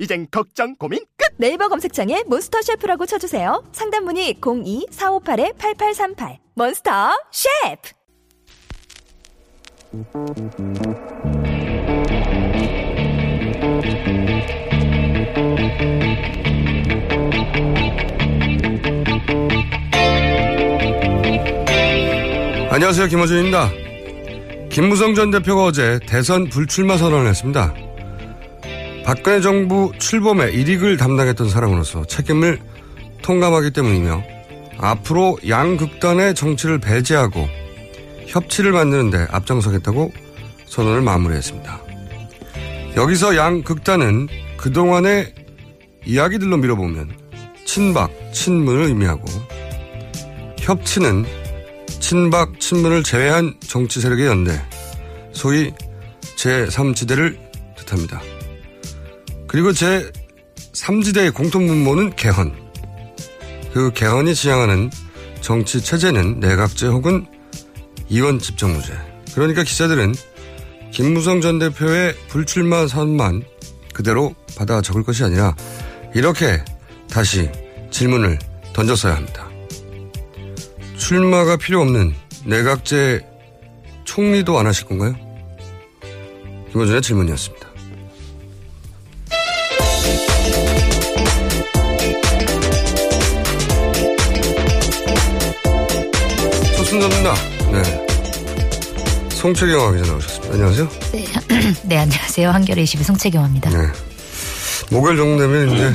이젠 0.00 0.26
걱정 0.30 0.74
고민 0.76 1.00
끝. 1.16 1.26
네이버 1.36 1.68
검색창에 1.68 2.22
몬스터 2.26 2.62
셰프라고 2.62 3.06
쳐주세요 3.06 3.62
상담 3.72 4.04
문의 4.04 4.34
02-458-8838 4.34 6.38
몬스터 6.54 7.10
셰프 7.30 7.90
안녕하세요. 22.70 23.08
김호준입니다. 23.08 23.70
김무성 24.70 25.14
전 25.14 25.30
대표가 25.30 25.64
어제 25.64 25.98
대선 26.06 26.48
불출마 26.48 26.96
선언을 26.96 27.26
했습니다. 27.28 27.74
박근혜 29.08 29.40
정부 29.40 29.90
출범에 29.98 30.50
일익을 30.50 30.98
담당했던 30.98 31.48
사람으로서 31.48 32.04
책임을 32.04 32.60
통감하기 33.22 33.70
때문이며 33.70 34.22
앞으로 34.76 35.38
양극단의 35.48 36.34
정치를 36.34 36.78
배제하고 36.78 37.48
협치를 38.26 38.72
만드는데 38.72 39.28
앞장서겠다고 39.30 40.12
선언을 40.66 41.00
마무리했습니다. 41.00 41.80
여기서 42.96 43.34
양극단은 43.34 44.28
그동안의 44.58 45.32
이야기들로 46.04 46.58
밀어보면 46.58 47.10
친박, 47.64 48.10
친문을 48.34 48.88
의미하고 48.88 49.24
협치는 50.58 51.24
친박, 51.98 52.60
친문을 52.60 53.04
제외한 53.04 53.54
정치 53.60 54.02
세력의 54.02 54.26
연대, 54.26 54.60
소위 55.32 55.72
제3지대를 56.36 57.38
뜻합니다. 57.74 58.20
그리고 59.48 59.72
제 59.72 60.10
3지대의 60.72 61.34
공통분모는 61.34 62.14
개헌. 62.16 62.54
그 63.72 63.92
개헌이 63.92 64.34
지향하는 64.34 64.90
정치 65.40 65.80
체제는 65.80 66.40
내각제 66.40 66.86
혹은 66.86 67.26
이원 68.08 68.38
집정무제. 68.38 68.92
그러니까 69.34 69.62
기자들은 69.62 70.14
김무성 70.90 71.40
전 71.40 71.58
대표의 71.58 72.14
불출마 72.28 72.86
선만 72.86 73.42
그대로 73.92 74.34
받아 74.56 74.80
적을 74.80 75.02
것이 75.02 75.24
아니라 75.24 75.54
이렇게 76.14 76.62
다시 77.10 77.50
질문을 77.90 78.38
던졌어야 78.72 79.16
합니다. 79.16 79.48
출마가 80.96 81.56
필요 81.56 81.80
없는 81.80 82.14
내각제 82.44 83.24
총리도 84.04 84.58
안 84.58 84.66
하실 84.66 84.86
건가요? 84.86 85.14
김호준의 86.72 87.02
질문이었습니다. 87.02 87.57
첫 97.28 97.34
순서입니다. 97.34 97.34
네. 97.72 98.06
송채경 99.30 99.96
기자 99.96 100.10
나오셨습니다. 100.10 100.54
안녕하세요. 100.54 100.88
네, 101.12 101.26
네, 101.84 101.98
안녕하세요. 101.98 102.50
한겨레 102.50 102.82
22 102.82 103.04
송채경입니다. 103.04 103.70
네. 103.70 103.92
목요일 104.90 105.18
정도 105.18 105.42
되면 105.42 105.70
이제 105.74 105.94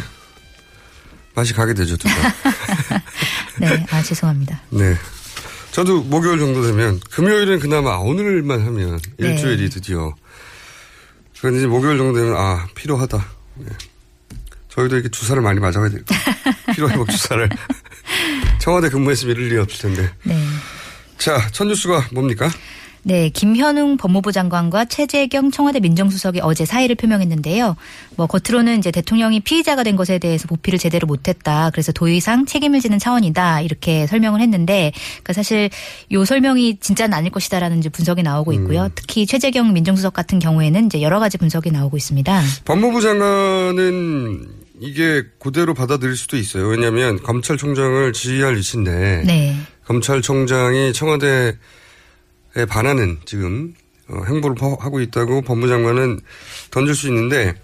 맛이 1.34 1.54
가게 1.54 1.74
되죠, 1.74 1.98
두 1.98 2.08
번. 2.08 3.02
네, 3.60 3.86
아, 3.90 4.04
죄송합니다. 4.04 4.62
네. 4.70 4.96
저도 5.72 6.04
목요일 6.04 6.38
정도 6.38 6.62
되면 6.68 7.00
금요일은 7.10 7.60
그나마 7.60 7.96
오늘만 7.96 8.62
하면 8.62 9.00
네. 9.18 9.30
일주일이 9.30 9.70
드디어 9.70 10.14
그런데 11.40 11.60
이제 11.60 11.68
목요일 11.68 11.98
정도 11.98 12.20
되면 12.20 12.36
아 12.38 12.68
필요하다. 12.76 13.26
네. 13.56 13.70
저희도 14.70 14.96
이렇게 14.96 15.10
주사를 15.10 15.42
많이 15.42 15.60
맞아야 15.60 15.90
될 15.90 16.06
거. 16.06 16.14
필요회복 16.76 17.10
주사를 17.10 17.50
청와대 18.62 18.90
근무했으면 18.90 19.36
이럴 19.36 19.50
리 19.50 19.58
없을 19.58 19.82
텐데. 19.90 20.14
네. 20.24 20.38
자, 21.23 21.39
첫 21.53 21.63
뉴스가 21.63 22.09
뭡니까? 22.11 22.50
네, 23.03 23.29
김현웅 23.29 23.95
법무부 23.95 24.34
장관과 24.34 24.84
최재경 24.84 25.51
청와대 25.51 25.79
민정수석이 25.79 26.41
어제 26.41 26.66
사의를 26.66 26.97
표명했는데요. 26.97 27.78
뭐 28.17 28.28
겉으로는 28.28 28.79
이제 28.79 28.91
대통령이 28.91 29.39
피의자가 29.39 29.84
된 29.84 29.95
것에 29.95 30.19
대해서 30.19 30.50
보필을 30.50 30.78
제대로 30.79 31.07
못했다. 31.07 31.69
그래서 31.69 31.94
도의상 31.94 32.45
책임을 32.45 32.81
지는 32.81 33.00
차원이다. 33.00 33.61
이렇게 33.61 34.06
설명을 34.06 34.41
했는데, 34.41 34.91
그러니까 34.95 35.31
사실 35.31 35.69
요 36.11 36.25
설명이 36.25 36.79
진짜는 36.81 37.13
아닐 37.13 37.31
것이다라는 37.31 37.79
이제 37.79 37.88
분석이 37.88 38.22
나오고 38.22 38.51
있고요. 38.51 38.90
특히 38.94 39.25
최재경 39.25 39.72
민정수석 39.72 40.11
같은 40.11 40.40
경우에는 40.40 40.88
이제 40.88 41.01
여러 41.01 41.22
가지 41.22 41.38
분석이 41.38 41.72
나오고 41.72 41.95
있습니다. 41.95 42.41
법무부 42.66 43.00
장관은 43.00 44.45
이게 44.81 45.23
그대로 45.40 45.73
받아들일 45.73 46.17
수도 46.17 46.35
있어요. 46.35 46.67
왜냐하면 46.67 47.23
검찰총장을 47.23 48.11
지휘할 48.11 48.57
위치인데 48.57 49.23
네. 49.25 49.55
검찰총장이 49.86 50.94
청와대에 50.94 51.54
반하는 52.70 53.20
지금 53.26 53.74
어, 54.08 54.22
행보를 54.28 54.56
퍼- 54.56 54.76
하고 54.80 55.00
있다고 55.00 55.42
법무장관은 55.42 56.20
던질 56.72 56.96
수 56.96 57.08
있는데 57.08 57.56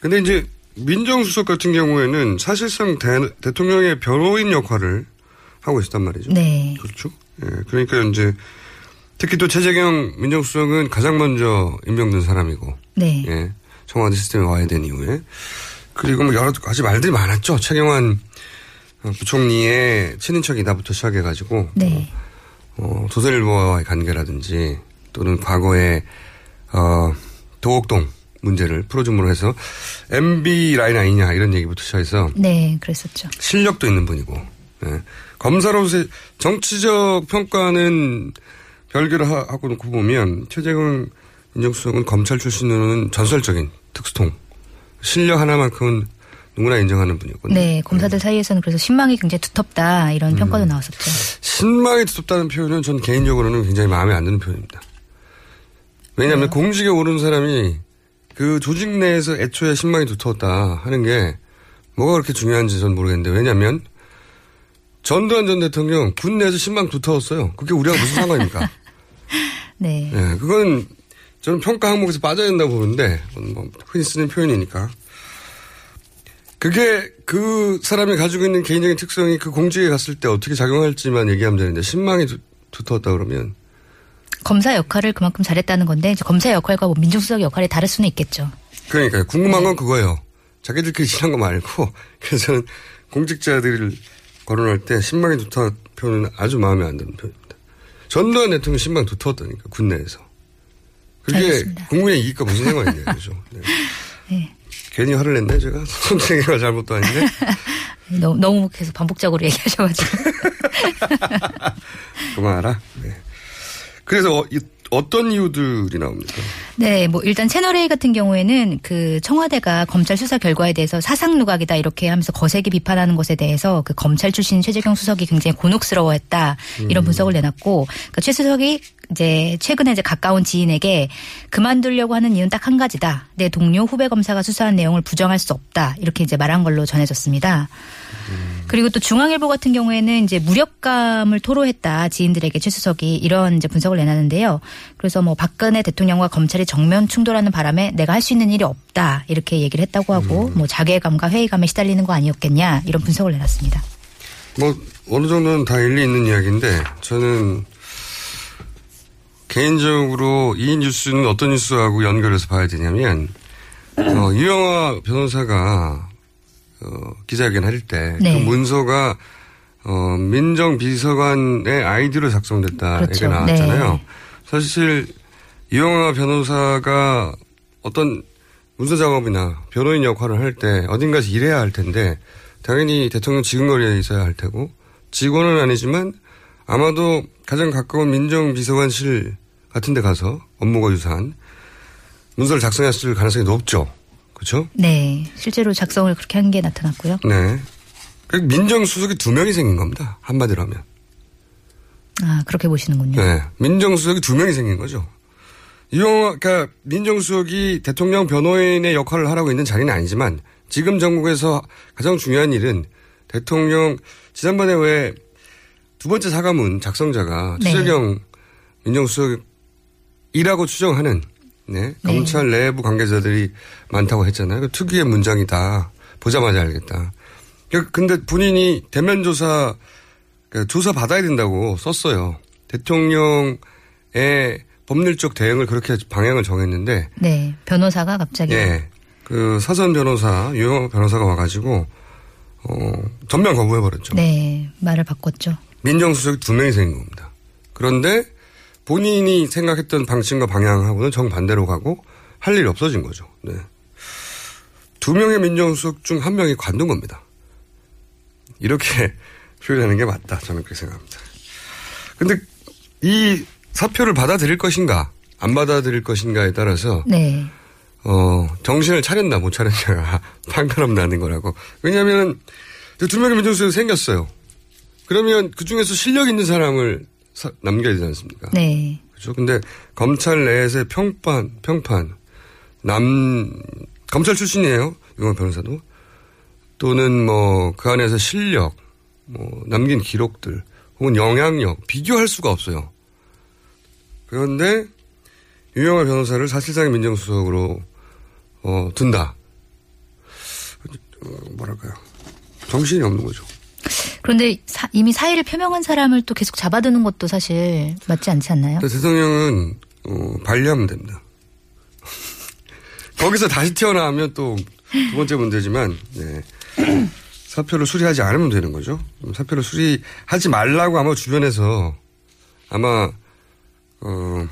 근데 0.00 0.18
이제 0.20 0.46
민정수석 0.76 1.46
같은 1.46 1.72
경우에는 1.72 2.38
사실상 2.38 2.98
대, 2.98 3.52
통령의 3.52 4.00
변호인 4.00 4.50
역할을 4.52 5.06
하고 5.60 5.80
있었단 5.80 6.02
말이죠. 6.02 6.32
네. 6.32 6.74
그렇죠. 6.80 7.10
예, 7.42 7.48
그러니까 7.68 8.02
이제 8.02 8.34
특히 9.18 9.36
또 9.36 9.48
최재경 9.48 10.14
민정수석은 10.18 10.90
가장 10.90 11.16
먼저 11.18 11.76
임명된 11.86 12.20
사람이고 12.20 12.76
네. 12.96 13.24
예, 13.28 13.52
청와대 13.86 14.16
시스템에 14.16 14.44
와야 14.44 14.66
된 14.66 14.84
이후에 14.84 15.22
그리고 15.92 16.24
뭐 16.24 16.34
여러 16.34 16.52
가지 16.52 16.82
말들이 16.82 17.12
많았죠. 17.12 17.58
최경환 17.60 18.12
어, 18.12 18.16
부총리의 19.12 20.18
친인척이다부터 20.18 20.92
시작해가지고 20.92 21.68
네. 21.74 22.08
어, 22.76 23.06
조선일보와의 23.10 23.84
관계라든지 23.84 24.78
또는 25.12 25.38
과거에 25.38 26.02
어, 26.72 27.12
도곡동 27.60 28.08
문제를 28.42 28.82
풀어줌으로 28.88 29.30
해서 29.30 29.54
MB 30.10 30.76
라인 30.76 30.96
아니냐 30.96 31.32
이런 31.32 31.54
얘기부터 31.54 31.82
시작해서 31.82 32.30
네, 32.36 32.76
그랬었죠. 32.80 33.28
실력도 33.38 33.86
있는 33.86 34.04
분이고 34.04 34.34
예. 34.86 35.02
검사로서의 35.38 36.08
정치적 36.38 37.26
평가는 37.28 38.32
별개로 38.90 39.24
하- 39.24 39.46
하고 39.48 39.68
놓고 39.68 39.90
보면 39.90 40.46
최재경 40.50 41.06
민정수석은 41.54 42.04
검찰 42.04 42.38
출신으로는 42.38 43.10
전설적인 43.12 43.70
특수통 43.94 44.32
실력 45.00 45.40
하나만큼은 45.40 46.06
누구나 46.56 46.78
인정하는 46.78 47.18
분이었거든요. 47.18 47.58
네, 47.58 47.82
검사들 47.84 48.20
사이에서는 48.20 48.62
그래서 48.62 48.78
신망이 48.78 49.16
굉장히 49.16 49.40
두텁다 49.40 50.12
이런 50.12 50.32
음. 50.32 50.36
평가도 50.36 50.64
나왔었죠. 50.66 50.98
신망이 51.40 52.04
두텁다는 52.04 52.48
표현은 52.48 52.82
전 52.82 53.00
개인적으로는 53.00 53.64
굉장히 53.64 53.88
마음에 53.88 54.14
안 54.14 54.24
드는 54.24 54.38
표현입니다. 54.38 54.80
왜냐하면 56.16 56.50
공직에 56.50 56.88
오른 56.88 57.18
사람이 57.18 57.76
그 58.34 58.60
조직 58.60 58.88
내에서 58.88 59.36
애초에 59.36 59.74
신망이 59.74 60.06
두터웠다 60.06 60.80
하는 60.82 61.02
게 61.02 61.36
뭐가 61.96 62.12
그렇게 62.12 62.32
중요한지 62.32 62.80
전 62.80 62.94
모르겠는데 62.94 63.30
왜냐하면 63.30 63.80
전두환 65.02 65.46
전 65.46 65.60
대통령 65.60 66.12
군 66.14 66.38
내에서 66.38 66.56
신망 66.56 66.88
두터웠어요. 66.88 67.52
그게 67.56 67.74
우리가 67.74 67.96
무슨 67.96 68.14
상관입니까? 68.14 68.70
네. 69.78 70.10
예, 70.12 70.38
그건 70.38 70.86
저는 71.40 71.60
평가 71.60 71.90
항목에서 71.90 72.20
빠져야 72.20 72.48
된다고 72.48 72.78
보는데 72.78 73.20
뭐 73.54 73.68
흔히 73.86 74.04
쓰는 74.04 74.28
표현이니까 74.28 74.88
그게 76.64 77.12
그 77.26 77.78
사람이 77.82 78.16
가지고 78.16 78.46
있는 78.46 78.62
개인적인 78.62 78.96
특성이 78.96 79.36
그 79.36 79.50
공직에 79.50 79.90
갔을 79.90 80.14
때 80.14 80.28
어떻게 80.28 80.54
작용할지만 80.54 81.28
얘기하면 81.28 81.58
되는데 81.58 81.82
신망이 81.82 82.24
두, 82.24 82.38
두터웠다 82.70 83.12
그러면 83.12 83.54
검사 84.44 84.74
역할을 84.74 85.12
그만큼 85.12 85.44
잘했다는 85.44 85.84
건데 85.84 86.12
이제 86.12 86.24
검사 86.24 86.50
역할과 86.50 86.86
뭐 86.86 86.94
민정수석 86.98 87.42
역할이 87.42 87.68
다를 87.68 87.86
수는 87.86 88.08
있겠죠. 88.08 88.50
그러니까 88.88 89.24
궁금한 89.24 89.62
건 89.62 89.76
그거예요. 89.76 90.18
자기들끼리 90.62 91.04
친한 91.06 91.32
거 91.32 91.36
말고 91.36 91.92
그래서 92.18 92.46
저는 92.46 92.62
공직자들을 93.10 93.92
거론할 94.46 94.78
때 94.86 95.02
신망이 95.02 95.36
두터 95.36 95.70
표현은 95.96 96.30
아주 96.38 96.58
마음에 96.58 96.86
안 96.86 96.96
드는 96.96 97.12
표현입니다. 97.12 97.56
전두환 98.08 98.48
대통령 98.48 98.78
신망 98.78 99.04
두터웠다니까 99.04 99.64
군내에서. 99.68 100.18
그게 101.24 101.36
알겠습니다. 101.36 101.88
국민의 101.88 102.20
이익과 102.22 102.46
무슨 102.46 102.64
상관이냐 102.64 103.12
그죠. 103.12 103.32
네. 103.50 103.60
네. 104.30 104.56
괜히 104.92 105.12
화를 105.14 105.34
냈네 105.34 105.58
제가 105.58 105.84
선생님가 105.86 106.58
잘못도 106.58 106.94
아닌데 106.94 107.26
너무, 108.20 108.38
너무 108.38 108.68
계속 108.68 108.92
반복적으로 108.92 109.44
얘기하셔가지고. 109.44 110.08
그만하라. 112.36 112.80
네. 113.02 113.16
그래서 114.04 114.40
어, 114.40 114.44
이- 114.50 114.60
어떤 114.96 115.30
이유들이 115.30 115.98
나옵니까? 115.98 116.34
네, 116.76 117.06
뭐 117.06 117.22
일단 117.22 117.46
채널A 117.46 117.86
같은 117.88 118.12
경우에는 118.12 118.80
그 118.82 119.20
청와대가 119.22 119.84
검찰 119.84 120.16
수사 120.16 120.38
결과에 120.38 120.72
대해서 120.72 121.00
사상 121.00 121.38
누각이다 121.38 121.76
이렇게 121.76 122.08
하면서 122.08 122.32
거세게 122.32 122.70
비판하는 122.70 123.14
것에 123.14 123.36
대해서 123.36 123.82
그 123.82 123.94
검찰 123.94 124.32
출신 124.32 124.60
최재경 124.60 124.96
수석이 124.96 125.26
굉장히 125.26 125.56
곤혹스러워했다 125.56 126.56
이런 126.88 127.04
분석을 127.04 127.32
내놨고 127.34 127.86
그최 128.12 128.32
수석이 128.32 128.80
이제 129.10 129.56
최근에 129.60 129.92
이제 129.92 130.02
가까운 130.02 130.44
지인에게 130.44 131.08
그만두려고 131.50 132.14
하는 132.14 132.34
이유는 132.34 132.48
딱 132.50 132.64
한 132.64 132.78
가지다. 132.78 133.26
내 133.34 133.50
동료 133.50 133.84
후배 133.84 134.08
검사가 134.08 134.42
수사한 134.42 134.76
내용을 134.76 135.02
부정할 135.02 135.38
수 135.38 135.52
없다 135.52 135.96
이렇게 135.98 136.24
이제 136.24 136.38
말한 136.38 136.64
걸로 136.64 136.86
전해졌습니다. 136.86 137.68
그리고 138.66 138.88
또 138.88 138.98
중앙일보 138.98 139.46
같은 139.46 139.72
경우에는 139.72 140.24
이제 140.24 140.38
무력감을 140.38 141.38
토로했다 141.40 142.08
지인들에게 142.08 142.58
최 142.58 142.70
수석이 142.70 143.16
이런 143.16 143.56
이제 143.58 143.68
분석을 143.68 143.96
내놨는데요. 143.98 144.60
그래서 144.96 145.22
뭐 145.22 145.34
박근혜 145.34 145.82
대통령과 145.82 146.28
검찰이 146.28 146.66
정면 146.66 147.06
충돌하는 147.06 147.52
바람에 147.52 147.92
내가 147.94 148.12
할 148.14 148.24
수 148.24 148.32
있는 148.32 148.50
일이 148.50 148.64
없다 148.64 149.24
이렇게 149.28 149.60
얘기를 149.60 149.82
했다고 149.82 150.14
하고 150.14 150.50
뭐 150.54 150.66
자괴감과 150.66 151.28
회의감에 151.28 151.66
시달리는 151.66 152.02
거 152.04 152.14
아니었겠냐 152.14 152.82
이런 152.86 153.02
분석을 153.02 153.32
내놨습니다. 153.32 153.82
뭐 154.58 154.74
어느 155.10 155.26
정도는 155.28 155.64
다 155.66 155.78
일리 155.78 156.02
있는 156.02 156.26
이야기인데 156.26 156.82
저는 157.02 157.64
개인적으로 159.48 160.54
이 160.56 160.76
뉴스는 160.78 161.26
어떤 161.26 161.50
뉴스하고 161.50 162.02
연결해서 162.02 162.48
봐야 162.48 162.66
되냐면 162.66 163.28
어, 163.96 164.30
유영아 164.32 165.00
변호사가 165.04 166.08
어, 166.84 167.12
기자회견 167.26 167.64
할 167.64 167.80
때그 167.80 168.22
네. 168.22 168.42
문서가 168.44 169.16
어, 169.84 170.16
민정비서관의 170.18 171.84
아이디로 171.84 172.30
작성됐다 172.30 172.96
그렇죠. 173.00 173.24
얘기가 173.26 173.28
나왔잖아요. 173.28 173.92
네. 173.92 174.04
사실 174.46 175.06
유영아 175.72 176.12
변호사가 176.12 177.34
어떤 177.82 178.22
문서 178.76 178.96
작업이나 178.96 179.62
변호인 179.70 180.04
역할을 180.04 180.40
할 180.40 180.54
때 180.54 180.86
어딘가에서 180.88 181.28
일해야 181.30 181.60
할 181.60 181.70
텐데 181.72 182.18
당연히 182.62 183.08
대통령 183.10 183.42
지근거리에 183.42 183.98
있어야 183.98 184.22
할 184.22 184.34
테고 184.34 184.70
직원은 185.10 185.60
아니지만 185.60 186.12
아마도 186.66 187.22
가장 187.46 187.70
가까운 187.70 188.10
민정비서관실 188.10 189.36
같은 189.72 189.92
데 189.94 190.00
가서 190.00 190.40
업무가 190.58 190.90
유사한 190.92 191.34
문서를 192.36 192.60
작성했을 192.60 193.14
가능성이 193.14 193.44
높죠. 193.44 193.88
그렇죠? 194.34 194.68
네, 194.74 195.24
실제로 195.36 195.72
작성을 195.72 196.12
그렇게 196.14 196.38
한 196.38 196.50
게 196.50 196.60
나타났고요. 196.60 197.18
네. 197.24 197.58
그 198.26 198.36
민정수석이 198.36 199.14
두 199.16 199.32
명이 199.32 199.52
생긴 199.52 199.76
겁니다. 199.76 200.18
한마디로 200.20 200.62
하면. 200.62 200.82
아 202.22 202.42
그렇게 202.46 202.68
보시는군요. 202.68 203.20
네. 203.20 203.42
민정수석이 203.58 204.20
두 204.20 204.34
명이 204.36 204.52
생긴 204.52 204.76
거죠. 204.76 205.06
이용, 205.90 206.36
그러니까 206.40 206.72
민정수석이 206.82 207.80
대통령 207.84 208.26
변호인의 208.26 208.94
역할을 208.94 209.28
하라고 209.30 209.50
있는 209.50 209.64
자리는 209.64 209.92
아니지만 209.92 210.40
지금 210.68 210.98
전국에서 210.98 211.62
가장 211.94 212.16
중요한 212.16 212.52
일은 212.52 212.84
대통령 213.28 213.96
지난번에 214.32 214.74
왜 214.74 215.14
두 215.98 216.08
번째 216.10 216.28
사과문 216.28 216.80
작성자가 216.82 217.56
네. 217.62 217.70
추재경 217.70 218.18
민정수석이라고 218.84 220.66
추정하는 220.66 221.22
네, 221.66 221.94
검찰 222.04 222.50
내부 222.50 222.82
관계자들이 222.82 223.50
많다고 223.90 224.26
했잖아요. 224.26 224.60
그 224.60 224.68
특유의 224.70 225.04
문장이다. 225.04 225.90
보자마자 226.20 226.60
알겠다. 226.60 227.12
그- 227.70 227.90
근데 227.90 228.20
본인이 228.24 228.82
대면 228.90 229.22
조사 229.22 229.74
그러니까 230.50 230.68
조사 230.70 230.92
받아야 230.92 231.22
된다고 231.22 231.76
썼어요. 231.76 232.36
대통령의 232.68 233.58
법률적 234.86 235.34
대응을 235.34 235.66
그렇게 235.66 235.96
방향을 236.08 236.42
정했는데, 236.42 237.08
네, 237.16 237.54
변호사가 237.64 238.18
갑자기 238.18 238.52
예, 238.52 238.88
그 239.24 239.58
사선 239.60 239.92
변호사 239.92 240.50
유영 240.54 240.90
변호사가 240.90 241.24
와가지고 241.24 241.86
어 242.68 242.92
전면 243.28 243.54
거부해버렸죠. 243.56 244.14
네 244.14 244.70
말을 244.80 245.04
바꿨죠. 245.04 245.56
민정수석이 245.82 246.40
두 246.40 246.52
명이 246.52 246.72
생긴 246.72 246.98
겁니다. 246.98 247.30
그런데 247.72 248.24
본인이 248.84 249.46
생각했던 249.46 250.06
방침과 250.06 250.46
방향하고는 250.46 251.10
정반대로 251.10 251.66
가고 251.66 252.04
할 252.38 252.56
일이 252.56 252.66
없어진 252.66 253.02
거죠. 253.02 253.28
네. 253.42 253.54
두 255.00 255.12
명의 255.14 255.38
민정수석 255.40 256.04
중 256.04 256.18
한 256.20 256.34
명이 256.36 256.56
관둔 256.56 256.88
겁니다. 256.88 257.22
이렇게 258.60 259.14
표현하는 259.64 259.96
게 259.96 260.04
맞다. 260.04 260.38
저는 260.38 260.62
그렇게 260.62 260.74
생각합니다. 260.78 261.18
근데 262.18 262.36
이 263.02 263.44
사표를 263.72 264.14
받아들일 264.14 264.56
것인가, 264.58 265.10
안 265.38 265.54
받아들일 265.54 266.02
것인가에 266.02 266.52
따라서 266.52 267.02
네, 267.06 267.44
어, 268.04 268.46
정신을 268.62 269.02
차렸나 269.02 269.38
못 269.38 269.50
차렸냐가 269.50 270.20
판가름 270.48 270.94
나는 270.94 271.18
거라고. 271.20 271.54
왜냐하면 271.82 272.38
두 272.98 273.18
명의 273.18 273.36
민정수석이 273.36 273.72
생겼어요. 273.72 274.28
그러면 275.06 275.50
그 275.50 275.64
중에서 275.64 275.94
실력 275.94 276.28
있는 276.28 276.44
사람을 276.46 277.06
사- 277.34 277.50
남겨야 277.62 277.92
되지 277.94 278.04
않습니까? 278.04 278.50
네, 278.52 279.00
그렇죠. 279.12 279.34
근데 279.34 279.60
검찰 279.94 280.44
내에서의 280.44 280.86
평판, 280.88 281.58
평판, 281.62 282.14
남, 282.82 283.52
검찰 284.10 284.34
출신이에요. 284.34 284.94
유원 285.18 285.34
변호사도. 285.34 285.80
또는 286.78 287.24
뭐, 287.26 287.72
그 287.76 287.88
안에서 287.90 288.18
실력, 288.18 288.76
뭐, 289.26 289.62
남긴 289.66 290.00
기록들, 290.00 290.62
혹은 291.00 291.16
영향력, 291.16 291.86
비교할 291.86 292.28
수가 292.28 292.50
없어요. 292.50 292.90
그런데, 294.26 294.86
유영아 295.76 296.04
변호사를 296.04 296.46
사실상의 296.48 296.90
민정수석으로, 296.92 297.82
어, 298.62 298.90
둔다. 298.94 299.34
어, 301.24 301.28
뭐랄까요. 301.52 301.92
정신이 302.68 303.02
없는 303.02 303.24
거죠. 303.24 303.44
그런데 304.24 304.56
사- 304.66 304.88
이미 304.92 305.12
사의를 305.12 305.42
표명한 305.42 305.82
사람을 305.82 306.22
또 306.22 306.32
계속 306.34 306.56
잡아두는 306.56 307.02
것도 307.04 307.26
사실 307.26 307.94
맞지 308.08 308.30
않지 308.30 308.52
않나요? 308.52 308.78
대통령은 308.80 309.74
어, 310.08 310.34
반리하면 310.44 310.86
됩니다. 310.86 311.20
거기서 313.20 313.48
다시 313.48 313.72
태어나면 313.74 314.34
또 314.34 314.56
두 315.10 315.16
번째 315.16 315.34
문제지만 315.34 315.98
네. 316.14 316.40
사표를 317.48 317.84
수리하지 317.84 318.22
않으면 318.22 318.48
되는 318.48 318.70
거죠. 318.70 319.00
사표를 319.34 319.64
수리하지 319.64 320.48
말라고 320.48 320.98
아마 321.00 321.14
주변에서 321.16 321.96
아마 322.70 323.10
어, 324.00 324.48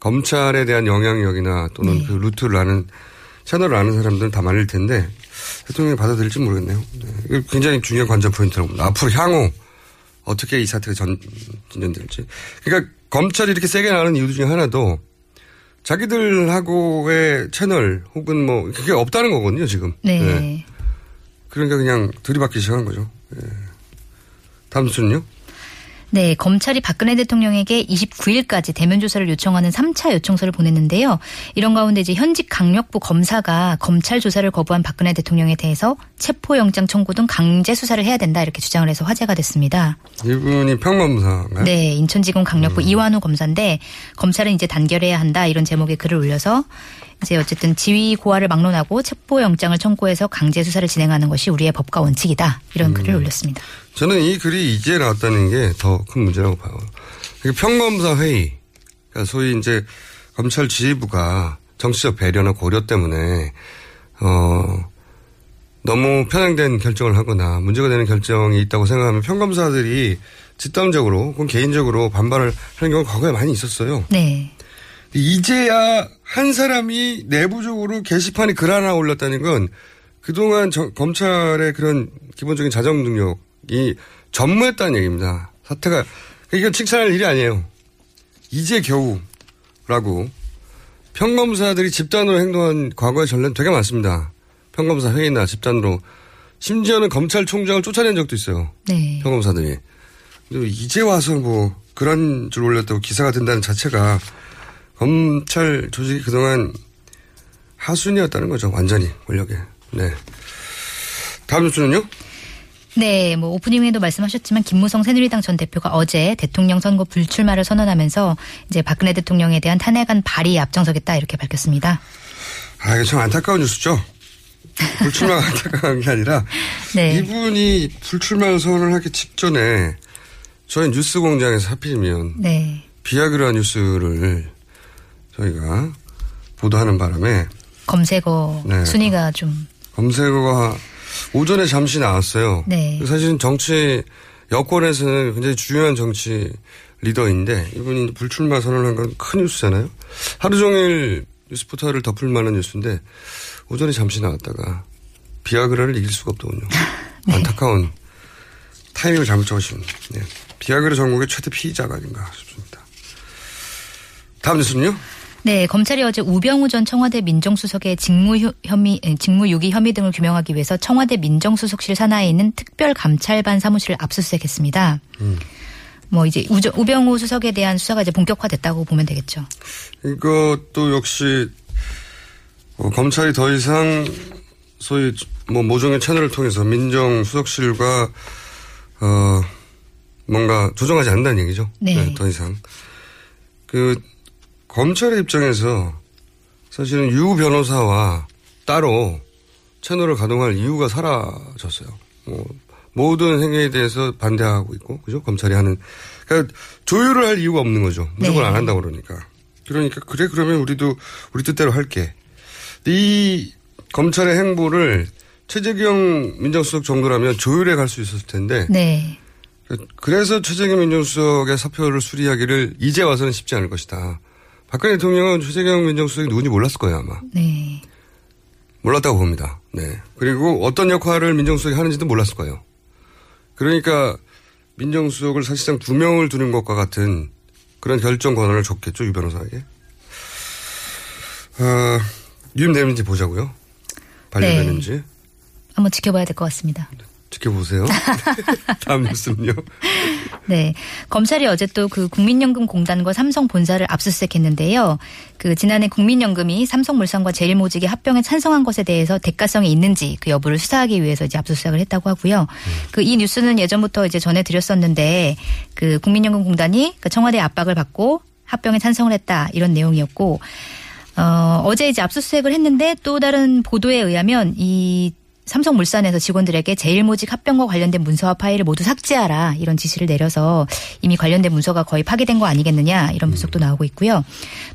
검찰에 0.00 0.64
대한 0.64 0.86
영향력이나 0.86 1.68
또는 1.74 1.98
네. 1.98 2.06
그 2.06 2.12
루트를 2.14 2.56
아는 2.56 2.86
채널을 3.44 3.76
아는 3.76 4.02
사람들은 4.02 4.30
다 4.30 4.40
말릴 4.40 4.66
텐데 4.66 5.06
대통령이 5.66 5.96
받아들일지 5.96 6.38
모르겠네요. 6.38 6.82
네. 7.28 7.42
굉장히 7.50 7.80
중요한 7.82 8.08
관전 8.08 8.32
포인트라고 8.32 8.68
봅니다. 8.68 8.86
앞으로 8.86 9.10
향후 9.12 9.50
어떻게 10.24 10.60
이 10.60 10.66
사태가 10.66 10.94
전, 10.94 11.18
진전될지. 11.70 12.26
그러니까 12.64 12.90
검찰이 13.10 13.50
이렇게 13.50 13.66
세게 13.66 13.90
나가는 13.90 14.14
이유 14.16 14.32
중에 14.32 14.44
하나도 14.46 14.98
자기들하고의 15.82 17.50
채널 17.52 18.04
혹은 18.14 18.44
뭐 18.44 18.64
그게 18.72 18.92
없다는 18.92 19.30
거거든요 19.30 19.66
지금. 19.66 19.94
네. 20.02 20.64
그러니까 21.48 21.76
그냥 21.76 22.10
들이받기 22.22 22.60
시작한 22.60 22.84
거죠. 22.84 23.08
예. 23.36 23.40
다음 24.68 24.88
순요? 24.88 25.22
네, 26.10 26.34
검찰이 26.34 26.80
박근혜 26.80 27.14
대통령에게 27.16 27.84
29일까지 27.84 28.74
대면 28.74 29.00
조사를 29.00 29.28
요청하는 29.28 29.70
3차 29.70 30.12
요청서를 30.12 30.52
보냈는데요. 30.52 31.18
이런 31.54 31.74
가운데 31.74 32.00
이제 32.00 32.14
현직 32.14 32.46
강력부 32.48 33.00
검사가 33.00 33.76
검찰 33.80 34.20
조사를 34.20 34.48
거부한 34.50 34.82
박근혜 34.82 35.12
대통령에 35.12 35.56
대해서 35.56 35.96
체포영장 36.18 36.86
청구 36.86 37.12
등 37.14 37.26
강제 37.28 37.74
수사를 37.74 38.02
해야 38.04 38.16
된다 38.16 38.42
이렇게 38.42 38.60
주장을 38.60 38.88
해서 38.88 39.04
화제가 39.04 39.34
됐습니다. 39.34 39.98
이분이 40.24 40.78
평검사인가요? 40.78 41.64
네, 41.64 41.92
인천지검 41.94 42.44
강력부 42.44 42.82
이완우 42.82 43.20
검사인데 43.20 43.80
검찰은 44.16 44.52
이제 44.52 44.66
단결해야 44.66 45.18
한다 45.18 45.46
이런 45.46 45.64
제목의 45.64 45.96
글을 45.96 46.18
올려서 46.18 46.64
이제 47.22 47.36
어쨌든 47.36 47.74
지위 47.74 48.14
고하를 48.14 48.46
막론하고 48.48 49.02
체포 49.02 49.40
영장을 49.42 49.76
청구해서 49.78 50.26
강제 50.28 50.62
수사를 50.62 50.86
진행하는 50.86 51.28
것이 51.28 51.50
우리의 51.50 51.72
법과 51.72 52.00
원칙이다 52.00 52.60
이런 52.74 52.92
글을 52.94 53.14
올렸습니다. 53.16 53.62
저는 53.94 54.20
이 54.22 54.38
글이 54.38 54.74
이제 54.74 54.98
나왔다는 54.98 55.50
게 55.50 55.72
더 55.78 56.04
큰 56.10 56.22
문제라고 56.24 56.56
봐요. 56.56 56.78
이게 57.40 57.52
평검사 57.52 58.16
회의, 58.16 58.52
그러니까 59.10 59.30
소위 59.30 59.56
이제 59.58 59.84
검찰 60.34 60.68
지휘부가 60.68 61.58
정치적 61.78 62.16
배려나 62.16 62.52
고려 62.52 62.86
때문에 62.86 63.52
어 64.20 64.84
너무 65.82 66.26
편향된 66.28 66.78
결정을 66.78 67.16
하거나 67.16 67.60
문제가 67.60 67.88
되는 67.88 68.04
결정이 68.04 68.60
있다고 68.62 68.86
생각하면 68.86 69.22
평검사들이 69.22 70.18
집단적으로 70.58 71.20
혹은 71.32 71.46
개인적으로 71.46 72.08
반발을 72.10 72.52
하는 72.76 72.90
경우가 72.92 73.10
과거에 73.12 73.30
많이 73.32 73.52
있었어요. 73.52 74.04
네. 74.08 74.50
이제야 75.20 76.06
한 76.22 76.52
사람이 76.52 77.24
내부적으로 77.28 78.02
게시판에 78.02 78.52
글 78.52 78.70
하나 78.70 78.92
올렸다는 78.94 79.40
건 79.40 79.68
그동안 80.20 80.70
저- 80.70 80.90
검찰의 80.90 81.72
그런 81.72 82.10
기본적인 82.36 82.70
자정 82.70 83.02
능력이 83.02 83.94
전무했다는 84.32 84.96
얘기입니다. 84.96 85.52
사태가 85.64 86.04
이건 86.52 86.72
칭찬할 86.72 87.12
일이 87.14 87.24
아니에요. 87.24 87.64
이제 88.50 88.82
겨우라고 88.82 90.28
평검사들이 91.14 91.90
집단으로 91.90 92.38
행동한 92.38 92.92
과거의 92.94 93.26
전례는 93.26 93.54
되게 93.54 93.70
많습니다. 93.70 94.32
평검사 94.72 95.10
회의나 95.14 95.46
집단으로 95.46 95.98
심지어는 96.58 97.08
검찰총장을 97.08 97.80
쫓아낸 97.82 98.14
적도 98.16 98.36
있어요. 98.36 98.70
네. 98.86 99.20
평검사들이. 99.22 99.76
이제 100.50 101.00
와서 101.00 101.34
뭐 101.36 101.74
그런 101.94 102.50
줄 102.50 102.64
올렸다고 102.64 103.00
기사가 103.00 103.30
된다는 103.30 103.62
자체가 103.62 104.18
검찰 104.98 105.88
조직이 105.90 106.22
그동안 106.22 106.72
하순이었다는 107.76 108.48
거죠. 108.48 108.70
완전히 108.72 109.08
권력에. 109.26 109.56
네. 109.92 110.10
다음 111.46 111.64
뉴스는요? 111.64 112.04
네, 112.96 113.36
뭐 113.36 113.50
오프닝에도 113.50 114.00
말씀하셨지만 114.00 114.62
김무성 114.62 115.02
새누리당 115.02 115.42
전 115.42 115.56
대표가 115.58 115.90
어제 115.90 116.34
대통령 116.36 116.80
선거 116.80 117.04
불출마를 117.04 117.62
선언하면서 117.62 118.36
이제 118.70 118.80
박근혜 118.80 119.12
대통령에 119.12 119.60
대한 119.60 119.76
탄핵안 119.76 120.22
발의에 120.22 120.58
앞장서겠다 120.60 121.16
이렇게 121.16 121.36
밝혔습니다. 121.36 122.00
아, 122.78 122.94
이게 122.96 123.04
참 123.04 123.20
안타까운 123.20 123.60
뉴스죠. 123.60 124.02
불출마가 124.98 125.44
안타까운 125.46 126.00
게 126.00 126.10
아니라 126.10 126.44
네. 126.94 127.18
이분이 127.18 127.90
불출마 128.00 128.58
선언을 128.58 128.94
하기 128.94 129.10
직전에 129.10 129.96
저희 130.66 130.90
뉴스 130.90 131.20
공장에서 131.20 131.68
하필이면 131.70 132.36
네. 132.38 132.82
비아그라 133.02 133.52
뉴스를 133.52 134.55
저희가 135.36 135.92
보도하는 136.56 136.98
바람에 136.98 137.46
검색어 137.86 138.62
네. 138.66 138.84
순위가 138.84 139.32
좀 139.32 139.66
검색어가 139.94 140.76
오전에 141.32 141.66
잠시 141.66 141.98
나왔어요. 141.98 142.64
네. 142.66 143.00
사실은 143.06 143.38
정치 143.38 144.02
여권에서는 144.52 145.34
굉장히 145.34 145.56
중요한 145.56 145.94
정치 145.94 146.52
리더인데 147.02 147.70
이분이 147.74 148.14
불출마 148.14 148.60
선언한 148.60 148.96
건 148.96 149.14
큰 149.18 149.40
뉴스잖아요. 149.40 149.88
하루 150.38 150.58
종일 150.58 151.26
뉴스 151.50 151.66
포털을 151.68 152.02
덮을 152.02 152.28
만한 152.28 152.54
뉴스인데 152.54 153.00
오전에 153.68 153.92
잠시 153.92 154.20
나왔다가 154.20 154.84
비아그라를 155.44 155.96
이길 155.96 156.10
수가 156.12 156.32
없더군요. 156.32 156.66
네. 157.26 157.34
안타까운 157.34 157.90
타이밍을 158.94 159.26
잘못 159.26 159.46
잡으신 159.46 159.80
네. 160.10 160.20
비아그라 160.58 160.94
전국의 160.96 161.28
최대 161.28 161.50
피의자가 161.50 161.96
아닌가 161.96 162.28
싶습니다. 162.34 162.80
다음 164.42 164.58
뉴스는요? 164.58 164.96
네, 165.46 165.64
검찰이 165.68 166.02
어제 166.02 166.20
우병우 166.20 166.68
전 166.68 166.84
청와대 166.84 167.20
민정수석의 167.20 167.94
직무 167.98 168.36
휴- 168.36 168.52
혐의, 168.64 168.98
에, 169.04 169.14
직무 169.14 169.48
유기 169.48 169.70
혐의 169.70 169.92
등을 169.92 170.10
규명하기 170.10 170.54
위해서 170.54 170.76
청와대 170.76 171.16
민정수석실 171.18 171.94
산하에 171.94 172.28
있는 172.28 172.50
특별 172.56 172.92
감찰반 172.94 173.60
사무실을 173.60 173.94
압수수색했습니다. 174.00 175.00
뭐 176.08 176.26
이제 176.26 176.44
우저- 176.50 176.72
우병우 176.74 177.16
수석에 177.18 177.52
대한 177.52 177.78
수사가 177.78 178.02
이제 178.02 178.10
본격화됐다고 178.10 178.84
보면 178.86 179.06
되겠죠. 179.06 179.46
이것도 180.04 180.92
역시 180.96 181.48
어, 182.78 182.90
검찰이 182.90 183.32
더 183.32 183.52
이상 183.52 184.04
소위 184.80 185.12
뭐 185.48 185.62
모종의 185.62 186.00
채널을 186.00 186.28
통해서 186.32 186.64
민정수석실과 186.64 188.10
어 189.00 189.40
뭔가 190.26 190.72
조정하지 190.74 191.08
않는다는 191.10 191.38
얘기죠. 191.44 191.70
네. 191.78 192.12
더 192.14 192.26
이상 192.26 192.56
그 193.66 193.94
검찰의 194.76 195.20
입장에서 195.20 195.98
사실은 196.68 197.10
유 197.10 197.34
변호사와 197.34 198.26
따로 198.66 199.18
채널을 199.80 200.16
가동할 200.16 200.54
이유가 200.58 200.86
사라졌어요. 200.86 201.88
뭐 202.26 202.44
모든 202.92 203.42
행위에 203.42 203.70
대해서 203.70 204.12
반대하고 204.18 204.74
있고 204.74 205.00
그죠? 205.00 205.22
검찰이 205.22 205.54
하는 205.54 205.78
그러니까 206.26 206.52
조율을 206.84 207.24
할 207.24 207.38
이유가 207.38 207.60
없는 207.60 207.82
거죠. 207.84 208.06
무조건 208.16 208.42
네. 208.42 208.48
안 208.48 208.54
한다고 208.54 208.82
그러니까. 208.82 209.26
그러니까 209.66 210.02
그래 210.02 210.28
그러면 210.30 210.56
우리도 210.56 210.94
우리 211.32 211.42
뜻대로 211.42 211.70
할게. 211.70 212.12
이 212.84 213.54
검찰의 213.94 214.36
행보를 214.36 215.06
최재경 215.48 216.36
민정수석 216.38 216.84
정도라면 216.84 217.38
조율해 217.38 217.76
갈 217.76 217.88
수 217.88 218.02
있었을 218.02 218.26
텐데 218.26 218.66
네. 218.68 219.18
그래서 219.96 220.42
최재경 220.42 220.80
민정수석의 220.80 221.56
사표를 221.56 222.02
수리하기를 222.02 222.74
이제 222.78 223.02
와서는 223.02 223.32
쉽지 223.32 223.54
않을 223.54 223.70
것이다. 223.70 224.20
박근혜 224.68 224.94
대통령은 224.94 225.40
최재경 225.40 225.86
민정수석이 225.86 226.28
누군지 226.28 226.48
몰랐을 226.50 226.74
거예요 226.78 226.98
아마. 226.98 227.20
네. 227.32 227.82
몰랐다고 228.82 229.18
봅니다. 229.18 229.60
네. 229.72 230.00
그리고 230.16 230.64
어떤 230.64 230.90
역할을 230.90 231.34
민정수석이 231.34 231.74
하는지도 231.74 232.06
몰랐을 232.06 232.34
거예요. 232.36 232.62
그러니까 233.54 234.16
민정수석을 234.76 235.42
사실상 235.44 235.78
두 235.78 235.94
명을 235.94 236.28
두는 236.28 236.52
것과 236.52 236.74
같은 236.74 237.30
그런 237.80 238.00
결정 238.00 238.34
권한을 238.34 238.62
줬겠죠, 238.62 239.04
유 239.06 239.12
변호사에게. 239.12 239.64
어, 241.58 241.98
유임되는지 242.56 243.02
보자고요. 243.04 243.50
반려되는지. 244.30 245.02
한번 245.74 245.90
지켜봐야 245.90 246.24
될 246.24 246.34
것 246.34 246.44
같습니다. 246.46 246.88
지켜보세요. 247.36 247.86
다음 248.86 249.04
뉴스는요. 249.04 249.52
네. 250.46 250.74
검찰이 251.08 251.46
어제 251.46 251.66
또 251.66 251.86
그 251.96 252.08
국민연금공단과 252.08 253.14
삼성 253.14 253.48
본사를 253.48 253.86
압수수색했는데요. 253.88 254.98
그 255.38 255.54
지난해 255.54 255.88
국민연금이 255.88 256.66
삼성물산과 256.66 257.32
제일모직의 257.32 257.88
합병에 257.88 258.20
찬성한 258.20 258.64
것에 258.64 258.82
대해서 258.82 259.18
대가성이 259.18 259.72
있는지 259.72 260.18
그 260.20 260.28
여부를 260.28 260.58
수사하기 260.58 261.02
위해서 261.02 261.24
이제 261.24 261.38
압수수색을 261.38 261.78
했다고 261.80 262.10
하고요. 262.10 262.46
그이 262.90 263.16
뉴스는 263.16 263.58
예전부터 263.58 264.04
이제 264.04 264.18
전해드렸었는데 264.18 265.36
그 265.74 265.98
국민연금공단이 266.00 266.96
그 267.00 267.08
청와대 267.08 267.40
압박을 267.40 267.74
받고 267.74 268.20
합병에 268.44 268.78
찬성을 268.78 269.10
했다 269.10 269.48
이런 269.54 269.72
내용이었고 269.72 270.40
어, 271.16 271.62
어제 271.64 271.88
이제 271.88 272.02
압수수색을 272.02 272.52
했는데 272.52 272.94
또 273.02 273.20
다른 273.20 273.62
보도에 273.62 273.96
의하면 273.96 274.52
이 274.58 275.14
삼성물산에서 275.46 276.18
직원들에게 276.18 276.74
제일모직 276.74 277.32
합병과 277.32 277.66
관련된 277.66 278.02
문서와 278.02 278.34
파일을 278.34 278.64
모두 278.64 278.84
삭제하라 278.84 279.54
이런 279.58 279.76
지시를 279.76 280.06
내려서 280.06 280.66
이미 281.02 281.16
관련된 281.16 281.52
문서가 281.52 281.84
거의 281.84 282.02
파기된 282.02 282.38
거 282.38 282.46
아니겠느냐 282.46 283.12
이런 283.12 283.30
분석도 283.30 283.58
나오고 283.58 283.84
있고요. 283.84 284.24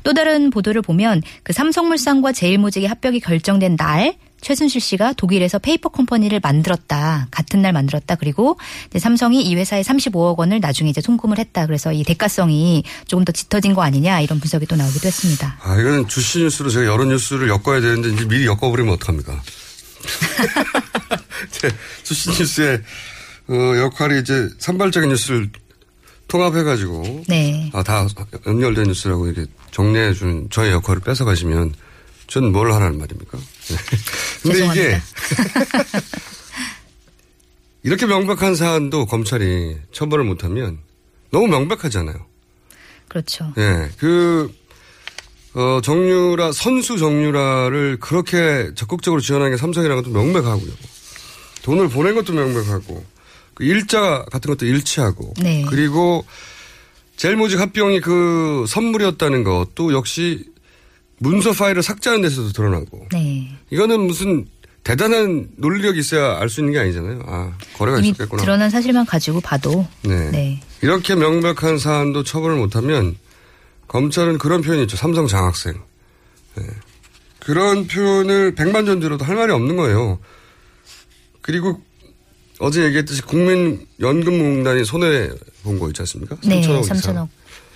또 0.02 0.14
다른 0.14 0.50
보도를 0.50 0.82
보면 0.82 1.22
그 1.42 1.52
삼성물산과 1.52 2.32
제일모직의 2.32 2.88
합병이 2.88 3.20
결정된 3.20 3.76
날 3.76 4.14
최순실 4.40 4.80
씨가 4.80 5.12
독일에서 5.12 5.60
페이퍼 5.60 5.88
컴퍼니를 5.88 6.40
만들었다. 6.42 7.28
같은 7.30 7.62
날 7.62 7.72
만들었다. 7.72 8.16
그리고 8.16 8.58
삼성이 8.98 9.42
이 9.42 9.54
회사에 9.54 9.82
35억 9.82 10.36
원을 10.36 10.58
나중에 10.58 10.90
이제 10.90 11.00
송금을 11.00 11.38
했다. 11.38 11.66
그래서 11.66 11.92
이 11.92 12.02
대가성이 12.02 12.82
조금 13.06 13.24
더 13.24 13.30
짙어진 13.30 13.72
거 13.72 13.82
아니냐 13.82 14.20
이런 14.20 14.40
분석이 14.40 14.66
또 14.66 14.74
나오기도 14.74 15.06
했습니다. 15.06 15.58
아, 15.62 15.78
이거는 15.78 16.08
주시 16.08 16.40
뉴스로 16.40 16.70
제가 16.70 16.86
여러 16.86 17.04
뉴스를 17.04 17.48
엮어야 17.48 17.80
되는데 17.80 18.08
이제 18.08 18.26
미리 18.26 18.46
엮어버리면 18.46 18.94
어떡합니까? 18.94 19.40
제 21.50 21.70
주시 22.02 22.30
뉴스의 22.30 22.82
어, 23.48 23.54
역할이 23.78 24.20
이제 24.20 24.48
산발적인 24.58 25.08
뉴스를 25.10 25.50
통합해가지고 26.28 27.24
네. 27.28 27.70
아, 27.74 27.82
다 27.82 28.06
연결된 28.46 28.84
뉴스라고 28.84 29.26
이렇게 29.26 29.50
정리해 29.70 30.14
주는 30.14 30.48
저의 30.50 30.72
역할을 30.72 31.00
뺏어가시면 31.02 31.74
전 32.28 32.44
뭘 32.52 32.72
하라는 32.72 32.98
말입니까? 32.98 33.36
네. 33.38 33.76
근데 34.42 34.66
이게 34.66 35.00
이렇게 37.82 38.06
명백한 38.06 38.54
사안도 38.54 39.06
검찰이 39.06 39.76
처벌을 39.92 40.24
못하면 40.24 40.78
너무 41.30 41.48
명백하잖아요. 41.48 42.24
그렇죠. 43.08 43.52
예, 43.58 43.90
그, 43.98 44.50
어, 45.54 45.80
정유라, 45.82 46.52
선수 46.52 46.96
정유라를 46.98 47.98
그렇게 48.00 48.70
적극적으로 48.74 49.20
지원하는 49.20 49.52
게 49.52 49.58
삼성이라는 49.58 50.02
것도 50.02 50.12
명백하고요. 50.12 50.72
돈을 51.62 51.88
보낸 51.88 52.14
것도 52.14 52.32
명백하고, 52.32 53.04
그 53.54 53.64
일자 53.64 54.24
같은 54.32 54.48
것도 54.50 54.66
일치하고, 54.66 55.34
네. 55.42 55.64
그리고 55.68 56.24
젤모직 57.16 57.60
합병이 57.60 58.00
그 58.00 58.64
선물이었다는 58.66 59.44
것도 59.44 59.92
역시 59.92 60.44
문서 61.18 61.52
파일을 61.52 61.82
삭제하는 61.82 62.22
데서도 62.22 62.52
드러나고, 62.52 63.06
네. 63.12 63.50
이거는 63.70 64.00
무슨 64.00 64.46
대단한 64.84 65.48
논리력이 65.58 66.00
있어야 66.00 66.40
알 66.40 66.48
수 66.48 66.60
있는 66.60 66.72
게 66.72 66.80
아니잖아요. 66.80 67.22
아, 67.26 67.52
거래가 67.74 68.00
있었겠구나. 68.00 68.42
드러난 68.42 68.68
사실만 68.70 69.06
가지고 69.06 69.40
봐도 69.40 69.86
네. 70.02 70.30
네. 70.32 70.60
이렇게 70.80 71.14
명백한 71.14 71.78
사안도 71.78 72.24
처벌을 72.24 72.56
못하면 72.56 73.16
검찰은 73.92 74.38
그런 74.38 74.62
표현이 74.62 74.82
있죠. 74.84 74.96
삼성 74.96 75.26
장학생. 75.26 75.74
네. 76.56 76.64
그런 77.40 77.86
표현을 77.86 78.54
백만 78.54 78.86
전 78.86 79.00
들어도 79.00 79.24
할 79.24 79.36
말이 79.36 79.52
없는 79.52 79.76
거예요. 79.76 80.18
그리고 81.42 81.82
어제 82.58 82.84
얘기했듯이 82.84 83.20
국민연금공단이 83.22 84.84
손해 84.84 85.28
본 85.62 85.78
거 85.78 85.88
있지 85.88 86.00
않습니까? 86.02 86.36
네, 86.44 86.60
3천억 86.62 86.80
이상. 86.84 86.96
3천억. 86.96 87.28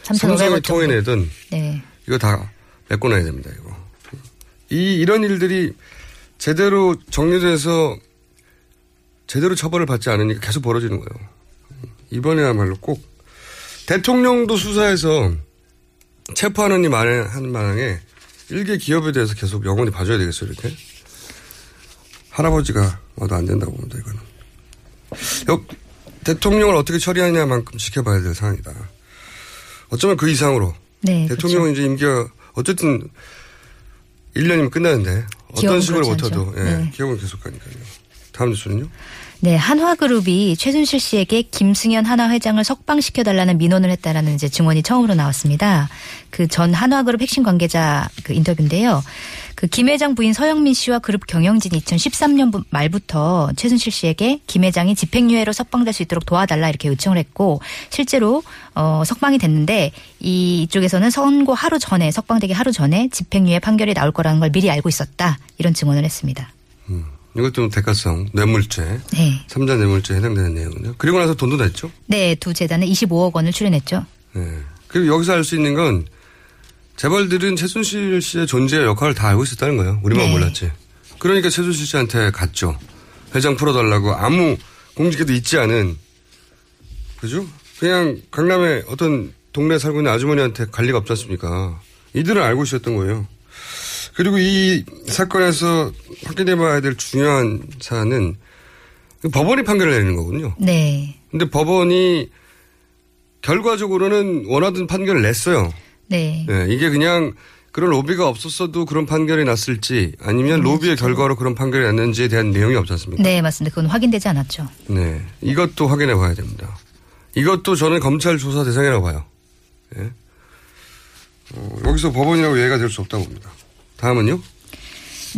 3,500억 0.05 0.17
삼성이 0.19 0.39
정도. 0.39 0.61
통해내던 0.61 1.31
네. 1.51 1.83
이거 2.07 2.17
다 2.19 2.51
메꿔놔야 2.89 3.25
됩니다. 3.25 3.51
이거. 3.59 3.77
이 4.71 4.95
이런 4.95 5.23
일들이 5.23 5.73
제대로 6.39 6.97
정리돼서 7.11 7.97
제대로 9.27 9.55
처벌을 9.55 9.85
받지 9.87 10.09
않으니까 10.11 10.41
계속 10.41 10.63
벌어지는 10.63 10.99
거예요. 11.01 11.29
이번에야말로 12.11 12.77
꼭 12.81 13.03
대통령도 13.87 14.57
수사해서 14.57 15.33
체포하는 16.35 16.85
이 16.85 16.89
만에 16.89 17.19
하는 17.21 17.53
마당에 17.53 17.99
일개 18.51 18.77
기업에 18.77 19.13
대해서 19.13 19.35
계속 19.35 19.65
영원히 19.65 19.91
봐줘야 19.91 20.19
되겠어요 20.19 20.51
이렇게 20.51 20.75
할아버지가 22.31 23.01
와도 23.17 23.35
안 23.35 23.47
된다고 23.47 23.73
봅니다 23.73 23.99
이거는 23.99 24.21
역, 25.49 25.67
대통령을 26.25 26.75
어떻게 26.75 26.99
처리하냐만큼 26.99 27.79
지켜봐야 27.79 28.21
될 28.23 28.35
상황이다 28.35 28.73
어쩌면 29.89 30.17
그 30.17 30.29
이상으로 30.29 30.75
네. 31.01 31.27
대통령은 31.29 31.73
이제 31.73 31.85
임기가 31.85 32.29
어쨌든 32.55 33.09
1년이면 34.35 34.71
끝나는데 34.71 35.25
어떤 35.53 35.81
식으로 35.81 36.11
않죠. 36.11 36.55
예, 36.57 36.63
네. 36.63 36.91
기업은 36.95 37.19
계속 37.19 37.43
가니까요 37.43 37.75
다음 38.33 38.51
뉴스는요 38.51 38.89
네, 39.41 39.55
한화그룹이 39.55 40.57
최순실 40.57 40.99
씨에게 40.99 41.43
김승현 41.43 42.07
한화 42.07 42.31
회장을 42.31 42.63
석방시켜달라는 42.65 43.59
민원을 43.59 43.91
했다라는 43.91 44.35
이제 44.35 44.49
증언이 44.49 44.83
처음으로 44.83 45.15
나왔습니다. 45.15 45.89
그 46.31 46.49
전 46.49 46.73
한화그룹 46.73 47.21
핵심 47.21 47.43
관계자 47.43 48.09
그 48.25 48.33
인터뷰인데요. 48.33 49.03
그 49.55 49.67
김 49.69 49.89
회장 49.89 50.15
부인 50.15 50.33
서영민 50.33 50.75
씨와 50.75 51.01
그룹 51.01 51.27
경영진이 51.27 51.81
2013년 51.81 52.65
말부터 52.71 53.51
최순실 53.57 53.93
씨에게 53.93 54.41
김 54.47 54.65
회장이 54.65 54.95
집행유예로 54.95 55.53
석방될 55.53 55.93
수 55.93 56.03
있도록 56.03 56.25
도와달라 56.25 56.69
이렇게 56.69 56.89
요청을 56.89 57.19
했고 57.19 57.61
실제로 57.91 58.43
어 58.75 59.03
석방이 59.05 59.39
됐는데 59.39 59.93
이 60.21 60.63
이쪽에서는 60.63 61.11
선고 61.11 61.55
하루 61.55 61.79
전에 61.79 62.11
석방되기 62.11 62.53
하루 62.53 62.73
전에 62.73 63.09
집행유예 63.13 63.59
판결이 63.61 63.95
나올 63.95 64.13
거라는 64.13 64.41
걸 64.41 64.51
미리 64.51 64.71
알고 64.71 64.89
있었다 64.89 65.39
이런 65.59 65.75
증언을 65.75 66.05
했습니다. 66.05 66.51
이것도 67.39 67.69
대가성 67.69 68.29
뇌물죄 68.33 69.01
네. 69.13 69.45
삼자 69.49 69.77
뇌물죄에 69.77 70.19
해당되는 70.19 70.55
내용은요. 70.55 70.95
그리고 70.99 71.19
나서 71.19 71.35
돈도 71.35 71.57
냈죠. 71.57 71.91
네, 72.07 72.35
두 72.37 72.55
재단은 72.55 72.87
25억 72.89 73.35
원을 73.35 73.53
출연했죠. 73.53 74.05
네. 74.35 74.59
그리고 74.89 75.15
여기서 75.15 75.33
알 75.35 75.45
수 75.45 75.55
있는 75.57 75.75
건 75.75 76.07
재벌들은 76.97 77.57
최순실 77.57 78.23
씨의 78.23 78.47
존재와 78.47 78.85
역할을 78.85 79.15
다 79.15 79.29
알고 79.29 79.45
있었다는 79.45 79.77
거예요. 79.77 80.01
우리만 80.03 80.27
네. 80.27 80.33
몰랐지. 80.33 80.71
그러니까 81.19 81.51
최순실 81.51 81.87
씨한테 81.87 82.31
갔죠. 82.31 82.79
회장 83.35 83.57
풀어달라고 83.57 84.15
아무 84.15 84.57
공직에도 84.95 85.33
있지 85.35 85.59
않은 85.59 85.97
그죠? 87.19 87.47
그냥 87.79 88.21
강남에 88.31 88.83
어떤 88.89 89.33
동네에 89.53 89.79
살고 89.79 90.01
있는 90.01 90.13
아주머니한테 90.13 90.67
갈 90.67 90.87
리가 90.87 90.99
없지 90.99 91.13
않습니까? 91.13 91.81
이들은 92.15 92.43
알고 92.43 92.63
있었던 92.65 92.97
거예요. 92.97 93.27
그리고 94.17 94.39
이 94.39 94.83
사건에서 95.09 95.93
확인해 96.25 96.57
봐야 96.57 96.81
될 96.81 96.97
중요한 96.97 97.63
사안은 97.81 98.37
법원이 99.33 99.63
판결을 99.65 99.93
내리는 99.93 100.17
거거든요. 100.17 100.55
네. 100.59 101.19
근데 101.31 101.51
법원이 101.51 102.31
결과적으로는 103.43 104.45
원하던 104.47 104.87
판결을 104.87 105.21
냈어요. 105.23 105.73
네. 106.09 106.47
예, 106.49 106.67
이게 106.73 106.89
그냥 106.89 107.35
그런 107.73 107.91
로비가 107.91 108.27
없었어도 108.27 108.87
그런 108.87 109.05
판결이 109.05 109.45
났을지 109.45 110.13
아니면 110.23 110.61
로비의 110.63 110.97
결과로 110.97 111.37
그런 111.37 111.55
판결이 111.55 111.85
났는지에 111.85 112.29
대한 112.29 112.51
내용이 112.53 112.75
없지 112.75 112.93
않습니까? 112.95 113.23
네, 113.23 113.43
맞습니다. 113.43 113.75
그건 113.75 113.91
확인되지 113.91 114.29
않았죠. 114.29 114.67
네. 114.89 115.21
이것도 115.43 115.87
확인해 115.87 116.15
봐야 116.15 116.33
됩니다. 116.33 116.75
이것도 117.35 117.75
저는 117.77 118.01
검찰 118.01 118.39
조사 118.39 118.65
대상이라고 118.65 119.05
봐요. 119.05 119.25
예. 119.99 120.11
어, 121.55 121.79
여기서 121.85 122.13
법원이라고 122.13 122.57
이해가 122.57 122.79
될 122.79 122.89
수 122.89 123.03
없다고 123.03 123.25
봅니다. 123.25 123.51
다음은요? 123.97 124.41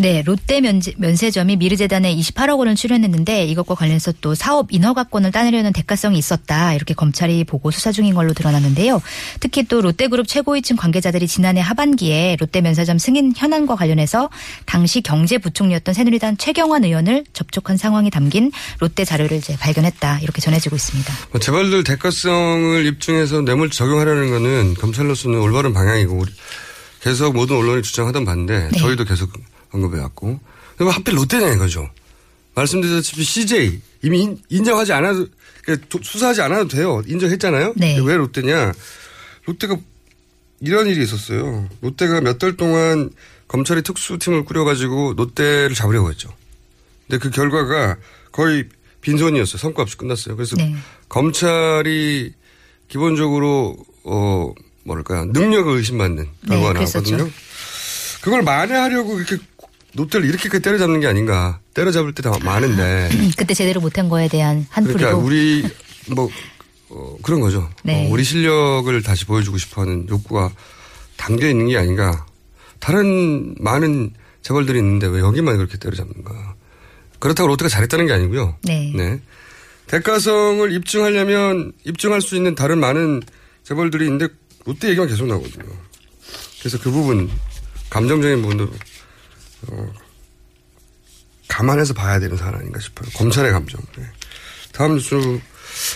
네, 0.01 0.23
롯데 0.25 0.61
면제, 0.61 0.94
면세 0.97 1.33
점이 1.33 1.57
미르재단에 1.57 2.14
28억 2.14 2.61
원을 2.61 2.77
출연했는데 2.77 3.47
이것과 3.47 3.75
관련해서 3.75 4.12
또 4.21 4.37
사업 4.37 4.73
인허가권을 4.73 5.33
따내려는 5.33 5.73
대가성이 5.73 6.18
있었다. 6.18 6.73
이렇게 6.75 6.94
검찰이 6.94 7.42
보고 7.42 7.73
수사 7.73 7.90
중인 7.90 8.14
걸로 8.14 8.33
드러났는데요. 8.33 9.03
특히 9.40 9.64
또 9.64 9.81
롯데그룹 9.81 10.29
최고위층 10.29 10.77
관계자들이 10.77 11.27
지난해 11.27 11.61
하반기에 11.61 12.37
롯데 12.38 12.61
면세점 12.61 12.99
승인 12.99 13.33
현안과 13.37 13.75
관련해서 13.75 14.31
당시 14.66 15.01
경제부총리였던 15.01 15.94
새누리당 15.94 16.37
최경환 16.37 16.85
의원을 16.85 17.25
접촉한 17.33 17.77
상황이 17.77 18.09
담긴 18.09 18.53
롯데 18.79 19.05
자료를 19.05 19.38
이제 19.38 19.57
발견했다. 19.57 20.21
이렇게 20.21 20.40
전해지고 20.40 20.77
있습니다. 20.77 21.12
뭐 21.33 21.40
재벌들 21.40 21.83
대가성을 21.83 22.87
입증해서 22.87 23.40
뇌물 23.40 23.68
적용하려는 23.68 24.31
거는 24.31 24.75
검찰로서는 24.75 25.40
올바른 25.40 25.73
방향이고 25.73 26.25
계속 27.00 27.34
모든 27.34 27.56
언론이 27.56 27.82
주장하던 27.82 28.24
반대 28.24 28.68
네. 28.70 28.78
저희도 28.78 29.04
계속 29.04 29.30
언급해왔고 29.70 30.40
그리고 30.76 30.90
하필 30.90 31.16
롯데냐 31.16 31.52
이거죠. 31.54 31.88
말씀드렸다시피 32.54 33.22
CJ 33.22 33.80
이미 34.02 34.22
인, 34.22 34.42
인정하지 34.48 34.92
않아도 34.94 35.26
그러니까 35.62 35.87
도- 35.88 36.00
수사하지 36.02 36.40
않아도 36.42 36.68
돼요. 36.68 37.02
인정했잖아요. 37.06 37.74
네. 37.76 37.98
왜 38.02 38.16
롯데냐? 38.16 38.72
롯데가 39.44 39.76
이런 40.61 40.87
일이 40.88 41.02
있었어요. 41.04 41.68
롯데가 41.82 42.20
몇 42.20 42.38
달 42.38 42.56
동안 42.56 43.11
검찰이 43.46 43.82
특수팀을 43.82 44.44
꾸려가지고 44.44 45.14
롯데를 45.16 45.74
잡으려고 45.74 46.11
했죠. 46.11 46.28
근데 47.06 47.18
그 47.22 47.30
결과가 47.30 47.96
거의 48.32 48.68
빈손이었어요. 49.00 49.58
성과 49.58 49.82
없이 49.82 49.96
끝났어요. 49.96 50.37
그래서 50.37 50.56
네. 50.56 50.74
검찰이 51.08 52.32
기본적으로 52.88 53.76
어 54.04 54.52
뭐랄까요 54.88 55.27
능력을 55.27 55.77
의심받는 55.77 56.27
결과가 56.48 56.72
네. 56.72 56.79
나왔거든요. 56.81 57.31
그걸 58.22 58.42
만회하려고 58.42 59.14
그렇게 59.14 59.37
롯데를 59.94 60.29
이렇게 60.29 60.59
때려잡는 60.59 61.01
게 61.01 61.07
아닌가. 61.07 61.61
때려잡을 61.74 62.12
때 62.14 62.22
다 62.22 62.37
많은데. 62.42 63.09
그때 63.37 63.55
제대로 63.55 63.81
못한 63.81 64.09
거에 64.09 64.29
대한 64.29 64.66
한풀이로. 64.70 64.98
그러니까 64.98 65.24
우리 65.24 65.64
뭐 66.14 66.29
어, 66.90 67.16
그런 67.22 67.40
거죠. 67.40 67.68
네. 67.85 68.07
어, 68.07 68.11
우리 68.11 68.24
실력을 68.24 69.03
다시 69.03 69.24
보여주고 69.27 69.59
싶어하는 69.59 70.09
욕구가 70.09 70.51
담겨 71.16 71.46
있는 71.48 71.68
게 71.68 71.77
아닌가. 71.77 72.27
다른 72.81 73.55
많은 73.59 74.12
재벌들이 74.42 74.79
있는데 74.79 75.07
왜 75.07 75.20
여기만 75.20 75.57
그렇게 75.57 75.79
때려잡는가. 75.79 76.55
그렇다고 77.18 77.48
롯데가 77.48 77.68
잘했다는 77.68 78.07
게 78.07 78.12
아니고요. 78.12 78.57
네. 78.62 79.20
대가성을 79.88 80.70
입증하려면 80.72 81.72
입증할 81.85 82.20
수 82.20 82.37
있는 82.37 82.55
다른 82.55 82.79
많은 82.79 83.22
재벌들이 83.64 84.05
있는데 84.05 84.29
롯데 84.68 84.88
얘기만 84.90 85.09
계속 85.09 85.26
나오거든요. 85.26 85.64
그래서 86.61 86.78
그 86.78 86.90
부분 86.90 87.31
감정적인 87.88 88.42
부분도 88.42 88.70
어, 89.68 89.92
감안해서 91.48 91.94
봐야 91.94 92.18
되는 92.20 92.37
사안 92.37 92.54
아닌가 92.54 92.78
싶어요. 92.78 93.09
검찰의 93.14 93.50
감정. 93.52 93.81
네. 93.96 94.04
다음 94.72 94.94
뉴스 94.96 95.14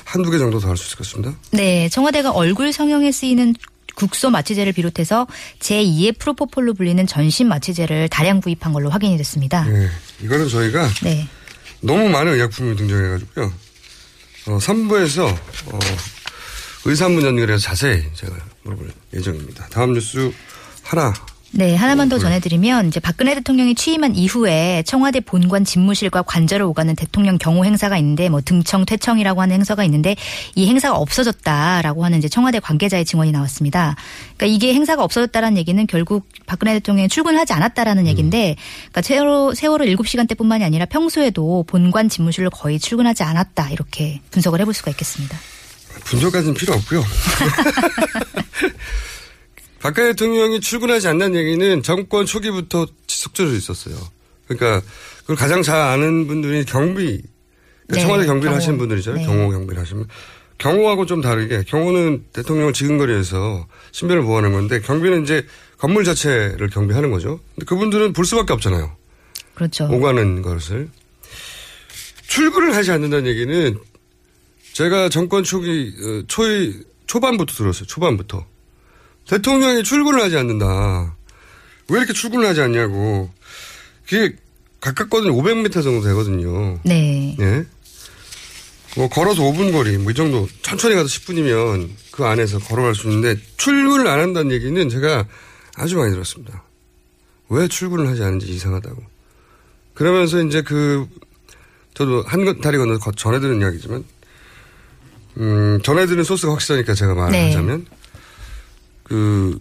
한두 0.05 0.31
개 0.31 0.39
정도 0.39 0.59
더 0.59 0.69
할 0.69 0.77
수 0.77 0.87
있을 0.87 0.97
것 0.97 1.07
같습니다. 1.07 1.39
네, 1.51 1.89
청와대가 1.91 2.31
얼굴 2.31 2.73
성형에 2.73 3.13
쓰이는 3.13 3.55
국소 3.95 4.31
마취제를 4.31 4.73
비롯해서 4.73 5.27
제2의 5.61 6.19
프로포폴로 6.19 6.73
불리는 6.75 7.07
전신 7.07 7.49
마취제를 7.49 8.09
다량 8.09 8.41
구입한 8.41 8.73
걸로 8.73 8.89
확인이 8.89 9.19
됐습니다. 9.19 9.65
네. 9.65 9.89
이거는 10.23 10.49
저희가 10.49 10.89
네. 11.03 11.29
너무 11.81 12.09
많은 12.09 12.33
의약품이 12.33 12.77
등장해가지고요. 12.77 13.53
어, 14.47 14.59
3부에서 14.59 15.27
어, 15.27 15.79
의사문 16.87 17.23
연결해서 17.25 17.59
자세히 17.63 18.03
제가 18.15 18.35
물어볼 18.63 18.91
예정입니다. 19.15 19.67
다음 19.69 19.93
뉴스 19.95 20.33
하나 20.83 21.13
네, 21.55 21.77
하나만 21.77 22.09
더 22.09 22.19
전해드리면 22.19 22.89
이제 22.89 22.99
박근혜 22.99 23.35
대통령이 23.35 23.75
취임한 23.75 24.17
이후에 24.17 24.83
청와대 24.87 25.21
본관 25.21 25.67
집무실과 25.67 26.23
관저를 26.23 26.65
오가는 26.65 26.97
대통령 26.97 27.37
경호 27.37 27.67
행사가 27.67 27.99
있는데 27.99 28.31
뭐 28.31 28.41
등청 28.41 28.87
퇴청이라고 28.87 29.43
하는 29.43 29.57
행사가 29.57 29.85
있는데 29.85 30.17
이 30.55 30.67
행사가 30.67 30.97
없어졌다라고 30.97 32.07
하는 32.07 32.17
이제 32.17 32.31
청와대 32.31 32.59
관계자의 32.59 33.05
증언이 33.05 33.33
나왔습니다. 33.33 33.97
그러니까 34.39 34.47
이게 34.47 34.73
행사가 34.73 35.05
없어졌다라는 35.05 35.59
얘기는 35.59 35.87
결국 35.89 36.27
박근혜 36.47 36.73
대통령이 36.73 37.11
출근하지 37.11 37.53
않았다라는 37.53 38.07
얘기인데 38.07 38.57
그러니까 38.91 39.03
세월호 39.03 39.53
세월호 39.53 39.85
7시간대뿐만이 39.85 40.63
아니라 40.63 40.87
평소에도 40.87 41.65
본관 41.67 42.09
집무실을 42.09 42.49
거의 42.49 42.79
출근하지 42.79 43.25
않았다 43.25 43.69
이렇게 43.69 44.23
분석을 44.31 44.59
해볼 44.61 44.73
수가 44.73 44.91
있겠습니다. 44.93 45.37
분석까지는 46.05 46.55
필요 46.55 46.75
없고요. 46.75 47.03
박근혜 49.81 50.11
대통령이 50.11 50.61
출근하지 50.61 51.09
않는 51.09 51.35
얘기는 51.35 51.83
정권 51.83 52.25
초기부터 52.27 52.87
지속적으로 53.07 53.55
있었어요. 53.57 53.97
그러니까 54.47 54.81
그걸 55.23 55.37
가장 55.37 55.63
잘 55.63 55.77
아는 55.81 56.27
분들이 56.27 56.65
경비, 56.65 57.21
그러니까 57.87 57.95
네, 57.95 58.01
청와대 58.01 58.27
경비를 58.27 58.51
경호. 58.51 58.57
하시는 58.57 58.79
분들이죠. 58.79 59.15
네. 59.15 59.25
경호 59.25 59.51
경비를 59.51 59.83
하시면. 59.83 60.07
경호하고 60.59 61.07
좀 61.07 61.21
다르게 61.21 61.65
경호는 61.65 62.27
대통령을 62.33 62.73
지근거리에서 62.73 63.67
신변을 63.91 64.23
보호하는 64.23 64.53
건데 64.53 64.81
경비는 64.81 65.25
이제 65.25 65.45
건물 65.79 66.05
자체를 66.05 66.71
경비하는 66.71 67.11
거죠. 67.11 67.41
근데 67.57 67.67
그분들은 67.67 68.13
볼 68.13 68.25
수밖에 68.25 68.53
없잖아요. 68.53 68.95
그렇죠. 69.55 69.89
오가는 69.91 70.43
것을. 70.43 70.89
출근을 72.29 72.77
하지 72.77 72.93
않는다는 72.93 73.27
얘기는 73.27 73.77
제가 74.73 75.09
정권 75.09 75.45
초기, 75.45 75.93
어, 76.01 76.23
초의, 76.29 76.75
초반부터 77.07 77.55
들었어요. 77.55 77.87
초반부터. 77.87 78.47
대통령이 79.29 79.83
출근을 79.85 80.21
하지 80.23 80.37
않는다. 80.37 81.15
왜 81.89 81.99
이렇게 81.99 82.13
출근을 82.13 82.47
하지 82.47 82.61
않냐고. 82.63 83.31
그게 84.09 84.37
가깝거든요. 84.81 85.33
500m 85.35 85.73
정도 85.83 86.03
되거든요. 86.09 86.81
네. 86.85 87.37
예. 87.39 87.65
뭐 88.97 89.09
걸어서 89.09 89.43
5분 89.43 89.73
거리, 89.73 89.97
뭐 89.99 90.11
이 90.11 90.15
정도 90.15 90.49
천천히 90.63 90.95
가서 90.95 91.07
10분이면 91.07 91.89
그 92.11 92.25
안에서 92.25 92.59
걸어갈 92.59 92.95
수 92.95 93.09
있는데 93.09 93.41
출근을 93.57 94.07
안 94.07 94.21
한다는 94.21 94.51
얘기는 94.53 94.89
제가 94.89 95.27
아주 95.77 95.97
많이 95.97 96.13
들었습니다. 96.13 96.63
왜 97.49 97.69
출근을 97.69 98.09
하지 98.09 98.23
않는지 98.23 98.49
이상하다고. 98.49 99.03
그러면서 99.95 100.43
이제 100.43 100.63
그 100.63 101.07
저도 101.95 102.23
한 102.27 102.61
다리 102.61 102.77
건너 102.79 102.99
거- 102.99 103.13
전해드는 103.13 103.61
이야기지만 103.61 104.05
음 105.39 105.81
전해드는 105.83 106.25
소스가 106.25 106.53
확실하니까 106.53 106.95
제가 106.95 107.15
말을 107.15 107.33
네. 107.33 107.47
하자면 107.49 107.87
그 109.05 109.59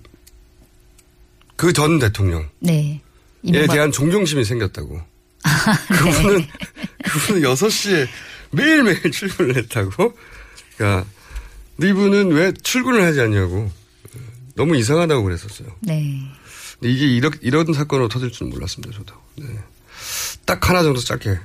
그 1.61 1.73
전 1.73 1.99
대통령 1.99 2.49
네. 2.59 2.99
에 3.45 3.67
대한 3.67 3.91
존경심이 3.91 4.43
생겼다고. 4.43 4.99
그분은, 5.89 6.47
그분은 7.03 7.41
6시에 7.43 8.07
매일매일 8.49 9.11
출근을 9.11 9.55
했다고. 9.57 10.17
그러니까, 10.75 11.07
이분은 11.79 12.31
왜 12.31 12.51
출근을 12.63 13.03
하지 13.03 13.21
않냐고. 13.21 13.71
너무 14.55 14.75
이상하다고 14.75 15.23
그랬었어요. 15.23 15.67
네. 15.81 16.19
근데 16.79 16.91
이게 16.93 17.05
이런, 17.05 17.31
이런 17.41 17.71
사건으로 17.73 18.07
터질 18.07 18.31
줄은 18.31 18.49
몰랐습니다, 18.51 18.97
저도. 18.97 19.13
네. 19.37 19.45
딱 20.45 20.67
하나 20.67 20.81
정도 20.81 20.99
짧게. 20.99 21.37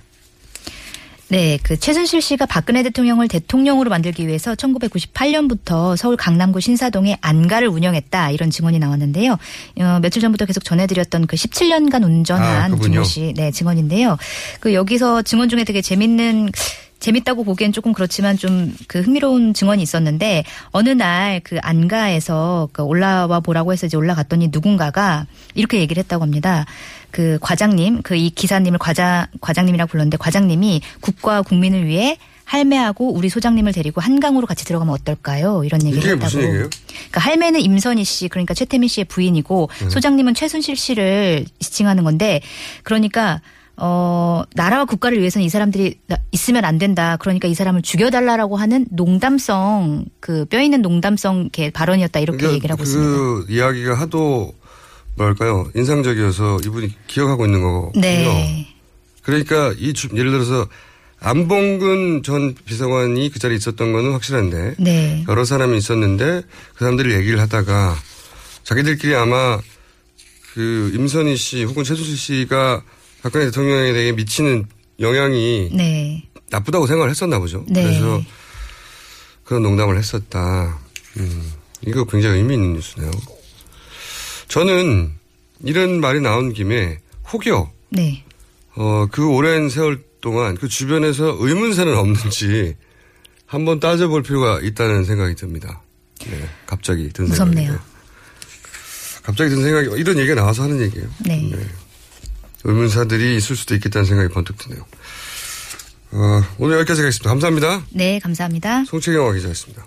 네, 1.29 1.59
그 1.63 1.77
최순실 1.77 2.23
씨가 2.23 2.47
박근혜 2.47 2.85
대통령을 2.85 3.27
대통령으로 3.27 3.91
만들기 3.91 4.29
위해서 4.29 4.55
1998년부터 4.55 5.97
서울 5.97 6.17
강남구 6.17 6.61
신사동에 6.61 7.19
안가를 7.21 7.67
운영했다 7.67 8.31
이런 8.31 8.51
증언이 8.51 8.79
나왔는데요. 8.79 9.37
어, 9.81 9.99
며칠 10.01 10.23
전부터 10.23 10.47
계속 10.47 10.65
전해드렸던 10.65 11.27
그 11.27 11.35
17년간 11.35 12.05
아, 12.05 12.07
운전한 12.07 12.71
그분요? 12.73 12.91
김모 12.91 13.05
씨, 13.05 13.35
네 13.37 13.51
증언인데요. 13.51 14.17
그 14.61 14.73
여기서 14.73 15.23
증언 15.23 15.49
중에 15.49 15.65
되게 15.65 15.83
재밌는 15.83 16.51
재밌다고 16.99 17.45
보기엔 17.45 17.73
조금 17.73 17.93
그렇지만 17.93 18.39
좀 18.39 18.73
그 18.89 19.01
흥미로운 19.01 19.53
증언이 19.53 19.83
있었는데 19.83 20.45
어느 20.71 20.89
날 20.91 21.41
그 21.45 21.59
안가에서 21.61 22.69
그 22.73 22.83
올라와 22.83 23.41
보라고 23.41 23.73
해서 23.73 23.87
이제 23.87 23.97
올라갔더니 23.97 24.49
누군가가 24.53 25.27
이렇게 25.55 25.79
얘기를 25.81 26.03
했다고 26.03 26.23
합니다. 26.23 26.65
그 27.17 27.39
과장님, 27.41 28.03
그 28.03 28.15
이 28.15 28.29
기사님을 28.29 28.79
과장 28.79 29.25
과장님이라고 29.41 29.89
불렀는데 29.91 30.19
과장님이 30.19 30.83
국가 31.01 31.41
국민을 31.41 31.87
위해 31.87 32.19
할매하고 32.45 33.13
우리 33.15 33.31
소장님을 33.31 33.73
데리고 33.73 34.03
한강으로 34.03 34.47
같이 34.47 34.67
들어가면 34.67 34.93
어떨까요? 34.95 35.65
이런 35.65 35.83
얘기를 35.83 36.03
이게 36.03 36.11
했다고. 36.13 36.25
무슨 36.27 36.41
얘기예요? 36.43 36.69
그러니까 36.95 37.21
할매는 37.23 37.61
임선희 37.61 38.05
씨, 38.05 38.29
그러니까 38.29 38.53
최태민 38.53 38.89
씨의 38.91 39.07
부인이고 39.07 39.71
네. 39.81 39.89
소장님은 39.89 40.35
최순실 40.35 40.77
씨를 40.77 41.47
지칭하는 41.59 42.05
건데 42.05 42.43
그러니까 42.83 43.41
어 43.79 44.43
나라와 44.55 44.85
국가를 44.85 45.19
위해서는 45.19 45.45
이 45.45 45.49
사람들이 45.49 45.99
나- 46.07 46.19
있으면 46.33 46.65
안 46.67 46.77
된다. 46.79 47.17
그러니까 47.19 47.49
이 47.49 47.55
사람을 47.55 47.81
죽여달라고 47.83 48.57
하는 48.57 48.87
농담성 48.91 50.05
그 50.21 50.45
뼈 50.51 50.61
있는 50.61 50.83
농담성 50.83 51.41
이렇게 51.43 51.71
발언이었다 51.71 52.21
이렇게 52.21 52.37
그러니까 52.39 52.57
얘기를 52.57 52.73
하고 52.73 52.83
있습니다. 52.85 53.11
그 53.11 53.47
이야기가 53.51 53.95
하도 53.95 54.53
뭐랄까요. 55.17 55.71
인상적이어서 55.75 56.59
이분이 56.65 56.95
기억하고 57.07 57.47
있는 57.47 57.63
거거든요. 57.63 58.01
네. 58.03 58.69
그러니까 59.23 59.75
이 59.79 59.93
주- 59.93 60.09
예를 60.15 60.31
들어서 60.31 60.67
안봉근 61.19 62.23
전 62.23 62.55
비서관이 62.67 63.31
그 63.31 63.39
자리에 63.39 63.57
있었던 63.57 63.93
거는 63.93 64.13
확실한데 64.13 64.75
네. 64.79 65.25
여러 65.29 65.45
사람이 65.45 65.77
있었는데 65.79 66.43
그 66.75 66.79
사람들이 66.79 67.15
얘기를 67.15 67.41
하다가 67.41 67.97
자기들끼리 68.63 69.15
아마 69.15 69.59
그 70.55 70.93
임선희 70.95 71.37
씨 71.37 71.65
혹은 71.65 71.83
최순실 71.85 72.17
씨가 72.17 72.83
박근혜 73.23 73.47
대통령에 73.47 73.93
대해 73.93 74.13
미치는 74.13 74.67
영향이 75.01 75.71
네. 75.73 76.23
나쁘다고 76.51 76.87
생각을 76.87 77.11
했었나 77.11 77.39
보죠. 77.39 77.65
네. 77.69 77.83
그래서 77.83 78.23
그런 79.45 79.63
농담을 79.63 79.97
했었다. 79.99 80.79
음, 81.19 81.53
이거 81.87 82.05
굉장히 82.05 82.39
의미 82.39 82.55
있는 82.55 82.75
뉴스네요. 82.75 83.11
저는 84.49 85.13
이런 85.65 86.01
말이 86.01 86.21
나온 86.21 86.53
김에 86.53 86.99
혹여 87.33 87.71
네. 87.91 88.25
어, 88.75 89.07
그 89.11 89.27
오랜 89.29 89.69
세월 89.69 90.03
동안 90.21 90.57
그 90.57 90.69
주변에서 90.69 91.37
의문사는 91.39 91.97
없는지 91.97 92.77
한번 93.47 93.81
따져볼 93.81 94.23
필요가 94.23 94.61
있다는 94.61 95.05
생각이 95.05 95.35
듭니다. 95.35 95.83
네, 96.27 96.49
갑자기 96.67 97.09
든 97.11 97.27
무섭네요. 97.27 97.69
생각이. 97.69 97.85
갑자기 99.23 99.51
든 99.51 99.63
생각이 99.63 100.01
이런 100.01 100.19
얘기가 100.19 100.35
나와서 100.35 100.63
하는 100.65 100.81
얘기예요. 100.83 101.09
네. 101.25 101.51
의문사들이 102.65 103.37
있을 103.37 103.57
수도 103.57 103.75
있겠다는 103.75 104.05
생각이 104.05 104.33
번뜩 104.33 104.57
드네요. 104.59 104.85
어, 106.13 106.43
오늘 106.59 106.79
여기까지 106.79 107.01
하겠습니다. 107.03 107.29
감사합니다. 107.31 107.87
네, 107.91 108.19
감사합니다. 108.19 108.85
송채경화 108.85 109.33
기자였습니다. 109.35 109.87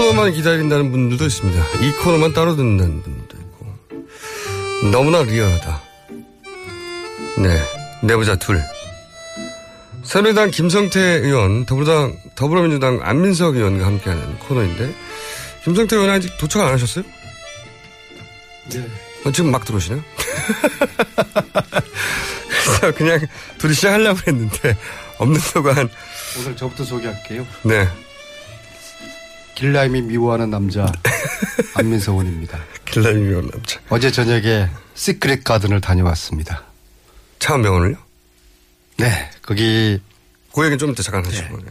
코너만 0.00 0.32
기다린다는 0.32 0.90
분들도 0.92 1.26
있습니다. 1.26 1.62
이 1.82 1.92
코너만 1.92 2.32
따로 2.32 2.56
듣는다는 2.56 3.02
분들도 3.02 3.36
있고. 3.36 4.90
너무나 4.90 5.22
리얼하다. 5.22 5.82
네. 7.42 7.62
내부자 8.02 8.36
둘. 8.36 8.62
새누리당 10.02 10.52
김성태 10.52 10.98
의원, 11.00 11.66
더불어당, 11.66 12.16
더불어민주당 12.34 13.00
안민석 13.02 13.56
의원과 13.56 13.84
함께하는 13.84 14.38
코너인데, 14.38 14.94
김성태 15.64 15.96
의원 15.96 16.10
아직 16.10 16.34
도착 16.38 16.62
안 16.62 16.72
하셨어요? 16.72 17.04
네. 18.70 18.88
어, 19.26 19.32
지금 19.32 19.50
막 19.50 19.66
들어오시네요? 19.66 20.02
그래서 22.48 22.92
그냥 22.96 23.20
둘이 23.58 23.74
시작하려고 23.74 24.18
했는데, 24.26 24.78
없는 25.18 25.38
동안, 25.52 25.90
오늘 26.38 26.56
저부터 26.56 26.84
소개할게요. 26.84 27.46
네. 27.64 27.86
길라임이 29.60 30.00
미워하는 30.00 30.48
남자 30.48 30.90
안민석 31.76 32.12
의원입니다. 32.12 32.58
길라임이 32.86 33.20
미워하는 33.20 33.50
남자. 33.50 33.78
어제 33.90 34.10
저녁에 34.10 34.70
시크릿 34.94 35.44
가든을 35.44 35.82
다녀왔습니다. 35.82 36.64
차원병원을요? 37.40 37.96
네, 38.96 39.30
거기 39.42 40.00
그 40.54 40.64
얘기 40.64 40.78
좀 40.78 40.92
이따 40.92 41.02
잠깐 41.02 41.26
하시고. 41.26 41.58
네. 41.58 41.64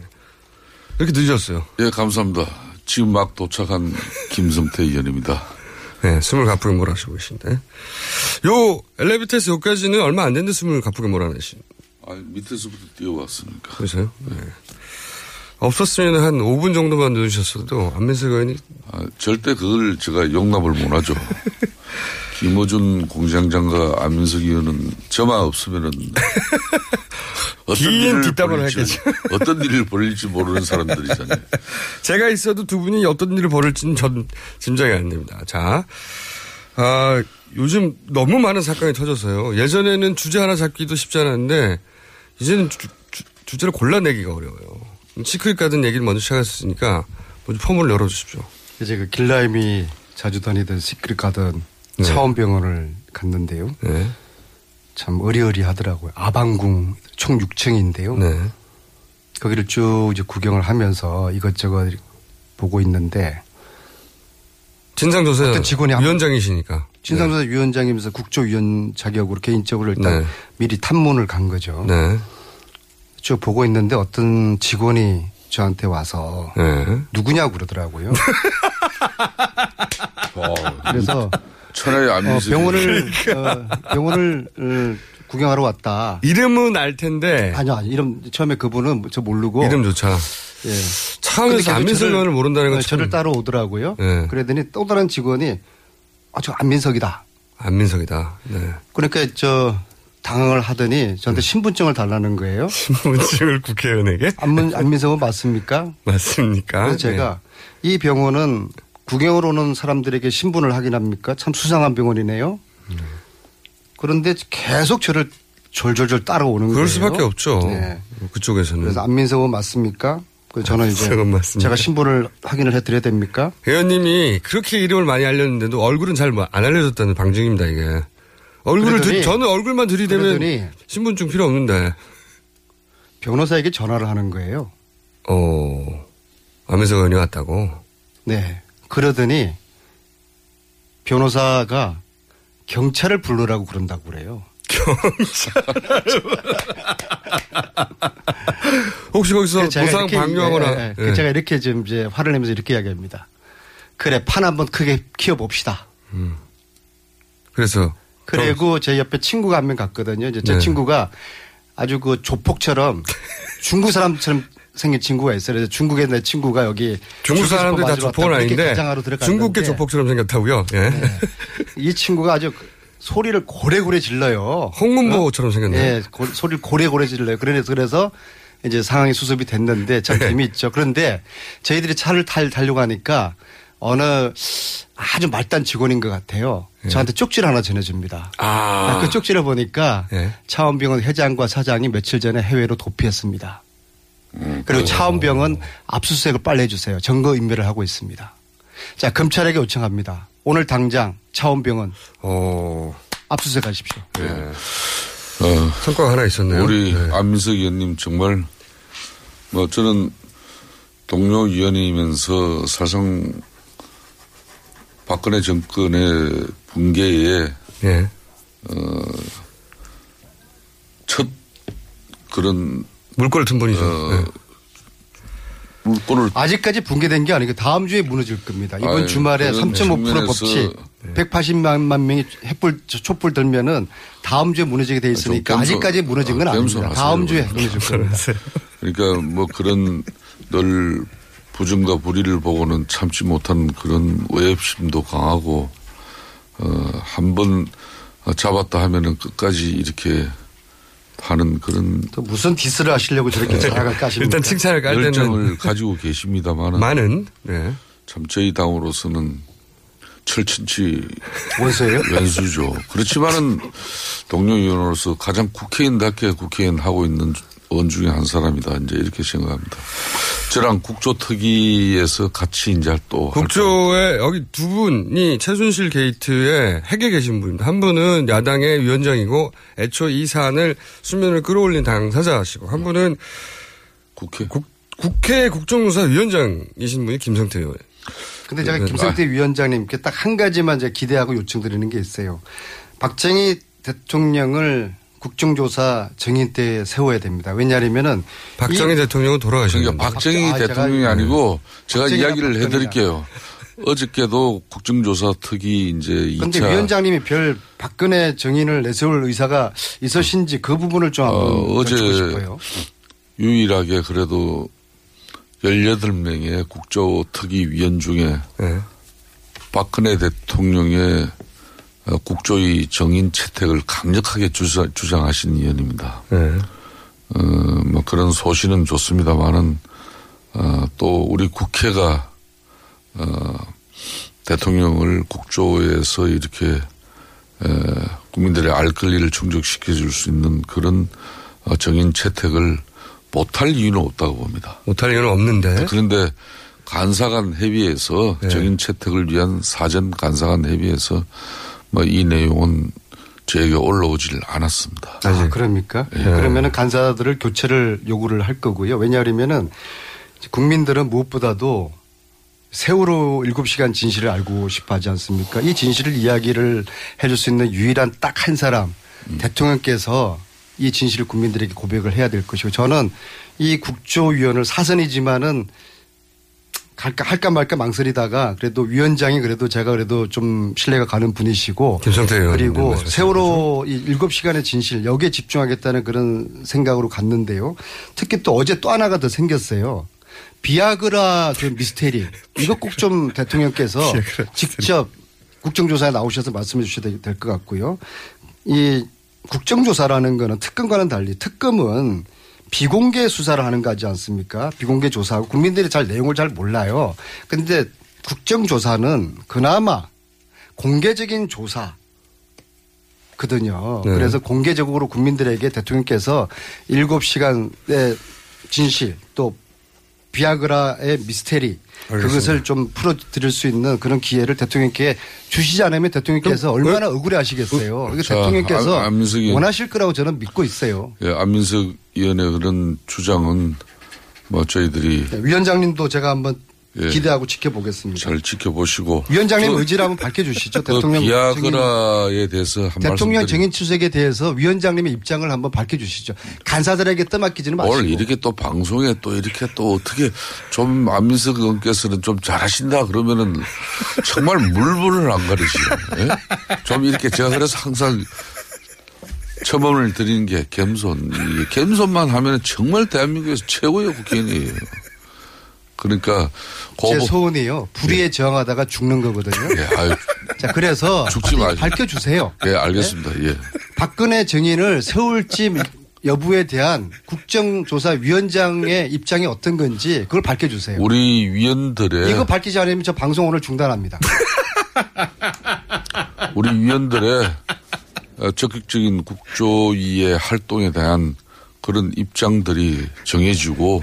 이렇게 1.00 1.18
늦었어요. 1.20 1.66
예, 1.80 1.90
감사합니다. 1.90 2.46
지금 2.86 3.08
막 3.10 3.34
도착한 3.34 3.92
김성태 4.30 4.84
의원입니다. 4.84 5.42
네, 6.02 6.20
숨을 6.20 6.44
가쁘게 6.44 6.76
몰아쉬고 6.76 7.14
계신데. 7.14 7.50
요 8.46 8.82
엘리베이터에서 9.00 9.50
여기까지는 9.54 10.00
얼마 10.00 10.22
안 10.22 10.34
됐는데 10.34 10.52
숨을 10.52 10.80
가쁘게 10.80 11.08
몰아내신. 11.08 11.60
아, 12.06 12.14
밑에서부터 12.14 12.84
뛰어왔으니까. 12.96 13.76
그러세요? 13.76 14.12
네. 14.26 14.36
없었으면 15.60 16.22
한 16.22 16.38
5분 16.38 16.74
정도만 16.74 17.12
늦으셨어도 17.12 17.92
안민석 17.94 18.30
의원이 18.30 18.56
아, 18.90 19.04
절대 19.18 19.54
그걸 19.54 19.98
제가 19.98 20.32
용납을 20.32 20.72
못하죠. 20.72 21.14
김호준 22.40 23.06
공장장과 23.06 24.02
안민석 24.04 24.40
의원은 24.40 24.90
저만 25.10 25.40
없으면은 25.40 25.90
어떤 27.66 27.92
일을 27.92 28.22
뒷담화를 28.22 28.64
벌일지, 28.64 28.80
했겠죠. 28.80 29.02
어떤 29.30 29.62
일을 29.62 29.84
벌일지 29.84 30.26
모르는 30.26 30.64
사람들이잖아요. 30.64 31.38
제가 32.02 32.28
있어도 32.30 32.64
두 32.64 32.80
분이 32.80 33.04
어떤 33.04 33.36
일을 33.36 33.50
벌일지는 33.50 33.94
전 33.94 34.26
짐작이 34.58 34.92
안 34.92 35.10
됩니다. 35.10 35.38
자, 35.46 35.84
아, 36.76 37.22
요즘 37.56 37.94
너무 38.08 38.38
많은 38.38 38.62
사건이 38.62 38.94
터져서요. 38.94 39.56
예전에는 39.56 40.16
주제 40.16 40.38
하나 40.38 40.56
잡기도 40.56 40.94
쉽지 40.96 41.18
않았는데 41.18 41.78
이제는 42.40 42.70
주, 42.70 42.78
주, 43.44 43.56
제를 43.58 43.72
골라내기가 43.72 44.34
어려워요. 44.34 44.80
시크릿 45.24 45.56
가든 45.56 45.84
얘기를 45.84 46.04
먼저 46.04 46.20
시작했으니까 46.20 47.04
먼저 47.46 47.66
포문을 47.66 47.90
열어주십시오. 47.92 48.42
이제 48.80 48.96
그 48.96 49.08
길라임이 49.08 49.86
자주 50.14 50.40
다니던 50.40 50.80
시크릿 50.80 51.16
가든 51.16 51.62
네. 51.98 52.04
차움병원을 52.04 52.94
갔는데요. 53.12 53.74
참 54.94 55.20
어리어리하더라고요. 55.20 56.12
아방궁 56.14 56.96
총 57.16 57.38
6층인데요. 57.38 58.18
네. 58.18 58.40
거기를 59.40 59.66
쭉 59.66 60.10
이제 60.12 60.22
구경을 60.26 60.60
하면서 60.62 61.30
이것저것 61.32 61.92
보고 62.56 62.80
있는데 62.82 63.42
진상조사 64.96 65.62
직원이 65.62 65.94
한- 65.94 66.02
위원장이시니까. 66.02 66.86
진상조사 67.02 67.42
위원장이면서 67.44 68.10
국조위원 68.10 68.92
자격으로 68.94 69.40
개인적으로 69.40 69.92
일단 69.92 70.20
네. 70.20 70.26
미리 70.58 70.78
탐문을 70.78 71.26
간 71.26 71.48
거죠. 71.48 71.84
네. 73.20 73.22
쭉 73.22 73.38
보고 73.40 73.64
있는데 73.66 73.94
어떤 73.94 74.58
직원이 74.58 75.24
저한테 75.50 75.86
와서 75.86 76.52
네. 76.56 76.98
누구냐고 77.12 77.52
그러더라고요. 77.52 78.12
어, 80.34 80.54
그래서 80.90 81.30
천하의 81.72 82.08
어, 82.08 82.38
병원을. 82.48 83.10
어, 83.36 83.68
병원을 83.92 84.48
어, 84.58 84.96
구경하러 85.28 85.62
왔다. 85.62 86.18
이름은 86.22 86.76
알 86.76 86.96
텐데. 86.96 87.52
아니요, 87.54 87.74
아니 87.74 87.88
이름 87.88 88.20
처음에 88.32 88.56
그분은 88.56 89.02
저 89.12 89.20
모르고 89.20 89.64
이름조차. 89.64 90.10
예. 90.66 90.72
차원에서 91.20 91.48
근데 91.48 91.56
계속 91.58 91.70
안민석 91.72 92.06
저를- 92.06 92.10
의원을 92.12 92.32
모른다는 92.32 92.70
건 92.70 92.78
어, 92.78 92.82
저를 92.82 93.04
참- 93.04 93.10
따로 93.10 93.32
오더라고요. 93.32 93.96
네. 93.98 94.26
그러더니 94.28 94.64
또 94.72 94.86
다른 94.86 95.08
직원이 95.08 95.58
아, 96.32 96.40
저 96.42 96.52
안민석이다. 96.58 97.24
안민석이다. 97.58 98.32
네. 98.44 98.70
그러니까 98.92 99.26
저 99.34 99.76
당황을 100.22 100.60
하더니 100.60 101.16
저한테 101.16 101.40
신분증을 101.40 101.94
달라는 101.94 102.36
거예요. 102.36 102.68
신분증을 102.72 103.62
국회의원에게? 103.62 104.30
안민, 104.38 104.74
안민석은 104.74 105.18
맞습니까? 105.18 105.92
맞습니까? 106.04 106.82
그래서 106.82 106.98
제가 106.98 107.40
이 107.82 107.98
병원은 107.98 108.68
구경을 109.06 109.44
오는 109.44 109.74
사람들에게 109.74 110.28
신분을 110.30 110.74
확인합니까? 110.74 111.34
참 111.34 111.52
수상한 111.52 111.94
병원이네요. 111.94 112.60
그런데 113.98 114.34
계속 114.50 115.00
저를 115.00 115.30
졸졸졸 115.70 116.24
따라오는 116.24 116.66
거예요. 116.68 116.74
그럴 116.74 116.88
수밖에 116.88 117.22
없죠. 117.22 117.60
네. 117.64 117.98
그쪽에서는. 118.32 118.82
그래서 118.82 119.00
안민석은 119.02 119.50
맞습니까? 119.50 120.20
그 120.52 120.64
저는 120.64 120.90
이제 120.90 121.08
맞습니다. 121.14 121.60
제가 121.60 121.76
신분을 121.76 122.28
확인을 122.42 122.72
해드려야 122.74 123.00
됩니까? 123.00 123.52
의원님이 123.66 124.40
그렇게 124.42 124.78
이름을 124.80 125.04
많이 125.04 125.24
알렸는데도 125.24 125.80
얼굴은 125.80 126.14
잘 126.16 126.32
안 126.52 126.64
알려졌다는 126.64 127.14
방증입니다, 127.14 127.66
이게. 127.66 128.02
얼굴을 128.64 129.00
들, 129.00 129.22
저는 129.22 129.46
얼굴만 129.46 129.86
들이대면 129.86 130.72
신분증 130.86 131.28
필요 131.28 131.44
없는데. 131.44 131.94
변호사에게 133.20 133.70
전화를 133.70 134.08
하는 134.08 134.30
거예요. 134.30 134.70
어, 135.28 136.06
의원이 136.68 137.14
왔다고. 137.14 137.70
네. 138.24 138.62
그러더니 138.88 139.52
변호사가 141.04 142.00
경찰을 142.66 143.20
부르라고 143.20 143.66
그런다고 143.66 144.02
그래요. 144.02 144.42
혹시 149.12 149.34
거기서 149.34 149.68
제가 149.68 149.86
보상 149.86 150.06
방류하거나. 150.06 150.80
예, 150.80 150.94
예. 150.98 151.08
예. 151.08 151.14
제가 151.14 151.28
이렇게 151.30 151.58
좀 151.60 151.84
이제 151.86 152.04
화를 152.04 152.32
내면서 152.32 152.52
이렇게 152.52 152.74
이야기합니다. 152.74 153.26
그래 153.96 154.24
판 154.24 154.44
한번 154.44 154.66
크게 154.66 155.04
키워봅시다. 155.16 155.86
그래서. 157.52 157.94
그리고 158.30 158.78
제 158.80 158.98
옆에 158.98 159.18
친구가 159.18 159.56
한 159.56 159.66
명 159.66 159.76
갔거든요. 159.76 160.28
이제 160.28 160.40
제 160.44 160.54
네. 160.54 160.58
친구가 160.58 161.10
아주 161.76 162.00
그 162.00 162.20
조폭처럼 162.22 163.02
중국 163.62 163.92
사람처럼 163.92 164.44
생긴 164.74 165.00
친구가 165.00 165.34
있어요. 165.34 165.54
그래서 165.56 165.68
중국에 165.70 166.06
내 166.06 166.22
친구가 166.22 166.64
여기 166.64 166.98
중국 167.22 167.46
사람들이 167.46 167.86
다 167.86 167.96
조폭은 167.96 168.34
아닌데 168.34 168.74
중국계 169.20 169.62
조폭처럼 169.64 170.08
생겼다고요. 170.08 170.66
예. 170.74 170.90
이 171.76 171.92
친구가 171.94 172.34
아주 172.34 172.52
소리를 172.98 173.44
고래고래 173.46 173.98
질러요. 174.00 174.70
홍문보처럼 174.80 175.50
생겼네요. 175.52 175.82
예, 175.82 176.02
고- 176.10 176.26
소리를 176.26 176.60
고래고래 176.60 177.06
질러요. 177.06 177.36
그래서 177.38 177.66
그래서 177.74 178.10
이제 178.64 178.82
상황이 178.82 179.14
수습이 179.14 179.46
됐는데 179.46 180.02
참 180.02 180.18
네. 180.18 180.28
재미있죠. 180.28 180.70
그런데 180.70 181.22
저희들이 181.62 181.94
차를 181.94 182.24
탈, 182.26 182.50
타려고 182.50 182.80
하니까 182.80 183.34
어느 183.80 184.02
아주 184.94 185.28
말단 185.28 185.64
직원인 185.64 186.00
것 186.00 186.10
같아요. 186.10 186.68
저한테 186.88 187.12
쪽지를 187.12 187.48
하나 187.48 187.62
전해줍니다. 187.62 188.30
예. 188.32 188.36
아. 188.38 188.98
그 189.02 189.10
쪽지를 189.10 189.42
보니까 189.42 190.06
예. 190.12 190.32
차원병원 190.46 191.02
회장과 191.02 191.46
사장이 191.46 191.88
며칠 191.88 192.20
전에 192.20 192.40
해외로 192.42 192.76
도피했습니다. 192.76 193.62
음, 194.34 194.62
그리고 194.64 194.84
차원병원 194.84 195.58
압수수색을 195.86 196.42
빨리 196.42 196.62
해주세요. 196.62 197.00
증거 197.00 197.34
인멸을 197.34 197.66
하고 197.66 197.82
있습니다. 197.82 198.34
자 198.96 199.10
검찰에게 199.10 199.58
요청합니다. 199.58 200.28
오늘 200.44 200.66
당장 200.66 201.16
차원병원 201.32 201.92
어. 202.20 202.94
압수수색하십시오. 203.28 204.02
어, 205.40 205.72
성과가 205.84 206.12
하나 206.12 206.24
있었네요. 206.24 206.62
우리 206.62 206.94
안민석 207.12 207.52
의원님 207.52 207.96
정말 207.96 208.44
뭐 209.50 209.68
저는 209.68 210.12
동료 211.06 211.42
위원이면서 211.42 212.66
사실상 212.66 213.32
박근혜 215.10 215.40
정권의 215.40 216.46
붕괴에 216.68 217.52
예. 217.82 218.08
어, 218.68 219.02
첫 221.04 221.26
그런 222.30 222.84
물꼬를 223.16 223.44
튼 223.44 223.58
분이죠. 223.58 223.80
어, 223.84 224.10
네. 224.14 224.24
물꼬를 225.82 226.30
아직까지 226.32 226.82
붕괴된 226.82 227.24
게 227.24 227.32
아니고 227.32 227.54
다음 227.54 227.88
주에 227.88 228.02
무너질 228.02 228.40
겁니다. 228.44 228.78
이번 228.78 228.98
아유, 228.98 229.06
주말에 229.08 229.50
그런 229.50 229.72
3.5% 229.72 229.74
측면에서 229.76 230.26
법칙 230.26 230.76
180만 231.14 232.00
명이 232.02 232.24
햇불 232.44 232.80
촛불 232.86 233.34
들면은 233.34 233.88
다음 234.22 234.54
주에 234.54 234.64
무너지게 234.64 235.00
돼 235.00 235.10
있으니까 235.10 235.54
좀 235.54 235.58
겸손- 235.58 235.60
아직까지 235.62 236.02
무너진 236.02 236.38
건 236.38 236.46
아, 236.46 236.52
아닙니다. 236.52 236.88
다음 236.90 237.26
주에 237.26 237.42
무너질 237.42 237.80
겁니다. 237.80 238.16
그러니까 238.78 239.20
뭐 239.22 239.46
그런 239.52 240.04
늘 240.52 241.04
부정과 241.60 241.98
불의를 241.98 242.40
보고는 242.40 242.86
참지 242.88 243.22
못한 243.24 243.70
그런 243.74 244.26
외협심도 244.30 245.02
강하고 245.02 245.68
어, 246.58 246.90
한 247.02 247.34
번 247.34 247.66
잡았다 248.34 248.80
하면은 248.84 249.18
끝까지 249.18 249.68
이렇게 249.70 250.26
하는 251.20 251.60
그런 251.60 252.00
또 252.12 252.22
무슨 252.22 252.54
디스를 252.54 252.94
하시려고 252.94 253.30
저렇게 253.30 253.58
자락을 253.58 253.94
까십니까? 253.98 254.24
일단 254.24 254.42
칭찬을 254.42 254.80
깔 254.80 254.94
열정을 255.04 255.42
때는 255.42 255.58
가지고 255.58 255.96
계십니다만은 255.96 256.80
많은 256.80 257.26
네. 257.42 257.74
참 258.06 258.24
저희 258.26 258.54
당으로서는 258.54 259.38
철친치 260.24 261.06
원수예요? 261.60 262.00
왼수죠. 262.12 262.74
그렇지만은 262.90 263.58
동료 264.28 264.54
의원으로서 264.54 265.14
가장 265.16 265.50
국회의원답게 265.52 266.32
국회의원 266.32 266.78
하고 266.78 267.04
있는 267.04 267.34
원 267.70 267.88
중에 267.88 268.08
한 268.08 268.24
사람이다. 268.24 268.78
이제 268.82 268.96
이렇게 268.96 269.22
생각합니다. 269.22 269.76
저랑 270.52 270.80
국조특위에서 270.80 272.28
같이 272.28 272.72
이제 272.72 272.98
또 273.08 273.30
국조에 273.30 274.18
여기 274.18 274.44
두 274.50 274.68
분이 274.68 275.38
최순실 275.38 275.90
게이트에 275.90 276.82
핵에 276.86 277.10
계신 277.10 277.40
분입니다. 277.40 277.64
한 277.64 277.78
분은 277.78 278.28
야당의 278.28 278.82
위원장이고 278.82 279.52
애초 279.78 280.08
이 280.08 280.26
사안을 280.26 280.74
수면을 281.02 281.42
끌어올린 281.42 281.84
당사자시고 281.84 282.66
한 282.66 282.82
분은 282.82 283.16
국회 284.14 284.46
국, 284.46 284.64
국회 284.98 285.48
국정조사 285.48 286.02
위원장이신 286.02 287.06
분이 287.06 287.18
김성태 287.18 287.60
의원. 287.60 287.76
근데 288.48 288.64
제가 288.64 288.78
네, 288.78 288.84
김성태 288.86 289.30
위원장님께 289.30 289.98
딱 289.98 290.24
한 290.24 290.36
가지만 290.36 290.80
제가 290.80 290.92
기대하고 290.92 291.36
요청드리는 291.36 291.88
게 291.88 292.00
있어요. 292.00 292.40
박정희 292.98 293.60
대통령을 293.84 294.94
국정조사 295.20 296.10
정인 296.16 296.52
때 296.52 296.84
세워야 296.84 297.18
됩니다. 297.20 297.52
왜냐하면은 297.52 298.24
박정희 298.56 298.94
이- 298.94 298.96
대통령은 298.96 299.38
돌아가신 299.38 299.82
그러니까. 299.82 300.10
박정희 300.10 300.50
아, 300.50 300.54
제가- 300.56 300.66
대통령이 300.68 301.06
아니고 301.06 301.60
제가 301.86 302.08
이야기를. 302.08 302.60
해드릴게요. 302.62 303.24
어저께도 303.86 304.62
국정조사 304.68 305.34
특위 305.40 305.90
이제 305.90 306.12
그런데 306.38 306.60
2차 306.60 306.70
위원장님이 306.70 307.20
별 307.20 307.58
박근혜 307.78 308.34
정인을 308.36 308.82
내세울 308.82 309.24
의사가 309.24 309.72
있으신지 310.02 310.60
그 310.60 310.76
부분을 310.76 311.12
좀 311.12 311.26
한번 311.26 311.42
어, 311.42 311.74
어제 311.76 311.96
싶어요. 311.96 312.58
유일하게 313.38 314.02
그래도 314.02 314.68
18명의 315.64 316.68
국조 316.68 317.24
특위 317.32 317.66
위원 317.66 318.00
중에 318.00 318.36
네. 318.58 318.78
박근혜 319.72 320.16
대통령의 320.18 321.24
어, 321.24 321.28
국조위 322.24 322.88
정인 322.88 323.30
채택을 323.32 323.82
강력하게 323.86 324.48
주사, 324.50 324.86
주장하신 324.94 325.56
위원입니다. 325.56 326.22
네. 326.30 326.58
어, 327.34 327.42
뭐 327.86 328.02
그런 328.04 328.32
소신은 328.32 328.84
좋습니다만은 328.84 329.78
어, 330.54 330.84
또 330.96 331.22
우리 331.24 331.46
국회가 331.48 332.30
어, 333.14 333.54
대통령을 334.44 335.24
국조에서 335.28 336.26
이렇게 336.26 336.66
에, 337.62 337.68
국민들의 338.32 338.72
알 338.72 338.90
권리를 338.92 339.30
충족시켜 339.30 339.92
줄 339.92 340.10
수 340.10 340.30
있는 340.30 340.62
그런 340.62 341.08
어, 341.64 341.76
정인 341.76 342.12
채택을 342.12 342.78
못할 343.32 343.68
이유는 343.68 344.00
없다고 344.00 344.36
봅니다. 344.38 344.78
못할 344.86 345.12
이유는 345.12 345.28
없는데. 345.28 345.86
그런데 345.88 346.30
간사간 346.84 347.54
협의에서 347.54 348.38
네. 348.40 348.48
정인 348.48 348.76
채택을 348.76 349.30
위한 349.30 349.60
사전 349.62 350.10
간사간 350.10 350.64
협의에서 350.64 351.24
뭐 351.90 352.04
이 352.04 352.24
내용은 352.24 352.90
저에게 353.46 353.74
올라오질 353.74 354.40
않았습니다. 354.46 355.20
아, 355.24 355.48
그럽니까? 355.48 356.06
예. 356.16 356.22
그러면은 356.22 356.70
간사들을 356.70 357.38
교체를 357.40 358.00
요구를 358.06 358.42
할 358.42 358.60
거고요. 358.60 358.96
왜냐하면은 358.96 359.70
국민들은 360.50 361.10
무엇보다도 361.10 361.92
세월호 362.70 363.42
7시간 363.46 363.92
진실을 363.92 364.28
알고 364.30 364.68
싶어 364.68 364.94
하지 364.94 365.08
않습니까? 365.08 365.60
이 365.60 365.74
진실을 365.74 366.14
이야기를 366.14 366.84
해줄 367.24 367.36
수 367.36 367.50
있는 367.50 367.72
유일한 367.72 368.12
딱 368.20 368.46
한 368.46 368.54
사람 368.54 368.94
대통령께서 369.38 370.38
이 370.78 370.92
진실을 370.92 371.26
국민들에게 371.26 371.74
고백을 371.74 372.12
해야 372.12 372.28
될 372.28 372.46
것이고 372.46 372.70
저는 372.70 373.10
이 373.58 373.78
국조위원을 373.80 374.64
사선이지만은 374.64 375.66
갈까 377.00 377.24
할까 377.24 377.50
말까 377.50 377.76
망설이다가 377.76 378.56
그래도 378.56 378.82
위원장이 378.82 379.40
그래도 379.40 379.68
제가 379.70 379.90
그래도 379.90 380.28
좀 380.28 380.74
신뢰가 380.76 381.06
가는 381.06 381.32
분이시고 381.32 382.00
김성태 382.04 382.36
의원. 382.36 382.52
그리고 382.58 382.94
세월호 382.94 383.84
이 383.86 384.04
7시간의 384.18 384.62
진실 384.64 385.06
여기에 385.06 385.30
집중하겠다는 385.30 386.04
그런 386.04 386.60
생각으로 386.64 387.08
갔는데요. 387.08 387.74
특히 388.16 388.42
또 388.42 388.54
어제 388.54 388.80
또 388.80 388.90
하나가 388.90 389.16
더 389.18 389.30
생겼어요. 389.30 390.06
비아그라 390.60 391.54
그 391.58 391.66
미스테리 391.74 392.26
이거 392.58 392.74
꼭 392.74 392.90
좀 392.98 393.32
대통령께서 393.32 394.00
직접 394.54 395.08
국정조사에 395.62 396.10
나오셔서 396.10 396.50
말씀해 396.50 396.84
주셔야 396.84 397.16
될 397.22 397.38
것 397.38 397.50
같고요. 397.50 397.96
이 398.66 399.04
국정조사라는 399.48 400.36
거는 400.36 400.58
특검과는 400.58 401.08
달리 401.08 401.38
특검은 401.38 402.24
비공개 402.70 403.28
수사를 403.28 403.62
하는 403.64 403.82
거지 403.82 404.06
않습니까? 404.06 404.70
비공개 404.78 405.10
조사하고 405.10 405.48
국민들이 405.48 405.90
잘 405.90 406.06
내용을 406.06 406.34
잘 406.34 406.48
몰라요. 406.48 407.14
근데 407.48 407.84
국정조사는 408.26 409.36
그나마 409.48 410.06
공개적인 410.76 411.48
조사 411.48 411.94
거든요. 413.36 414.02
네. 414.04 414.12
그래서 414.14 414.38
공개적으로 414.38 415.08
국민들에게 415.08 415.68
대통령께서 415.70 416.48
7시간의 416.90 418.16
진실 418.70 419.16
또 419.34 419.56
비아그라의 420.32 421.18
미스테리 421.26 421.78
알겠습니다. 422.10 422.28
그것을 422.28 422.62
좀 422.64 422.88
풀어드릴 422.94 423.50
수 423.50 423.66
있는 423.66 423.98
그런 423.98 424.20
기회를 424.20 424.56
대통령께 424.56 425.16
주시지 425.48 425.82
않으면 425.82 426.10
대통령께서 426.12 426.70
얼마나 426.70 427.08
억울해 427.08 427.36
하시겠어요. 427.36 428.10
이거 428.12 428.22
자, 428.22 428.34
대통령께서 428.36 428.98
안- 429.00 429.12
안민석이- 429.14 429.52
원하실 429.54 429.88
거라고 429.90 430.12
저는 430.12 430.38
믿고 430.38 430.62
있어요. 430.62 431.14
예, 431.22 431.32
안민석 431.32 431.94
의원의 432.20 432.52
그런 432.52 432.98
주장은 433.06 433.76
뭐 434.48 434.64
저희들이 434.64 435.26
네, 435.30 435.40
위원장님도 435.42 436.08
제가 436.08 436.30
한번 436.30 436.56
예. 437.00 437.08
기대하고 437.08 437.46
지켜보겠습니다. 437.46 438.20
잘 438.20 438.40
지켜보시고 438.40 439.26
위원장님 439.30 439.74
그- 439.74 439.78
의지를 439.78 440.04
한번 440.04 440.16
밝혀주시죠. 440.16 440.82
그 440.82 440.92
대통령 440.92 441.22
비아그라에 441.22 442.48
대해서 442.48 442.88
한 442.88 443.00
대통령 443.00 443.46
정인 443.46 443.70
추색에 443.70 444.08
대해서 444.08 444.50
위원장님의 444.50 445.12
입장을 445.12 445.48
한번 445.48 445.70
밝혀주시죠. 445.70 446.34
간사들에게 446.64 447.26
떠맡기지는 447.26 447.76
마시고. 447.76 447.94
오늘 447.94 448.10
이렇게 448.10 448.34
또 448.34 448.50
방송에 448.50 449.14
또 449.22 449.36
이렇게 449.36 449.68
또 449.76 449.94
어떻게 449.94 450.30
좀 450.70 451.08
안민석 451.08 451.60
의원께서는 451.60 452.22
좀 452.22 452.40
잘하신다 452.40 453.06
그러면은 453.06 453.54
정말 454.24 454.58
물불을 454.58 455.30
안 455.30 455.46
가리시요. 455.46 455.84
예? 456.18 456.28
좀 456.82 457.04
이렇게 457.04 457.30
제가 457.30 457.50
그래서 457.50 457.78
항상 457.78 458.20
첨언을 459.64 460.14
드리는 460.14 460.46
게 460.46 460.64
겸손. 460.70 461.30
이 461.32 461.64
겸손만 461.70 462.30
하면 462.30 462.60
정말 462.62 463.06
대한민국에서 463.06 463.64
최고의 463.66 464.14
국회의원이에요. 464.14 464.72
그러니까 465.96 466.50
제 466.98 467.20
소원이요. 467.20 467.88
불의에 467.92 468.30
저항하다가 468.30 468.86
죽는 468.86 469.20
거거든요. 469.20 469.68
예, 469.76 469.96
아유, 469.96 470.14
자, 470.58 470.72
그래서 470.72 471.28
죽지 471.28 471.56
마세요. 471.56 471.76
밝혀주세요. 471.78 472.52
예, 472.66 472.74
알겠습니다. 472.74 473.30
예. 473.44 473.56
박근혜 473.96 474.46
정인을 474.46 475.02
세울지 475.02 475.74
여부에 476.24 476.64
대한 476.64 477.10
국정조사위원장의 477.26 479.10
입장이 479.12 479.46
어떤 479.46 479.76
건지 479.76 480.20
그걸 480.22 480.42
밝혀주세요. 480.42 480.98
우리 481.00 481.48
위원들의 481.48 482.30
이거 482.30 482.44
밝히지 482.44 482.78
않으면 482.78 483.02
저 483.02 483.12
방송 483.12 483.48
오늘 483.48 483.60
중단합니다. 483.60 484.18
우리 486.54 486.70
위원들의 486.78 487.44
어, 487.44 487.52
적극적인 488.54 489.24
국조위의 489.24 490.38
활동에 490.38 490.90
대한 490.90 491.36
그런 491.80 492.12
입장들이 492.16 493.06
정해지고 493.24 494.02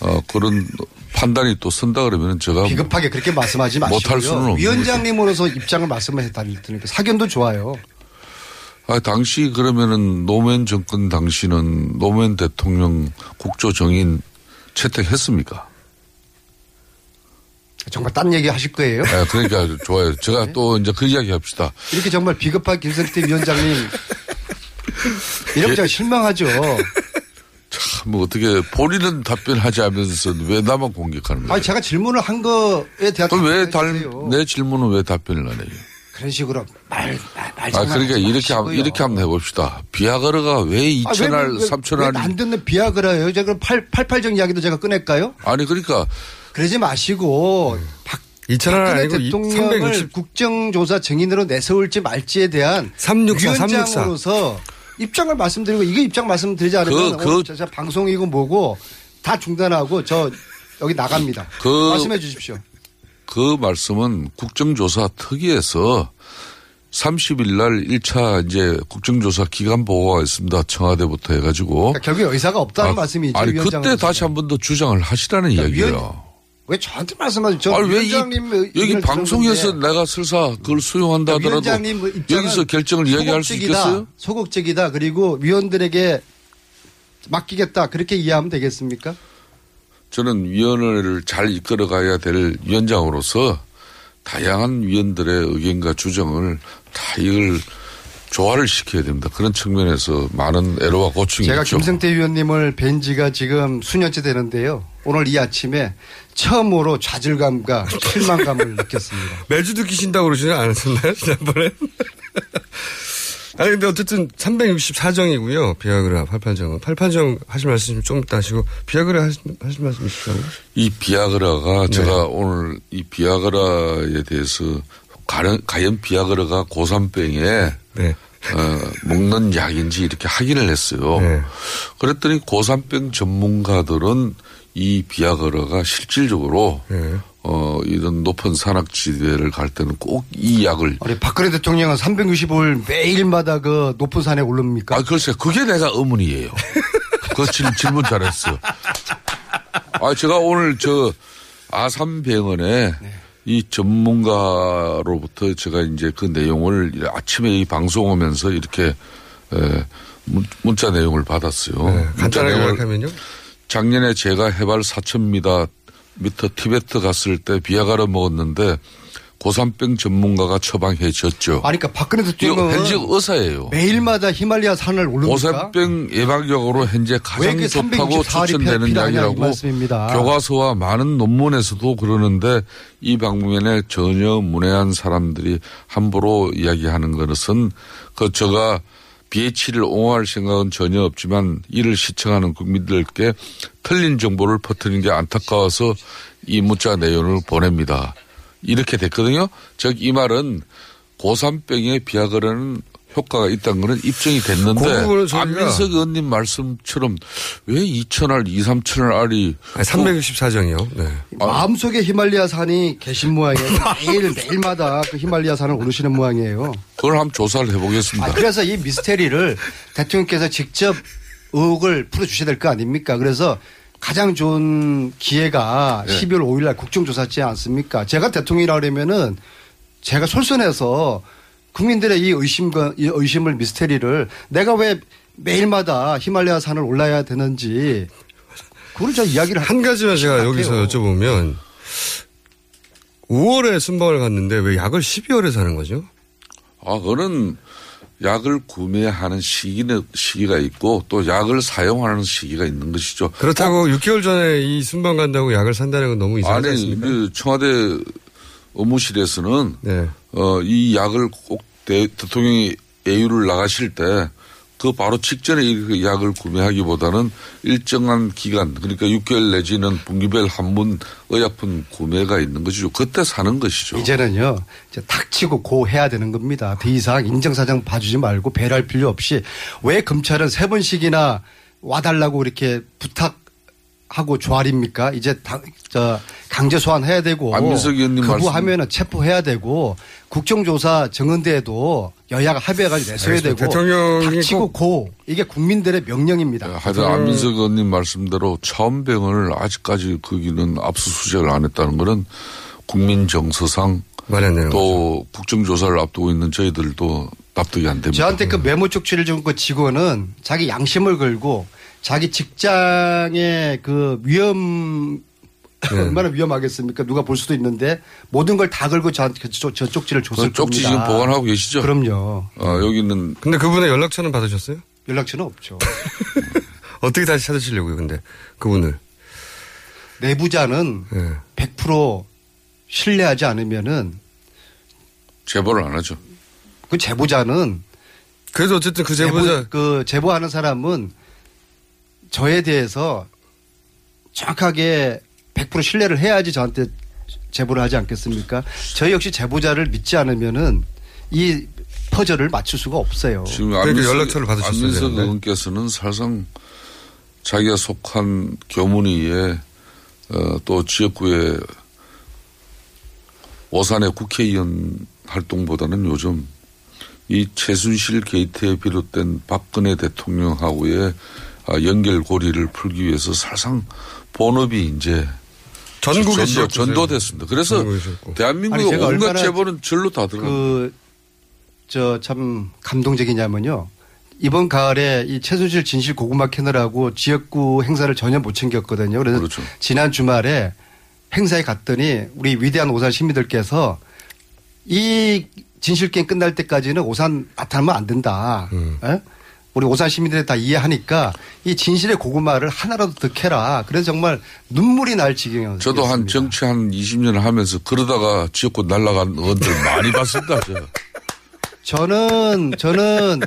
어, 0.00 0.20
그런 0.26 0.66
판단이 1.14 1.56
또 1.60 1.70
선다 1.70 2.04
그러면 2.04 2.38
제가 2.38 2.64
비겁하게 2.64 3.08
그렇게 3.08 3.32
말씀하지 3.32 3.78
마시고요. 3.78 3.96
못할 3.96 4.20
수는 4.20 4.56
위원장님으로서 4.58 5.48
입장을 5.48 5.86
말씀해 5.86 6.30
드리니까 6.30 6.86
사견도 6.86 7.28
좋아요. 7.28 7.74
아, 8.88 9.00
당시 9.00 9.50
그러면은 9.50 10.26
노무현 10.26 10.64
정권 10.64 11.08
당시는 11.08 11.98
노무현 11.98 12.36
대통령 12.36 13.10
국조 13.38 13.72
정인 13.72 14.20
채택했습니까? 14.74 15.68
정말 17.90 18.12
딴 18.12 18.32
얘기 18.34 18.48
하실 18.48 18.72
거예요? 18.72 19.02
아, 19.02 19.24
그러니까 19.30 19.66
좋아요. 19.84 20.14
제가 20.16 20.52
또 20.52 20.76
이제 20.78 20.92
그 20.96 21.06
이야기 21.06 21.30
합시다. 21.30 21.72
이렇게 21.92 22.10
정말 22.10 22.34
비겁한 22.36 22.80
김성태 22.80 23.22
위원장님 23.26 23.88
이러면 25.56 25.76
제가 25.76 25.86
실망하죠. 25.88 26.46
참, 27.70 28.10
뭐 28.10 28.22
어떻게 28.22 28.60
본인은 28.72 29.22
답변하지 29.22 29.82
않으면서 29.82 30.34
왜 30.46 30.60
나만 30.62 30.92
공격하는 30.92 31.42
거예요? 31.42 31.52
아니 31.54 31.62
제가 31.62 31.80
질문을 31.80 32.20
한 32.20 32.42
거에 32.42 33.10
대한 33.14 33.28
그럼 33.28 33.44
왜 33.44 33.70
달. 33.70 33.92
내 34.30 34.44
질문은 34.44 34.88
왜 34.90 35.02
답변을 35.02 35.48
안 35.48 35.54
해요? 35.54 35.66
그런 36.14 36.30
식으로 36.30 36.64
말, 36.88 37.18
말, 37.34 37.52
말 37.56 37.76
아, 37.76 37.84
그러니까 37.84 38.16
이렇게, 38.16 38.54
함- 38.54 38.64
마시고요. 38.64 38.72
이렇게 38.72 39.02
한번 39.02 39.22
해봅시다. 39.22 39.82
비아그라가 39.92 40.60
왜 40.62 40.78
아, 41.04 41.12
2천알, 41.12 41.60
왜, 41.60 41.68
3천알이. 41.68 42.14
왜안 42.16 42.36
듣는 42.36 42.64
비아그라예요? 42.64 43.32
제가 43.34 43.44
그럼 43.44 43.58
8, 43.60 43.90
88정 43.90 44.34
이야기도 44.36 44.62
제가 44.62 44.78
꺼낼까요? 44.78 45.34
아니, 45.44 45.66
그러니까. 45.66 46.06
그러지 46.56 46.78
마시고 46.78 47.78
박, 48.04 48.18
2천알 48.48 48.70
박근혜 48.72 49.00
아니고 49.02 49.18
대통령을 49.18 49.80
360. 49.92 50.12
국정조사 50.12 51.00
증인으로 51.00 51.44
내세울지 51.44 52.00
말지에 52.00 52.48
대한 52.48 52.90
364, 52.96 53.66
위원장으로서 53.66 54.58
입장을 54.98 55.34
말씀드리고 55.36 55.82
이거 55.82 56.00
입장 56.00 56.26
말씀드리지 56.26 56.74
않으면 56.78 57.18
그- 57.18 57.42
그- 57.42 57.54
저 57.54 57.66
방송이고 57.66 58.24
뭐고 58.24 58.78
다 59.22 59.38
중단하고 59.38 60.02
저 60.04 60.30
여기 60.80 60.94
나갑니다. 60.94 61.46
그- 61.60 61.90
말씀해 61.90 62.18
주십시오. 62.18 62.56
그 63.26 63.58
말씀은 63.60 64.30
국정조사 64.36 65.08
특위에서 65.16 66.10
30일 66.90 67.56
날 67.56 67.84
1차 67.86 68.46
이제 68.46 68.78
국정조사 68.88 69.44
기간 69.50 69.84
보고가 69.84 70.22
있습니다. 70.22 70.62
청와대부터 70.62 71.34
해가지고. 71.34 71.92
그러니까 71.92 72.00
결국 72.00 72.32
의사가 72.32 72.58
없다는 72.60 72.92
아, 72.92 72.94
말씀이죠. 72.94 73.38
아니. 73.38 73.52
그때 73.52 73.94
다시 73.96 74.24
한 74.24 74.32
번 74.32 74.48
더 74.48 74.56
주장을 74.56 74.98
하시라는 75.02 75.50
그러니까 75.54 75.76
이야기예요. 75.76 75.98
위원- 75.98 76.25
왜 76.68 76.78
저한테 76.78 77.14
말씀하세요? 77.16 77.60
저 77.60 77.72
아니, 77.74 77.88
왜 77.88 78.04
이, 78.04 78.08
위원장님 78.08 78.72
여기 78.76 79.00
방송에서 79.00 79.62
들었는데 79.62 79.86
내가 79.88 80.04
설사 80.04 80.50
그걸 80.56 80.80
수용한다 80.80 81.34
하더라도 81.34 81.70
여기서 82.30 82.64
결정을 82.64 83.06
이야기할 83.06 83.44
수 83.44 83.54
있겠어요? 83.54 84.06
소극적이다. 84.16 84.90
그리고 84.90 85.38
위원들에게 85.40 86.20
맡기겠다. 87.28 87.86
그렇게 87.88 88.16
이해하면 88.16 88.50
되겠습니까? 88.50 89.14
저는 90.10 90.46
위원회를 90.46 91.22
잘 91.24 91.50
이끌어 91.50 91.86
가야 91.86 92.18
될 92.18 92.56
위원장으로서 92.64 93.60
다양한 94.24 94.82
위원들의 94.82 95.46
의견과 95.48 95.94
주장을 95.94 96.58
다 96.92 97.02
이걸 97.18 97.60
조화를 98.30 98.66
시켜야 98.66 99.02
됩니다. 99.04 99.30
그런 99.32 99.52
측면에서 99.52 100.28
많은 100.32 100.78
애로와 100.82 101.12
고충이 101.12 101.46
제가 101.46 101.62
있죠. 101.62 101.76
김성태 101.76 102.12
위원님을 102.12 102.72
뵌 102.74 103.00
지가 103.00 103.30
지금 103.30 103.80
수년째 103.82 104.22
되는데요. 104.22 104.84
오늘 105.06 105.28
이 105.28 105.38
아침에 105.38 105.94
처음으로 106.34 106.98
좌절감과 106.98 107.86
실망감을 108.12 108.74
느꼈습니다. 108.76 109.44
매주 109.48 109.74
느끼신다고 109.74 110.26
그러시지 110.26 110.50
않았었나요? 110.50 111.14
지난번에? 111.16 111.70
아니, 113.58 113.70
근데 113.70 113.86
어쨌든 113.86 114.28
364정이고요. 114.28 115.78
비아그라 115.78 116.26
88정은. 116.26 116.80
88정 116.80 117.38
하실 117.46 117.70
말씀 117.70 118.02
좀 118.02 118.18
이따 118.18 118.36
하시고, 118.36 118.66
비아그라 118.84 119.22
하실, 119.22 119.40
하실 119.62 119.82
말씀 119.82 120.04
있으시다고요? 120.04 120.44
이 120.74 120.90
비아그라가 120.90 121.86
네. 121.86 121.88
제가 121.88 122.24
오늘 122.26 122.78
이 122.90 123.02
비아그라에 123.04 124.24
대해서 124.24 124.64
과연, 125.26 125.62
과연 125.66 126.00
비아그라가 126.02 126.66
고산병에 126.68 127.72
네. 127.94 128.14
어, 128.52 128.80
먹는 129.04 129.54
약인지 129.54 130.02
이렇게 130.04 130.28
확인을 130.28 130.68
했어요. 130.68 131.18
네. 131.20 131.40
그랬더니 131.98 132.40
고산병 132.40 133.12
전문가들은 133.12 134.34
이 134.78 135.02
비아그라가 135.08 135.82
실질적으로 135.84 136.82
네. 136.88 137.14
어, 137.42 137.80
이런 137.86 138.22
높은 138.22 138.54
산악지대를 138.54 139.50
갈 139.50 139.70
때는 139.70 139.96
꼭 139.96 140.26
이 140.32 140.66
약을 140.66 140.98
우리 141.00 141.18
박근혜 141.18 141.48
대통령은 141.50 141.96
365일 141.96 142.86
매일마다 142.86 143.60
그 143.60 143.94
높은 143.96 144.20
산에 144.20 144.42
오릅니까? 144.42 144.96
아, 144.96 145.02
글쎄, 145.02 145.32
그게 145.38 145.64
내가 145.64 145.90
의문이에요. 145.94 146.50
그 147.34 147.46
질, 147.50 147.66
질문 147.76 148.04
잘했어. 148.04 148.58
아, 149.92 150.14
제가 150.14 150.36
오늘 150.38 150.76
저 150.76 151.10
아산병원에 151.70 152.92
이 153.46 153.62
전문가로부터 153.70 155.54
제가 155.54 155.80
이제 155.82 156.12
그 156.14 156.26
내용을 156.26 156.92
아침에 157.14 157.60
이 157.60 157.64
방송 157.64 158.10
오면서 158.10 158.50
이렇게 158.50 158.94
에, 159.52 159.84
문, 160.24 160.44
문자 160.62 160.90
내용을 160.90 161.24
받았어요. 161.24 161.76
네, 161.76 161.92
문자 162.16 162.20
간단하게 162.20 162.54
내용을 162.54 162.68
요약하면요. 162.72 163.06
작년에 163.68 164.14
제가 164.14 164.50
해발 164.50 164.80
4,000m 164.80 165.68
미터 166.14 166.48
티베트 166.54 167.00
갔을 167.00 167.38
때 167.38 167.60
비아가를 167.60 168.06
먹었는데 168.06 168.78
고산병 169.38 169.96
전문가가 169.98 170.58
처방해 170.58 171.10
줬죠. 171.12 171.60
아니, 171.62 171.78
그러니까 171.78 171.92
박근혜 171.92 172.24
대통령은 172.24 172.74
현직 172.74 172.98
의사예요. 173.06 173.68
매일마다 173.70 174.32
히말리아 174.32 174.74
산을 174.74 175.06
오릅니까? 175.08 175.26
고산병 175.28 176.08
예방약으로 176.10 176.86
현재 176.86 177.18
가장 177.22 177.58
왜 177.58 177.68
좋다고 177.68 178.22
364 178.22 178.38
일이 178.40 178.46
추천되는 178.46 178.96
약이라고 178.96 179.34
말씀입니다. 179.34 180.06
교과서와 180.14 180.74
많은 180.74 181.18
논문에서도 181.18 181.96
그러는데 181.96 182.62
이 183.00 183.18
방면에 183.18 183.82
전혀 183.88 184.40
문외한 184.40 184.92
사람들이 184.92 185.60
함부로 185.86 186.50
이야기하는 186.54 187.12
것은 187.12 187.70
그 188.14 188.32
제가 188.32 188.80
BH를 189.30 189.82
옹호할 189.82 190.26
생각은 190.26 190.70
전혀 190.70 191.02
없지만 191.02 191.62
이를 191.68 191.96
시청하는 191.96 192.54
국민들께 192.54 193.32
틀린 193.82 194.18
정보를 194.18 194.58
퍼뜨리는 194.58 195.02
게 195.02 195.10
안타까워서 195.10 195.94
이 196.46 196.60
문자 196.60 196.96
내용을 196.96 197.40
보냅니다. 197.46 198.14
이렇게 198.62 198.96
됐거든요. 198.96 199.48
즉 199.76 199.96
이 200.00 200.12
말은 200.12 200.62
고산병에 201.18 202.00
비하거라는 202.00 202.82
효과가 203.16 203.48
있다는 203.48 203.80
거는 203.80 204.00
입증이 204.04 204.40
그 204.40 204.46
됐는데 204.48 205.36
안민석 205.36 205.90
의원님 205.92 206.24
말씀처럼 206.26 207.16
왜 207.66 207.80
2천 207.80 208.30
알, 208.30 208.46
2, 208.46 208.62
3천 208.62 209.02
알 209.04 209.12
알이 209.12 209.56
364정이요. 209.74 210.88
네. 210.96 211.08
마음속에 211.38 212.02
히말리아 212.02 212.46
산이 212.46 212.98
계신 213.00 213.32
모양이에요. 213.34 213.68
매일 214.06 214.32
매일마다 214.32 215.00
그 215.10 215.16
히말리아 215.16 215.56
산을 215.56 215.74
오르시는 215.76 216.12
모양이에요. 216.12 216.72
그걸 216.96 217.12
한번 217.12 217.32
조사를 217.32 217.68
해보겠습니다. 217.74 218.26
아, 218.28 218.32
그래서 218.34 218.62
이 218.62 218.76
미스테리를 218.76 219.56
대통령께서 219.94 220.48
직접 220.48 220.94
의혹을 221.52 222.08
풀어주셔야 222.10 222.46
될 222.46 222.58
거 222.58 222.68
아닙니까? 222.68 223.16
그래서 223.16 223.58
가장 224.00 224.34
좋은 224.34 225.12
기회가 225.18 226.04
네. 226.06 226.20
12월 226.20 226.40
5일 226.42 226.64
날 226.64 226.76
국정조사지 226.76 227.40
않습니까? 227.42 228.04
제가 228.04 228.30
대통령이라 228.30 228.74
그러면은 228.80 229.36
제가 230.02 230.26
솔선해서 230.26 231.22
국민들의 231.76 232.18
이 232.20 232.30
의심과 232.30 232.94
이 232.96 233.10
의심을 233.12 233.56
미스테리를 233.56 234.28
내가 234.48 234.74
왜 234.74 234.98
매일마다 235.36 236.18
히말라야 236.18 236.58
산을 236.58 236.82
올라야 236.82 237.22
되는지 237.22 238.06
그걸 238.94 239.12
저 239.12 239.22
이야기를 239.24 239.60
한 239.60 239.82
가지만 239.82 240.16
제가 240.16 240.36
같아요. 240.36 240.48
여기서 240.48 240.86
여쭤보면 240.86 241.54
5월에 243.28 243.78
순방을 243.78 244.20
갔는데 244.20 244.56
왜 244.56 244.76
약을 244.76 245.00
12월에 245.00 245.52
사는 245.52 245.76
거죠? 245.76 246.02
아, 246.82 246.98
그거는 246.98 247.58
약을 248.24 248.60
구매하는 248.66 249.42
시기는, 249.42 250.00
시기가 250.14 250.56
있고 250.58 251.04
또 251.10 251.26
약을 251.26 251.60
사용하는 251.60 252.22
시기가 252.22 252.64
있는 252.64 252.90
것이죠. 252.92 253.30
그렇다고 253.32 253.88
6개월 253.88 254.22
전에 254.22 254.62
이 254.62 254.82
순방 254.82 255.18
간다고 255.18 255.52
약을 255.52 255.74
산다는 255.74 256.08
건 256.08 256.18
너무 256.20 256.38
이상하지 256.38 256.68
않습니까? 256.68 257.06
그 257.06 257.30
청와대 257.34 257.66
의무실에서는 258.76 259.76
네. 259.80 260.08
어, 260.32 260.60
이 260.62 260.94
약을 260.94 261.28
꼭 261.48 261.62
대, 261.84 262.06
대통령이 262.06 262.76
AU를 263.06 263.46
나가실 263.46 263.94
때 263.94 264.04
그 264.78 264.92
바로 264.92 265.18
직전에 265.18 265.62
이 265.64 266.04
약을 266.04 266.32
구매하기보다는 266.32 267.30
일정한 267.62 268.30
기간 268.32 268.74
그러니까 268.74 269.06
6개월 269.06 269.50
내지는 269.52 269.98
분기별 270.04 270.46
한 270.48 270.76
번 270.76 270.98
의약품 271.30 271.86
구매가 271.90 272.40
있는 272.40 272.62
것이죠. 272.62 272.90
그때 272.90 273.24
사는 273.24 273.58
것이죠. 273.58 273.96
이제는요, 273.96 274.58
이제 274.90 275.00
탁치고 275.06 275.62
고 275.62 275.88
해야 275.88 276.08
되는 276.10 276.32
겁니다. 276.32 276.76
더 276.78 276.88
이상 276.90 277.24
인정사정 277.26 277.84
봐주지 277.84 278.18
말고 278.18 278.50
배려할 278.50 278.86
필요 278.86 279.08
없이 279.08 279.42
왜 279.82 280.02
검찰은 280.02 280.50
세 280.50 280.66
번씩이나 280.66 281.42
와달라고 281.80 282.42
이렇게 282.42 282.82
부탁 282.98 283.38
하고 284.08 284.38
조아립니까? 284.38 285.12
이제 285.12 285.34
당, 285.42 285.60
저 285.88 286.20
강제 286.48 286.78
소환해야 286.78 287.22
되고 287.22 287.52
거부하면은 288.22 288.88
체포해야 288.88 289.40
되고 289.40 289.96
국정조사 290.28 291.08
정은대에도 291.10 292.12
여야가 292.30 292.58
합의해가지고 292.60 293.12
내서야. 293.12 293.40
되고 293.40 293.56
대통령이 293.56 294.24
탁치고 294.36 294.72
고 294.72 295.10
이게 295.26 295.42
국민들의 295.42 296.04
명령입니다. 296.06 296.68
하여튼 296.78 297.04
안민석 297.04 297.54
의원님 297.54 297.86
말씀대로 297.86 298.58
차원병을 298.62 299.52
아직까지 299.56 300.18
거기는 300.22 300.76
압수수색을 300.80 301.50
안 301.50 301.64
했다는 301.64 301.96
거는 301.96 302.26
국민 302.86 303.26
정서상 303.26 304.02
또 304.70 305.26
국정조사를 305.32 305.98
앞두고 306.00 306.30
있는 306.30 306.50
저희들도 306.52 307.28
납득이 307.54 307.86
안 307.88 308.00
됩니다. 308.02 308.12
저한테 308.22 308.46
그 308.48 308.56
메모 308.56 308.88
쪽지를 308.88 309.24
준 309.24 309.42
그 309.44 309.54
직원은 309.54 310.34
자기 310.42 310.68
양심을 310.68 311.18
걸고 311.18 311.66
자기 312.02 312.30
직장의 312.30 313.80
그 313.82 314.20
위험 314.24 315.20
네. 315.90 315.98
얼마나 316.00 316.28
위험하겠습니까? 316.30 317.04
누가 317.04 317.22
볼 317.22 317.36
수도 317.36 317.54
있는데 317.54 318.00
모든 318.30 318.56
걸 318.56 318.68
다 318.70 318.88
걸고 318.88 319.12
저한테 319.12 319.40
그 319.40 319.50
저, 319.50 319.72
저 319.72 319.86
쪽지를 319.86 320.22
줬을 320.22 320.48
그 320.48 320.52
쪽지 320.54 320.82
겁니다. 320.82 321.04
지금 321.04 321.14
보관하고 321.14 321.42
계시죠? 321.42 321.82
그럼요. 321.82 322.46
어, 322.56 322.78
여기는 322.82 323.34
근데 323.40 323.58
그분의 323.58 323.88
연락처는 323.88 324.32
받으셨어요? 324.32 324.78
연락처는 325.08 325.44
없죠. 325.44 325.78
어떻게 327.00 327.24
다시 327.24 327.46
찾으시려고요, 327.46 327.94
근데 327.96 328.20
그분을? 328.58 328.98
내부자는 330.20 331.04
네. 331.12 331.32
100% 331.56 332.24
신뢰하지 332.88 333.44
않으면은 333.44 334.18
제보를 335.44 335.84
안 335.84 335.92
하죠. 335.94 336.16
그 336.88 336.98
제보자는 336.98 337.82
그래도 338.52 338.76
어쨌든 338.76 339.04
그 339.04 339.14
제보자 339.14 339.46
제보, 339.58 339.68
그 339.68 340.04
제보하는 340.06 340.48
사람은 340.48 341.12
저에 342.30 342.62
대해서 342.62 343.26
정확하게 344.32 345.20
100% 345.54 345.82
신뢰를 345.82 346.18
해야지 346.18 346.52
저한테 346.52 346.86
제보를 347.50 347.82
하지 347.82 347.96
않겠습니까? 347.96 348.62
저희 348.94 349.12
역시 349.12 349.30
제보자를 349.30 349.86
믿지 349.86 350.16
않으면은 350.16 350.84
이 351.30 351.66
퍼즐을 352.10 352.48
맞출 352.50 352.78
수가 352.78 352.98
없어요. 352.98 353.44
지금 353.46 353.70
그러니까 353.70 353.90
안민석, 353.90 354.14
연락처를 354.14 354.46
받으셨어야 354.46 354.78
안민석. 354.78 355.12
의원께서는 355.12 355.88
사실상 355.88 356.46
자기가 357.42 357.76
속한 357.76 358.56
교문위에 358.70 359.58
어, 360.30 360.58
또 360.64 360.84
지역구에 360.84 361.56
오산의 363.70 364.12
국회의원 364.14 365.06
활동보다는 365.26 366.04
요즘 366.06 366.46
이 367.28 367.46
최순실 367.54 368.20
게이트에 368.22 368.76
비롯된 368.76 369.42
박근혜 369.46 369.94
대통령하고의 369.96 371.08
아, 371.08 371.12
연결고리를 371.68 372.66
풀기 372.68 373.04
위해서 373.04 373.32
사상 373.32 373.84
본업이 374.32 374.84
이제 374.96 375.26
전국에 376.00 376.46
전도, 376.46 376.68
전도됐습니다. 376.68 377.46
그래서 377.46 377.80
아니, 377.80 378.34
대한민국의 378.34 378.90
제가 378.90 379.06
온갖 379.08 379.34
재벌은 379.34 379.80
절로 379.82 380.10
다 380.10 380.26
들어가. 380.26 380.48
그, 380.48 380.94
저, 381.88 382.20
참, 382.20 382.70
감동적이냐면요. 382.82 383.88
이번 384.38 384.68
가을에 384.68 385.24
이 385.26 385.40
최순실 385.40 385.84
진실 385.84 386.14
고구마 386.14 386.48
캐느라고 386.48 387.14
지역구 387.14 387.82
행사를 387.82 388.14
전혀 388.14 388.38
못 388.38 388.52
챙겼거든요. 388.52 389.18
그래서 389.18 389.38
그렇죠. 389.38 389.62
지난 389.80 390.12
주말에 390.12 390.72
행사에 391.34 391.62
갔더니 391.62 392.24
우리 392.34 392.56
위대한 392.56 392.90
오산 392.90 393.10
시민들께서 393.10 393.98
이 394.84 395.46
진실 395.80 396.10
게임 396.10 396.26
끝날 396.26 396.54
때까지는 396.54 397.02
오산 397.02 397.48
나타나면 397.56 397.96
안 397.96 398.06
된다. 398.06 398.68
음. 398.72 398.98
예? 399.04 399.22
우리 399.76 399.84
오산 399.84 400.08
시민들이 400.08 400.46
다 400.46 400.54
이해하니까 400.56 401.34
이 401.64 401.76
진실의 401.76 402.16
고구마를 402.16 402.70
하나라도 402.70 403.12
더 403.12 403.28
캐라. 403.28 403.84
그래서 403.86 404.06
정말 404.06 404.40
눈물이 404.70 405.16
날 405.16 405.36
지경이었어요. 405.36 405.80
저도 405.80 406.06
한 406.06 406.26
정치 406.26 406.64
한 406.64 406.90
20년 406.90 407.34
하면서 407.34 407.78
그러다가 407.84 408.48
지역구 408.54 408.84
날라간 408.84 409.34
의원들 409.36 409.68
많이 409.84 410.12
봤습니다. 410.12 410.60
저. 410.60 410.86
저는 411.84 412.72
저는 412.78 413.40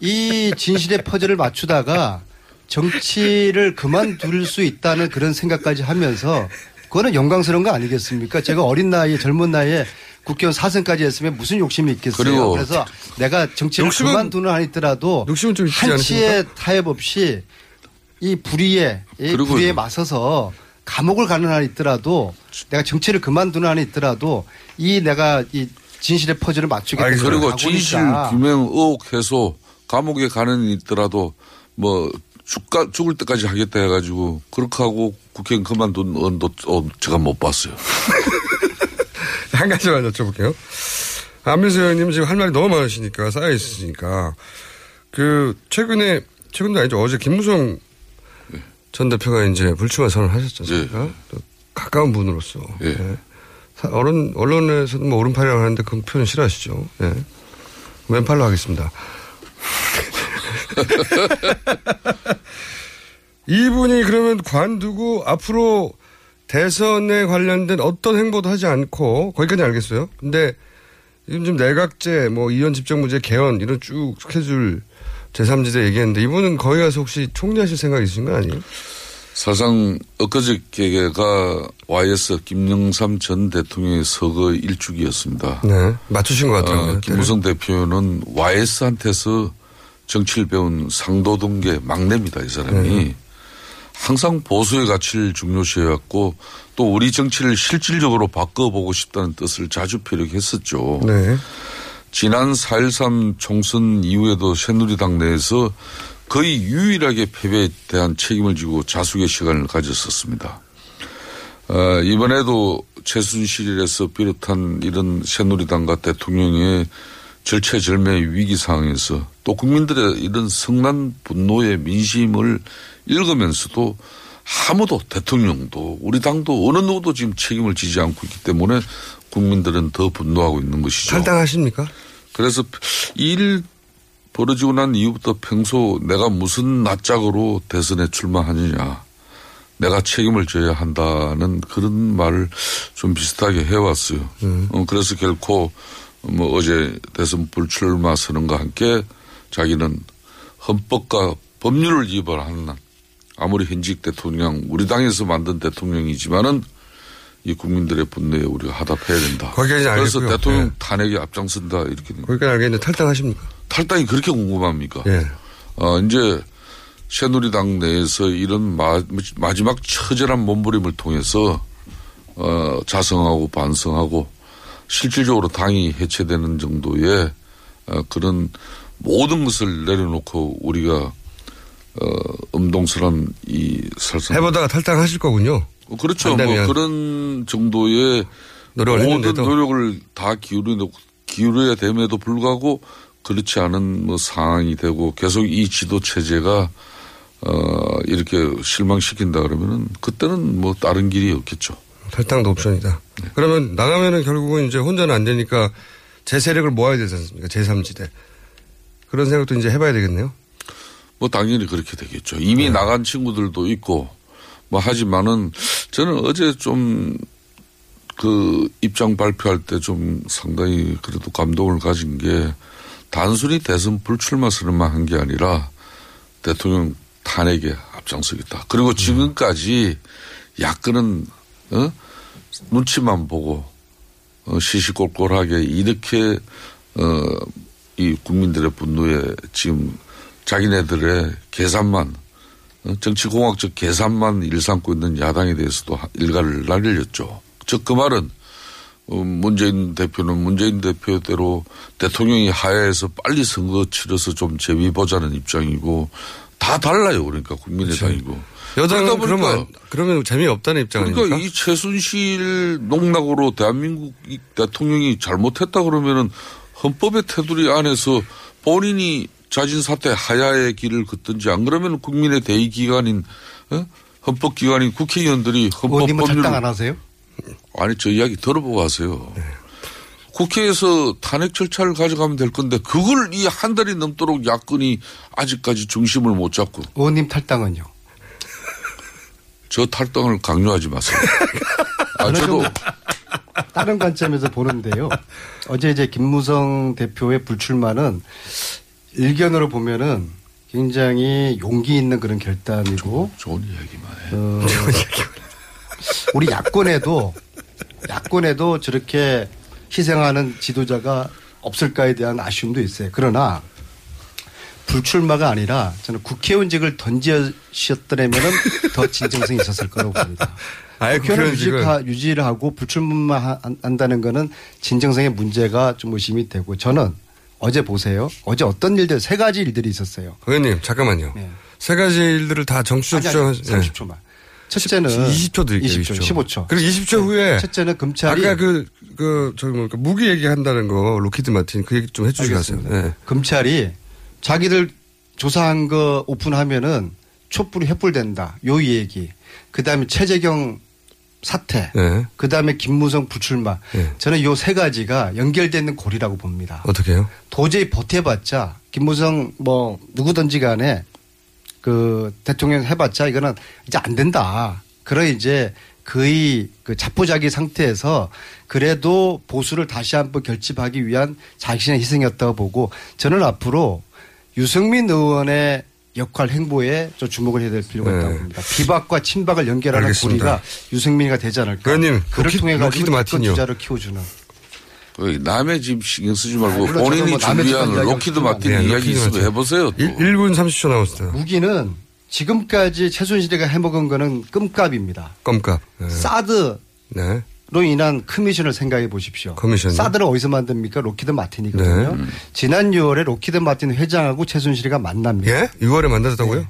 이 0.00 0.52
진실의 0.54 1.04
퍼즐을 1.04 1.36
맞추다가 1.36 2.20
정치를 2.66 3.74
그만둘 3.74 4.44
수 4.44 4.62
있다는 4.62 5.08
그런 5.08 5.32
생각까지 5.32 5.82
하면서 5.82 6.50
그거는 6.90 7.14
영광스러운 7.14 7.62
거 7.64 7.70
아니겠습니까? 7.70 8.42
제가 8.42 8.62
어린 8.62 8.90
나이에 8.90 9.16
젊은 9.16 9.50
나이에 9.50 9.86
국회의원 10.24 10.52
사선까지 10.52 11.04
했으면 11.04 11.36
무슨 11.36 11.58
욕심이 11.58 11.90
있겠어요. 11.92 12.16
그리고 12.24 12.52
그래서 12.52 12.84
내가 13.18 13.48
정치를 13.54 13.90
욕심은- 13.90 14.06
그만두는 14.12 14.50
한 14.50 14.62
있더라도 14.62 15.26
욕심은 15.28 15.54
좀 15.54 15.66
있지 15.66 15.86
한치의? 15.86 16.44
타협 16.54 16.86
없이 16.88 17.42
이 18.20 18.36
불의에 18.36 19.02
이 19.18 19.36
불의에 19.36 19.72
맞서서 19.72 20.52
감옥을 20.84 21.26
가는 21.26 21.48
한 21.48 21.64
있더라도 21.64 22.34
내가 22.70 22.82
정치를 22.82 23.20
그만두는 23.20 23.68
한 23.68 23.78
있더라도 23.78 24.44
이 24.78 25.00
내가 25.00 25.42
이 25.52 25.68
진실의 26.00 26.38
퍼즐을 26.38 26.68
맞추겠다. 26.68 27.10
그리고 27.22 27.54
진실 27.56 27.98
규명 28.30 28.60
의혹 28.62 29.12
해소 29.12 29.56
감옥에 29.88 30.28
가는 30.28 30.64
일 30.64 30.72
있더라도 30.78 31.34
뭐 31.74 32.10
죽가, 32.44 32.88
죽을 32.92 33.14
때까지 33.16 33.46
하겠다 33.46 33.78
해가지고 33.80 34.42
그렇게 34.50 34.82
하고 34.82 35.14
국회의원 35.32 35.62
그만둔 35.64 36.14
의원도 36.16 36.50
어, 36.66 36.86
제가 37.00 37.18
못 37.18 37.38
봤어요. 37.38 37.74
한 39.58 39.68
가지만 39.68 40.10
여쭤볼게요. 40.10 40.54
안민수 41.44 41.80
의원님 41.80 42.10
지금 42.12 42.28
할 42.28 42.36
말이 42.36 42.50
너무 42.52 42.68
많으시니까 42.68 43.30
쌓여 43.30 43.50
있으시니까 43.50 44.34
그 45.10 45.56
최근에 45.70 46.20
최근도 46.52 46.80
아니죠 46.80 47.02
어제 47.02 47.18
김무성 47.18 47.78
전 48.92 49.08
대표가 49.08 49.44
이제 49.44 49.74
불출마 49.74 50.08
선언 50.08 50.30
하셨지 50.30 50.62
않습니까? 50.62 51.08
또 51.30 51.38
가까운 51.74 52.12
분으로서 52.12 52.60
예. 52.82 52.96
사- 53.76 53.88
언론 53.90 54.32
언론에서도 54.36 55.04
뭐 55.04 55.18
오른팔이라고 55.18 55.60
하는데 55.60 55.82
그 55.82 56.00
표현 56.02 56.26
싫어하시죠? 56.26 56.88
예. 57.02 57.14
왼팔로 58.08 58.44
하겠습니다. 58.44 58.90
이분이 63.46 64.04
그러면 64.04 64.42
관두고 64.42 65.24
앞으로 65.26 65.92
대선에 66.52 67.24
관련된 67.24 67.80
어떤 67.80 68.18
행보도 68.18 68.50
하지 68.50 68.66
않고 68.66 69.32
거기까지 69.32 69.62
알겠어요. 69.62 70.10
근데 70.18 70.54
지금 71.26 71.46
좀 71.46 71.56
내각제, 71.56 72.28
뭐 72.28 72.50
이원 72.50 72.74
집정부제 72.74 73.20
개헌 73.20 73.62
이런 73.62 73.80
쭉 73.80 74.14
스케줄 74.20 74.82
제3지대 75.32 75.86
얘기했는데 75.86 76.20
이분은 76.20 76.58
거기 76.58 76.78
가서 76.80 77.00
혹시 77.00 77.28
총리하실 77.32 77.78
생각 77.78 78.02
있으신 78.02 78.26
거 78.26 78.36
아니에요? 78.36 78.60
사상 79.32 79.98
엊그저께가 80.18 81.68
YS 81.86 82.40
김영삼 82.44 83.18
전 83.18 83.48
대통령의 83.48 84.04
서거 84.04 84.52
일주기였습니다. 84.52 85.62
네. 85.64 85.94
맞추신 86.08 86.48
것 86.48 86.56
같더라고요. 86.56 86.92
어, 86.92 87.00
김무성 87.00 87.40
대표는 87.40 88.24
YS한테서 88.26 89.54
정치를 90.06 90.48
배운 90.48 90.88
상도동계 90.90 91.78
막내입니다. 91.82 92.42
이 92.42 92.48
사람이. 92.50 92.88
네. 92.88 93.14
항상 93.94 94.42
보수의 94.42 94.86
가치를 94.86 95.32
중요시해왔고 95.32 96.34
또 96.76 96.94
우리 96.94 97.12
정치를 97.12 97.56
실질적으로 97.56 98.26
바꿔보고 98.28 98.92
싶다는 98.92 99.34
뜻을 99.34 99.68
자주 99.68 99.98
표력했었죠. 100.00 101.00
네. 101.04 101.36
지난 102.10 102.52
4.13 102.52 103.38
총선 103.38 104.04
이후에도 104.04 104.54
새누리당 104.54 105.18
내에서 105.18 105.72
거의 106.28 106.62
유일하게 106.62 107.26
패배에 107.32 107.68
대한 107.88 108.16
책임을 108.16 108.54
지고 108.54 108.82
자숙의 108.82 109.28
시간을 109.28 109.66
가졌었습니다. 109.66 110.60
어, 111.68 112.00
이번에도 112.02 112.84
최순실에서 113.04 114.08
비롯한 114.08 114.80
이런 114.82 115.22
새누리당과 115.24 115.96
대통령의 115.96 116.86
절체절명의 117.44 118.34
위기 118.34 118.56
상황에서 118.56 119.26
또 119.44 119.54
국민들의 119.54 120.20
이런 120.20 120.48
성난 120.48 121.14
분노의 121.24 121.78
민심을 121.78 122.60
읽으면서도 123.06 123.96
아무도 124.68 125.00
대통령도 125.08 125.98
우리 126.00 126.20
당도 126.20 126.68
어느 126.68 126.78
누구도 126.78 127.12
지금 127.14 127.34
책임을 127.34 127.74
지지 127.74 128.00
않고 128.00 128.20
있기 128.24 128.42
때문에 128.42 128.80
국민들은 129.30 129.90
더 129.92 130.08
분노하고 130.08 130.60
있는 130.60 130.82
것이죠. 130.82 131.10
탈당하십니까? 131.12 131.88
그래서 132.32 132.62
이일 133.14 133.62
벌어지고 134.32 134.72
난 134.72 134.94
이후부터 134.94 135.36
평소 135.40 136.00
내가 136.02 136.28
무슨 136.28 136.82
낯짝으로 136.82 137.62
대선에 137.68 138.08
출마하느냐. 138.10 139.04
내가 139.78 140.00
책임을 140.00 140.46
져야 140.46 140.72
한다는 140.72 141.60
그런 141.60 142.16
말을 142.16 142.48
좀 142.94 143.14
비슷하게 143.14 143.64
해왔어요. 143.64 144.28
어, 144.70 144.84
그래서 144.86 145.16
결코 145.16 145.72
뭐 146.20 146.56
어제 146.56 146.96
대선 147.14 147.48
불출마 147.50 148.14
선언과 148.14 148.60
함께 148.60 149.02
자기는 149.50 149.98
헌법과 150.68 151.34
법률을 151.60 152.08
위반하는 152.08 152.68
한 152.68 152.76
아무리 153.36 153.64
현직 153.64 154.02
대통령 154.02 154.62
우리 154.68 154.86
당에서 154.86 155.24
만든 155.24 155.58
대통령이지만은 155.58 156.62
이 157.44 157.54
국민들의 157.54 158.04
분노에 158.04 158.42
우리가 158.42 158.72
하답해야 158.72 159.18
된다. 159.18 159.50
거기까지는 159.50 159.96
그래서 159.96 160.18
알겠고요. 160.18 160.36
대통령 160.36 160.64
네. 160.66 160.72
탄핵에 160.78 161.16
앞장선다 161.18 161.82
이렇게. 161.82 162.14
거기까지 162.14 162.44
알겠는데 162.46 162.84
탈당하십니까? 162.84 163.42
탈당이 163.68 164.06
그렇게 164.06 164.30
궁금합니까? 164.30 165.02
예. 165.06 165.26
어, 165.76 165.98
이제 165.98 166.42
새누리당 167.08 167.80
내에서 167.80 168.28
이런 168.28 168.76
마, 168.76 169.02
마지막 169.36 169.76
처절한 169.82 170.38
몸부림을 170.38 170.92
통해서 170.96 171.62
어, 172.36 172.80
자성하고 172.86 173.48
반성하고 173.48 174.28
실질적으로 174.88 175.48
당이 175.48 175.94
해체되는 176.00 176.58
정도의 176.58 177.30
어, 177.86 178.02
그런 178.08 178.50
모든 178.98 179.44
것을 179.44 179.84
내려놓고 179.84 180.58
우리가 180.60 181.12
어, 182.00 182.06
음동스런 182.54 183.28
이 183.46 183.80
살상 183.98 184.36
해보다가 184.36 184.66
탈당하실 184.66 185.18
거군요. 185.18 185.66
어, 185.88 185.96
그렇죠. 185.96 186.34
뭐. 186.36 186.66
그런 186.66 187.44
정도의 187.46 188.24
노력을 188.74 188.98
모든 189.04 189.16
했는데도. 189.16 189.48
노력을 189.48 190.00
다 190.14 190.34
기울여 190.34 190.88
기울여야 191.26 191.74
됨에도 191.74 192.16
불구하고 192.16 192.80
그렇지 193.22 193.60
않은 193.60 194.06
뭐 194.06 194.16
상황이 194.16 194.74
되고 194.74 195.14
계속 195.14 195.44
이 195.44 195.68
지도 195.68 196.00
체제가 196.00 196.70
어 197.42 197.98
이렇게 198.06 198.36
실망시킨다 198.62 199.42
그러면은 199.42 199.88
그때는 200.00 200.60
뭐 200.60 200.74
다른 200.74 201.10
길이 201.10 201.32
없겠죠. 201.32 201.76
탈당도 202.10 202.50
옵션이다. 202.50 203.00
그러면 203.34 203.74
나가면은 203.74 204.22
결국은 204.22 204.66
이제 204.66 204.78
혼자는 204.78 205.14
안 205.14 205.24
되니까 205.24 205.70
제 206.24 206.38
세력을 206.40 206.70
모아야 206.70 206.96
되지 206.96 207.14
않습니까? 207.14 207.48
제3지대. 207.48 208.08
그런 209.08 209.28
생각도 209.28 209.54
이제 209.56 209.70
해봐야 209.70 209.92
되겠네요. 209.92 210.32
뭐 211.22 211.28
당연히 211.28 211.66
그렇게 211.66 211.96
되겠죠. 211.96 212.38
이미 212.40 212.68
나간 212.68 213.04
친구들도 213.04 213.68
있고 213.68 214.08
뭐 214.68 214.80
하지만은 214.80 215.52
저는 215.92 216.18
어제 216.24 216.52
좀 216.56 217.16
그 218.16 218.68
입장 218.82 219.16
발표할 219.16 219.60
때 219.62 219.80
좀 219.80 220.22
상당히 220.28 220.96
그래도 221.00 221.30
감동을 221.30 221.78
가진 221.78 222.18
게 222.18 222.52
단순히 223.10 223.58
대선 223.58 224.00
불출마 224.04 224.50
선언만 224.50 224.90
한 224.92 225.06
게 225.06 225.16
아니라 225.16 225.70
대통령 226.42 226.94
탄핵에 227.22 227.74
앞장서겠다. 227.94 228.66
그리고 228.68 228.92
지금까지 228.94 229.98
야권은 230.60 231.26
어? 231.70 231.92
눈치만 232.70 233.26
보고 233.28 233.64
어, 234.44 234.60
시시콜콜하게 234.60 235.62
이렇게 235.62 236.38
어, 236.96 237.22
이 237.96 238.14
국민들의 238.22 238.70
분노에 238.72 239.34
지금 239.52 239.96
자기네들의 240.44 241.32
계산만 241.50 242.14
어, 242.84 242.94
정치공학적 243.00 243.74
계산만 243.74 244.42
일삼고 244.42 244.94
있는 244.94 245.18
야당에 245.18 245.54
대해서도 245.54 245.94
하- 245.96 246.08
일가를 246.14 246.66
날렸죠. 246.66 247.40
즉 247.66 247.84
그 247.84 247.92
말은 247.92 248.28
어, 249.06 249.16
문재인 249.16 249.94
대표는 249.94 250.36
문재인 250.36 250.80
대표대로 250.80 251.64
대통령이 251.98 252.48
하야해서 252.50 253.08
빨리 253.22 253.44
선거 253.44 253.84
치러서 253.90 254.34
좀 254.34 254.58
재미 254.58 254.90
보자는 254.90 255.32
입장이고 255.34 256.08
다 256.58 256.78
달라요. 256.78 257.24
그러니까 257.24 257.54
국민의당이고. 257.56 258.52
여당은 258.78 259.18
그러면 259.20 259.66
그러면 259.90 260.24
재미없다는 260.24 260.82
입장 260.82 261.12
그러니까? 261.12 261.36
이 261.36 261.50
최순실 261.52 262.78
농락으로 262.88 263.54
대한민국 263.54 264.14
이 264.26 264.38
대통령이 264.54 265.18
잘못했다 265.18 265.82
그러면은 265.82 266.30
헌법의 266.82 267.24
테두리 267.26 267.70
안에서 267.70 268.22
본인이 268.62 269.26
자진 269.52 269.82
사퇴 269.82 270.08
하야의 270.16 270.74
길을 270.74 271.04
걷든지 271.04 271.50
안 271.50 271.66
그러면 271.66 272.00
국민의 272.00 272.40
대의 272.40 272.70
기관인 272.70 273.22
어? 273.70 273.86
헌법 274.26 274.54
기관인 274.54 274.92
국회의원들이 274.94 275.70
헌법 275.82 276.06
법률을 276.06 276.26
탈당 276.26 276.54
안 276.54 276.64
하세요? 276.64 276.96
아니 277.78 277.94
저 277.98 278.08
이야기 278.08 278.34
들어보고 278.36 278.80
하세요. 278.80 279.30
국회에서 280.32 281.14
탄핵 281.20 281.52
절차를 281.52 281.92
가져가면 281.92 282.36
될 282.38 282.50
건데 282.50 282.78
그걸 282.78 283.34
이 283.34 283.46
한 283.46 283.74
달이 283.74 283.94
넘도록 283.96 284.46
야권이 284.46 285.00
아직까지 285.36 285.86
중심을 285.86 286.32
못 286.32 286.52
잡고 286.52 286.82
의원님 286.96 287.28
탈당은요? 287.28 287.82
저 289.68 289.84
탈당을 289.84 290.38
강요하지 290.40 290.88
마세요. 290.88 291.18
아, 292.18 292.32
저도 292.32 292.62
다른 293.74 293.98
관점에서 293.98 294.48
보는데요. 294.48 295.10
어제 295.68 295.90
이제 295.90 296.06
김무성 296.06 296.94
대표의 296.94 297.44
불출마는 297.44 298.22
일견으로 299.14 299.68
보면은 299.68 300.28
굉장히 300.70 301.58
용기 301.60 301.96
있는 301.96 302.18
그런 302.18 302.38
결단이고 302.38 303.30
좋은 303.36 303.62
이야기만 303.62 304.10
해. 304.12 304.28
어, 304.32 304.66
우리 306.34 306.50
야권에도 306.50 307.34
야권에도 308.08 308.80
저렇게 308.80 309.48
희생하는 309.96 310.56
지도자가 310.60 311.28
없을까에 311.60 312.14
대한 312.14 312.40
아쉬움도 312.40 312.80
있어요. 312.80 313.10
그러나 313.12 313.62
불출마가 314.86 315.48
아니라 315.48 315.92
저는 316.02 316.22
국회의원직을 316.22 316.96
던지셨더라면은 316.96 318.50
더 318.94 319.06
진정성이 319.06 319.60
있었을 319.60 319.88
거라고 319.88 320.12
봅니다. 320.12 320.54
아예 320.98 321.18
국회의원 321.18 321.52
유지하, 321.52 322.02
유지를 322.02 322.44
하고 322.44 322.74
불출마 322.74 323.60
한다는 323.82 324.20
거는 324.20 324.50
진정성의 324.80 325.30
문제가 325.30 325.96
좀 325.96 326.12
의심이 326.14 326.48
되고 326.48 326.76
저는 326.76 327.14
어제 327.62 327.82
보세요. 327.82 328.28
어제 328.44 328.64
어떤 328.64 328.98
일들 328.98 329.20
세 329.20 329.36
가지 329.36 329.60
일들이 329.60 329.88
있었어요. 329.88 330.36
의원님 330.46 330.80
잠깐만요. 330.82 331.32
세 331.78 331.94
가지 331.94 332.18
일들을 332.18 332.64
다 332.66 332.82
정치적 332.82 333.22
네. 333.22 333.52
주장. 333.52 333.80
30초만. 333.80 334.16
첫째는 334.68 335.08
20초 335.10 335.66
드릴게요. 335.66 336.00
20초, 336.00 336.18
20초. 336.18 336.46
15초. 336.46 336.66
그리고 336.68 336.88
20초 336.88 337.24
후에 337.24 337.58
첫째는 337.58 337.98
금찰이 337.98 338.44
아까 338.44 338.56
그, 338.56 338.86
그, 339.16 339.54
저기 339.56 339.74
뭡니까, 339.74 339.96
무기 339.96 340.28
얘기한다는 340.28 340.88
거, 340.88 341.18
로키드 341.20 341.50
마틴, 341.50 341.84
그 341.84 341.96
얘기 341.96 342.08
좀. 342.08 342.26
알겠습니다. 342.26 342.88
네. 343.02 343.14
금찰이 343.24 343.92
자기들 344.40 344.90
조사한 345.36 345.86
거 345.86 346.24
오픈하면은 346.26 347.12
촛불이 347.48 347.86
횃불된다. 347.86 348.54
요 348.66 348.82
얘기. 348.82 349.28
그 349.70 349.84
다음에 349.84 350.06
최재경 350.08 350.80
사태. 351.42 351.90
네. 351.94 352.24
그 352.36 352.48
다음에 352.48 352.76
김무성 352.76 353.26
부출마. 353.26 353.78
네. 353.92 354.12
저는 354.18 354.42
요 354.42 354.54
세 354.54 354.74
가지가 354.74 355.36
연결되는 355.36 355.96
고리라고 355.96 356.36
봅니다. 356.36 356.82
어떻게 356.86 357.12
해요? 357.12 357.28
도저히 357.50 357.90
버텨봤자 357.90 358.76
김무성 358.92 359.52
뭐 359.58 359.98
누구든지 360.14 360.60
간에 360.60 361.04
그 361.80 362.32
대통령 362.44 362.84
해봤자 362.84 363.26
이거는 363.26 363.54
이제 363.88 363.98
안 363.98 364.14
된다. 364.14 364.82
그러 365.02 365.24
이제 365.24 365.74
거의 366.04 366.68
그 366.84 366.96
자포자기 366.96 367.50
상태에서 367.50 368.28
그래도 368.68 369.40
보수를 369.48 369.86
다시 369.86 370.14
한번 370.16 370.42
결집하기 370.42 371.06
위한 371.06 371.36
자신의 371.58 371.98
희생이었다고 372.00 372.54
보고 372.54 372.90
저는 373.16 373.42
앞으로 373.42 374.02
유승민 374.56 375.08
의원의 375.10 375.82
역할 376.16 376.50
행보에 376.50 377.10
좀 377.16 377.28
주목을 377.28 377.62
해야 377.62 377.70
될 377.70 377.82
필요가 377.86 378.10
네. 378.10 378.18
있다고 378.18 378.36
봅니다. 378.38 378.62
비박과 378.76 379.20
친박을 379.20 379.66
연결하는 379.66 380.06
알겠습니다. 380.08 380.44
고리가 380.44 380.62
유승민이가 380.92 381.38
되지 381.38 381.60
않을까. 381.60 381.90
의원님, 381.90 382.22
그를 382.30 382.50
로키- 382.50 382.58
통해 382.60 382.76
가지고. 382.76 383.42
주자를 383.42 383.78
키워주는. 383.78 384.20
그 385.16 385.38
남의 385.42 385.80
집 385.82 386.04
신경 386.04 386.34
쓰지 386.34 386.56
말고 386.56 386.88
아, 386.88 386.92
본인이 386.92 387.30
뭐 387.30 387.38
남의 387.38 387.66
준비한 387.66 387.94
록히드. 388.04 388.38
마틴 388.38 388.72
네, 388.72 388.84
이야기 388.84 389.10
있으면. 389.12 389.42
해보세요. 389.44 389.90
또. 389.90 390.02
1, 390.02 390.36
분 390.36 390.52
30초 390.52 390.88
남았어요. 390.88 391.32
무기는 391.32 391.90
지금까지 392.30 393.10
최순실이가 393.10 393.66
해먹은 393.66 394.08
거는 394.08 394.42
껌값입니다. 394.50 395.30
껌값. 395.44 395.80
네. 395.98 396.08
사드 396.08 396.78
로 397.72 397.80
네. 397.80 397.88
인한 397.92 398.22
커미션을 398.26 398.74
생각해 398.74 399.08
보십시오. 399.08 399.54
커미션이요? 399.54 399.96
사드는 399.96 400.26
어디서 400.26 400.48
만듭니까? 400.48 401.00
록히드 401.00 401.30
마틴이거든요. 401.30 402.16
네. 402.16 402.24
지난 402.52 402.90
6월에 402.90 403.24
록히드 403.24 403.56
마틴 403.56 403.94
회장하고 403.94 404.44
최순실이가 404.44 404.98
만납니다. 404.98 405.50
예? 405.50 405.68
6월에 405.80 406.08
만났다고요? 406.08 406.66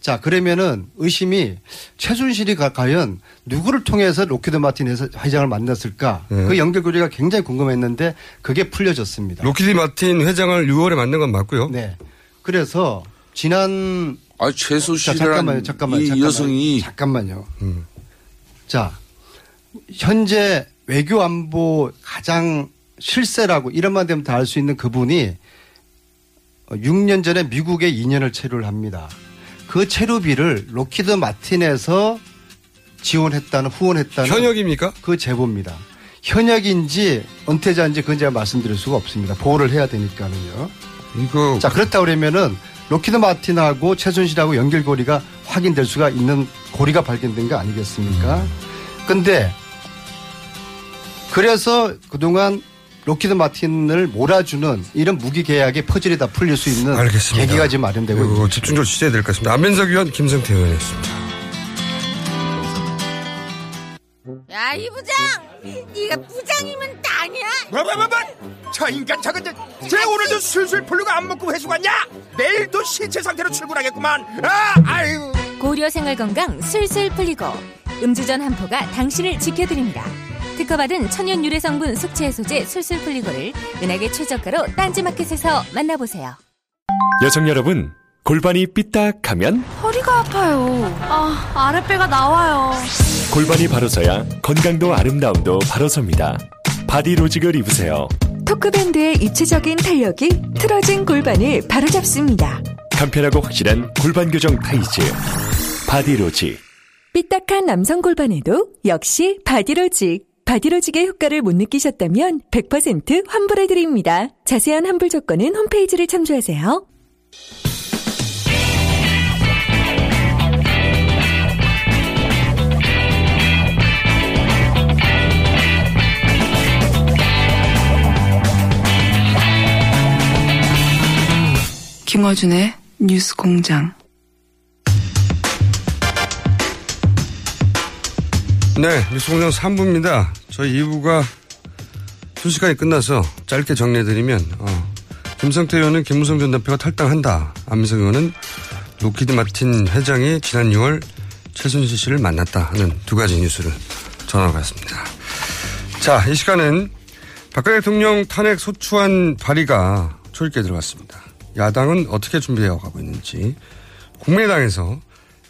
자, 0.00 0.18
그러면은 0.18 0.86
의심이 0.96 1.56
최순실이 1.98 2.56
가- 2.56 2.72
과연 2.72 3.20
누구를 3.46 3.84
통해서 3.84 4.24
록히드 4.24 4.56
마틴 4.56 4.88
회장을 4.88 5.46
만났을까? 5.46 6.26
네. 6.30 6.46
그 6.46 6.58
연결고리가 6.58 7.10
굉장히 7.10 7.44
궁금했는데 7.44 8.16
그게 8.42 8.70
풀려졌습니다. 8.70 9.44
록히드 9.44 9.70
마틴 9.70 10.20
회장을 10.22 10.66
6월에 10.66 10.96
만난 10.96 11.20
건 11.20 11.30
맞고요. 11.30 11.68
네. 11.68 11.96
그래서 12.42 13.04
지난 13.34 14.16
아 14.38 14.50
자, 14.50 14.56
최순실이라는 14.56 15.26
잠깐만요, 15.32 15.62
잠깐만요. 15.62 16.02
이 16.02 16.06
잠깐만요. 16.08 16.26
여성이 16.26 16.80
잠깐만요. 16.80 17.46
자, 18.66 18.92
현재 19.92 20.66
외교 20.86 21.22
안보 21.22 21.90
가장 22.02 22.68
실세라고 22.98 23.70
이런만 23.70 24.06
되면 24.06 24.24
다 24.24 24.34
알 24.34 24.46
수 24.46 24.58
있는 24.58 24.76
그분이 24.76 25.36
6년 26.70 27.24
전에 27.24 27.44
미국에 27.44 27.92
2년을 27.92 28.32
체류를 28.32 28.66
합니다. 28.66 29.08
그 29.68 29.88
체류비를 29.88 30.66
록히드 30.70 31.12
마틴에서 31.12 32.18
지원했다는 33.02 33.70
후원했다는 33.70 34.28
현역입니까? 34.30 34.92
그 35.00 35.16
제보입니다. 35.16 35.74
현역인지 36.22 37.24
은퇴자인지 37.48 38.02
그건 38.02 38.18
제가 38.18 38.30
말씀드릴 38.30 38.76
수가 38.76 38.96
없습니다. 38.96 39.34
보호를 39.34 39.70
해야 39.70 39.86
되니까는요. 39.86 40.70
이거 41.18 41.58
자 41.60 41.68
그렇다 41.70 42.00
그러면은 42.00 42.56
록히드 42.90 43.16
마틴하고 43.16 43.96
최순실하고 43.96 44.56
연결고리가 44.56 45.22
확인될 45.46 45.86
수가 45.86 46.10
있는 46.10 46.46
고리가 46.72 47.02
발견된 47.02 47.48
거 47.48 47.56
아니겠습니까? 47.56 48.44
근데 49.06 49.52
그래서 51.32 51.92
그동안 52.08 52.62
록히드 53.06 53.32
마틴을 53.32 54.08
몰아주는 54.08 54.84
이런 54.94 55.18
무기 55.18 55.42
계약의 55.42 55.86
퍼즐이 55.86 56.18
다 56.18 56.26
풀릴 56.26 56.56
수 56.56 56.68
있는 56.68 56.96
알겠습니다. 56.96 57.46
계기가 57.46 57.66
지금 57.68 57.82
마련되고 57.82 58.20
이거 58.24 58.32
있는 58.34 58.50
집중적으로 58.50 58.84
취재해야 58.84 59.12
될 59.12 59.22
것 59.22 59.28
같습니다. 59.28 59.52
안민석 59.54 59.88
의원 59.90 60.10
김성태 60.10 60.54
의원이었습니다. 60.54 61.20
야, 64.52 64.74
이 64.74 64.88
부장! 64.90 65.16
네가 65.94 66.16
부장이면 66.28 67.02
땅이야? 67.02 67.46
뭐, 67.70 67.82
뭐, 67.84 67.94
뭐, 67.96 68.06
뭐? 68.08 68.18
저 68.72 68.88
인간 68.88 69.20
저건 69.22 69.42
저, 69.44 69.88
쟤 69.88 70.04
오늘도 70.04 70.38
술술 70.40 70.82
풀리고 70.84 71.10
안 71.10 71.26
먹고 71.28 71.52
회수 71.54 71.66
갔냐? 71.68 71.90
내일도 72.38 72.82
신체 72.84 73.22
상태로 73.22 73.50
출근하겠구만. 73.50 74.24
아, 74.44 74.74
아유. 74.84 75.32
고려 75.60 75.88
생활 75.90 76.16
건강 76.16 76.60
술술 76.62 77.10
풀리고 77.10 77.46
음주전 78.02 78.40
한 78.40 78.54
포가 78.56 78.90
당신을 78.90 79.38
지켜드립니다. 79.38 80.04
특허받은 80.56 81.10
천연 81.10 81.44
유래 81.44 81.58
성분 81.58 81.96
숙취 81.96 82.24
해소제 82.24 82.64
술술 82.64 82.98
풀리고를 83.00 83.52
은하계 83.82 84.10
최저가로 84.12 84.66
딴지마켓에서 84.76 85.64
만나보세요. 85.74 86.34
여성 87.22 87.48
여러분, 87.48 87.92
골반이 88.24 88.66
삐딱하면 88.66 89.60
허리가 89.82 90.20
아파요. 90.20 90.94
아, 91.02 91.52
아랫배가 91.54 92.06
나와요. 92.06 92.72
골반이 93.32 93.68
바로서야 93.68 94.24
건강도 94.42 94.94
아름다움도 94.94 95.60
바로섭니다. 95.60 96.36
바디로직을 96.86 97.56
입으세요. 97.56 98.08
토크밴드의 98.46 99.14
입체적인 99.16 99.76
탄력이 99.76 100.28
틀어진 100.58 101.06
골반을 101.06 101.62
바로잡습니다. 101.68 102.60
간편하고 102.92 103.40
확실한 103.40 103.92
골반 103.94 104.30
교정 104.30 104.58
타이즈. 104.58 105.00
바디로직. 105.88 106.69
삐딱한 107.12 107.66
남성 107.66 108.02
골반에도 108.02 108.68
역시 108.84 109.40
바디로직. 109.44 110.28
바디로직의 110.44 111.08
효과를 111.08 111.42
못 111.42 111.54
느끼셨다면 111.56 112.40
100% 112.50 113.26
환불해드립니다. 113.28 114.28
자세한 114.44 114.86
환불 114.86 115.08
조건은 115.08 115.54
홈페이지를 115.54 116.06
참조하세요. 116.06 116.86
김어준의 132.06 132.72
뉴스 132.98 133.36
공장. 133.36 133.99
네, 138.78 139.04
뉴스공장 139.12 139.50
3부입니다. 139.50 140.28
저희 140.50 140.80
2부가 140.80 141.22
순식간에 142.38 142.74
끝나서 142.74 143.22
짧게 143.46 143.74
정리해드리면 143.74 144.46
어, 144.58 144.92
김성태 145.40 145.78
의원은 145.78 146.04
김무성 146.04 146.38
전 146.38 146.50
대표가 146.50 146.76
탈당한다. 146.76 147.54
안민석 147.66 147.98
의원은 147.98 148.32
록히드 149.02 149.32
마틴 149.32 149.86
회장이 149.88 150.40
지난 150.40 150.70
6월 150.70 151.02
최순실 151.52 151.98
씨를 151.98 152.18
만났다 152.18 152.60
하는 152.62 152.98
두 153.06 153.16
가지 153.16 153.38
뉴스를 153.40 153.70
전화받았습니다. 154.26 155.04
자, 156.00 156.24
이 156.26 156.34
시간은 156.34 156.90
박근혜 157.52 157.78
대통령 157.78 158.24
탄핵 158.26 158.58
소추안 158.60 159.36
발의가 159.36 160.18
초읽게 160.32 160.62
들어갔습니다. 160.62 161.20
야당은 161.56 162.06
어떻게 162.08 162.40
준비해 162.40 162.68
가고 162.68 162.98
있는지 163.00 163.56
국민의당에서 164.20 165.00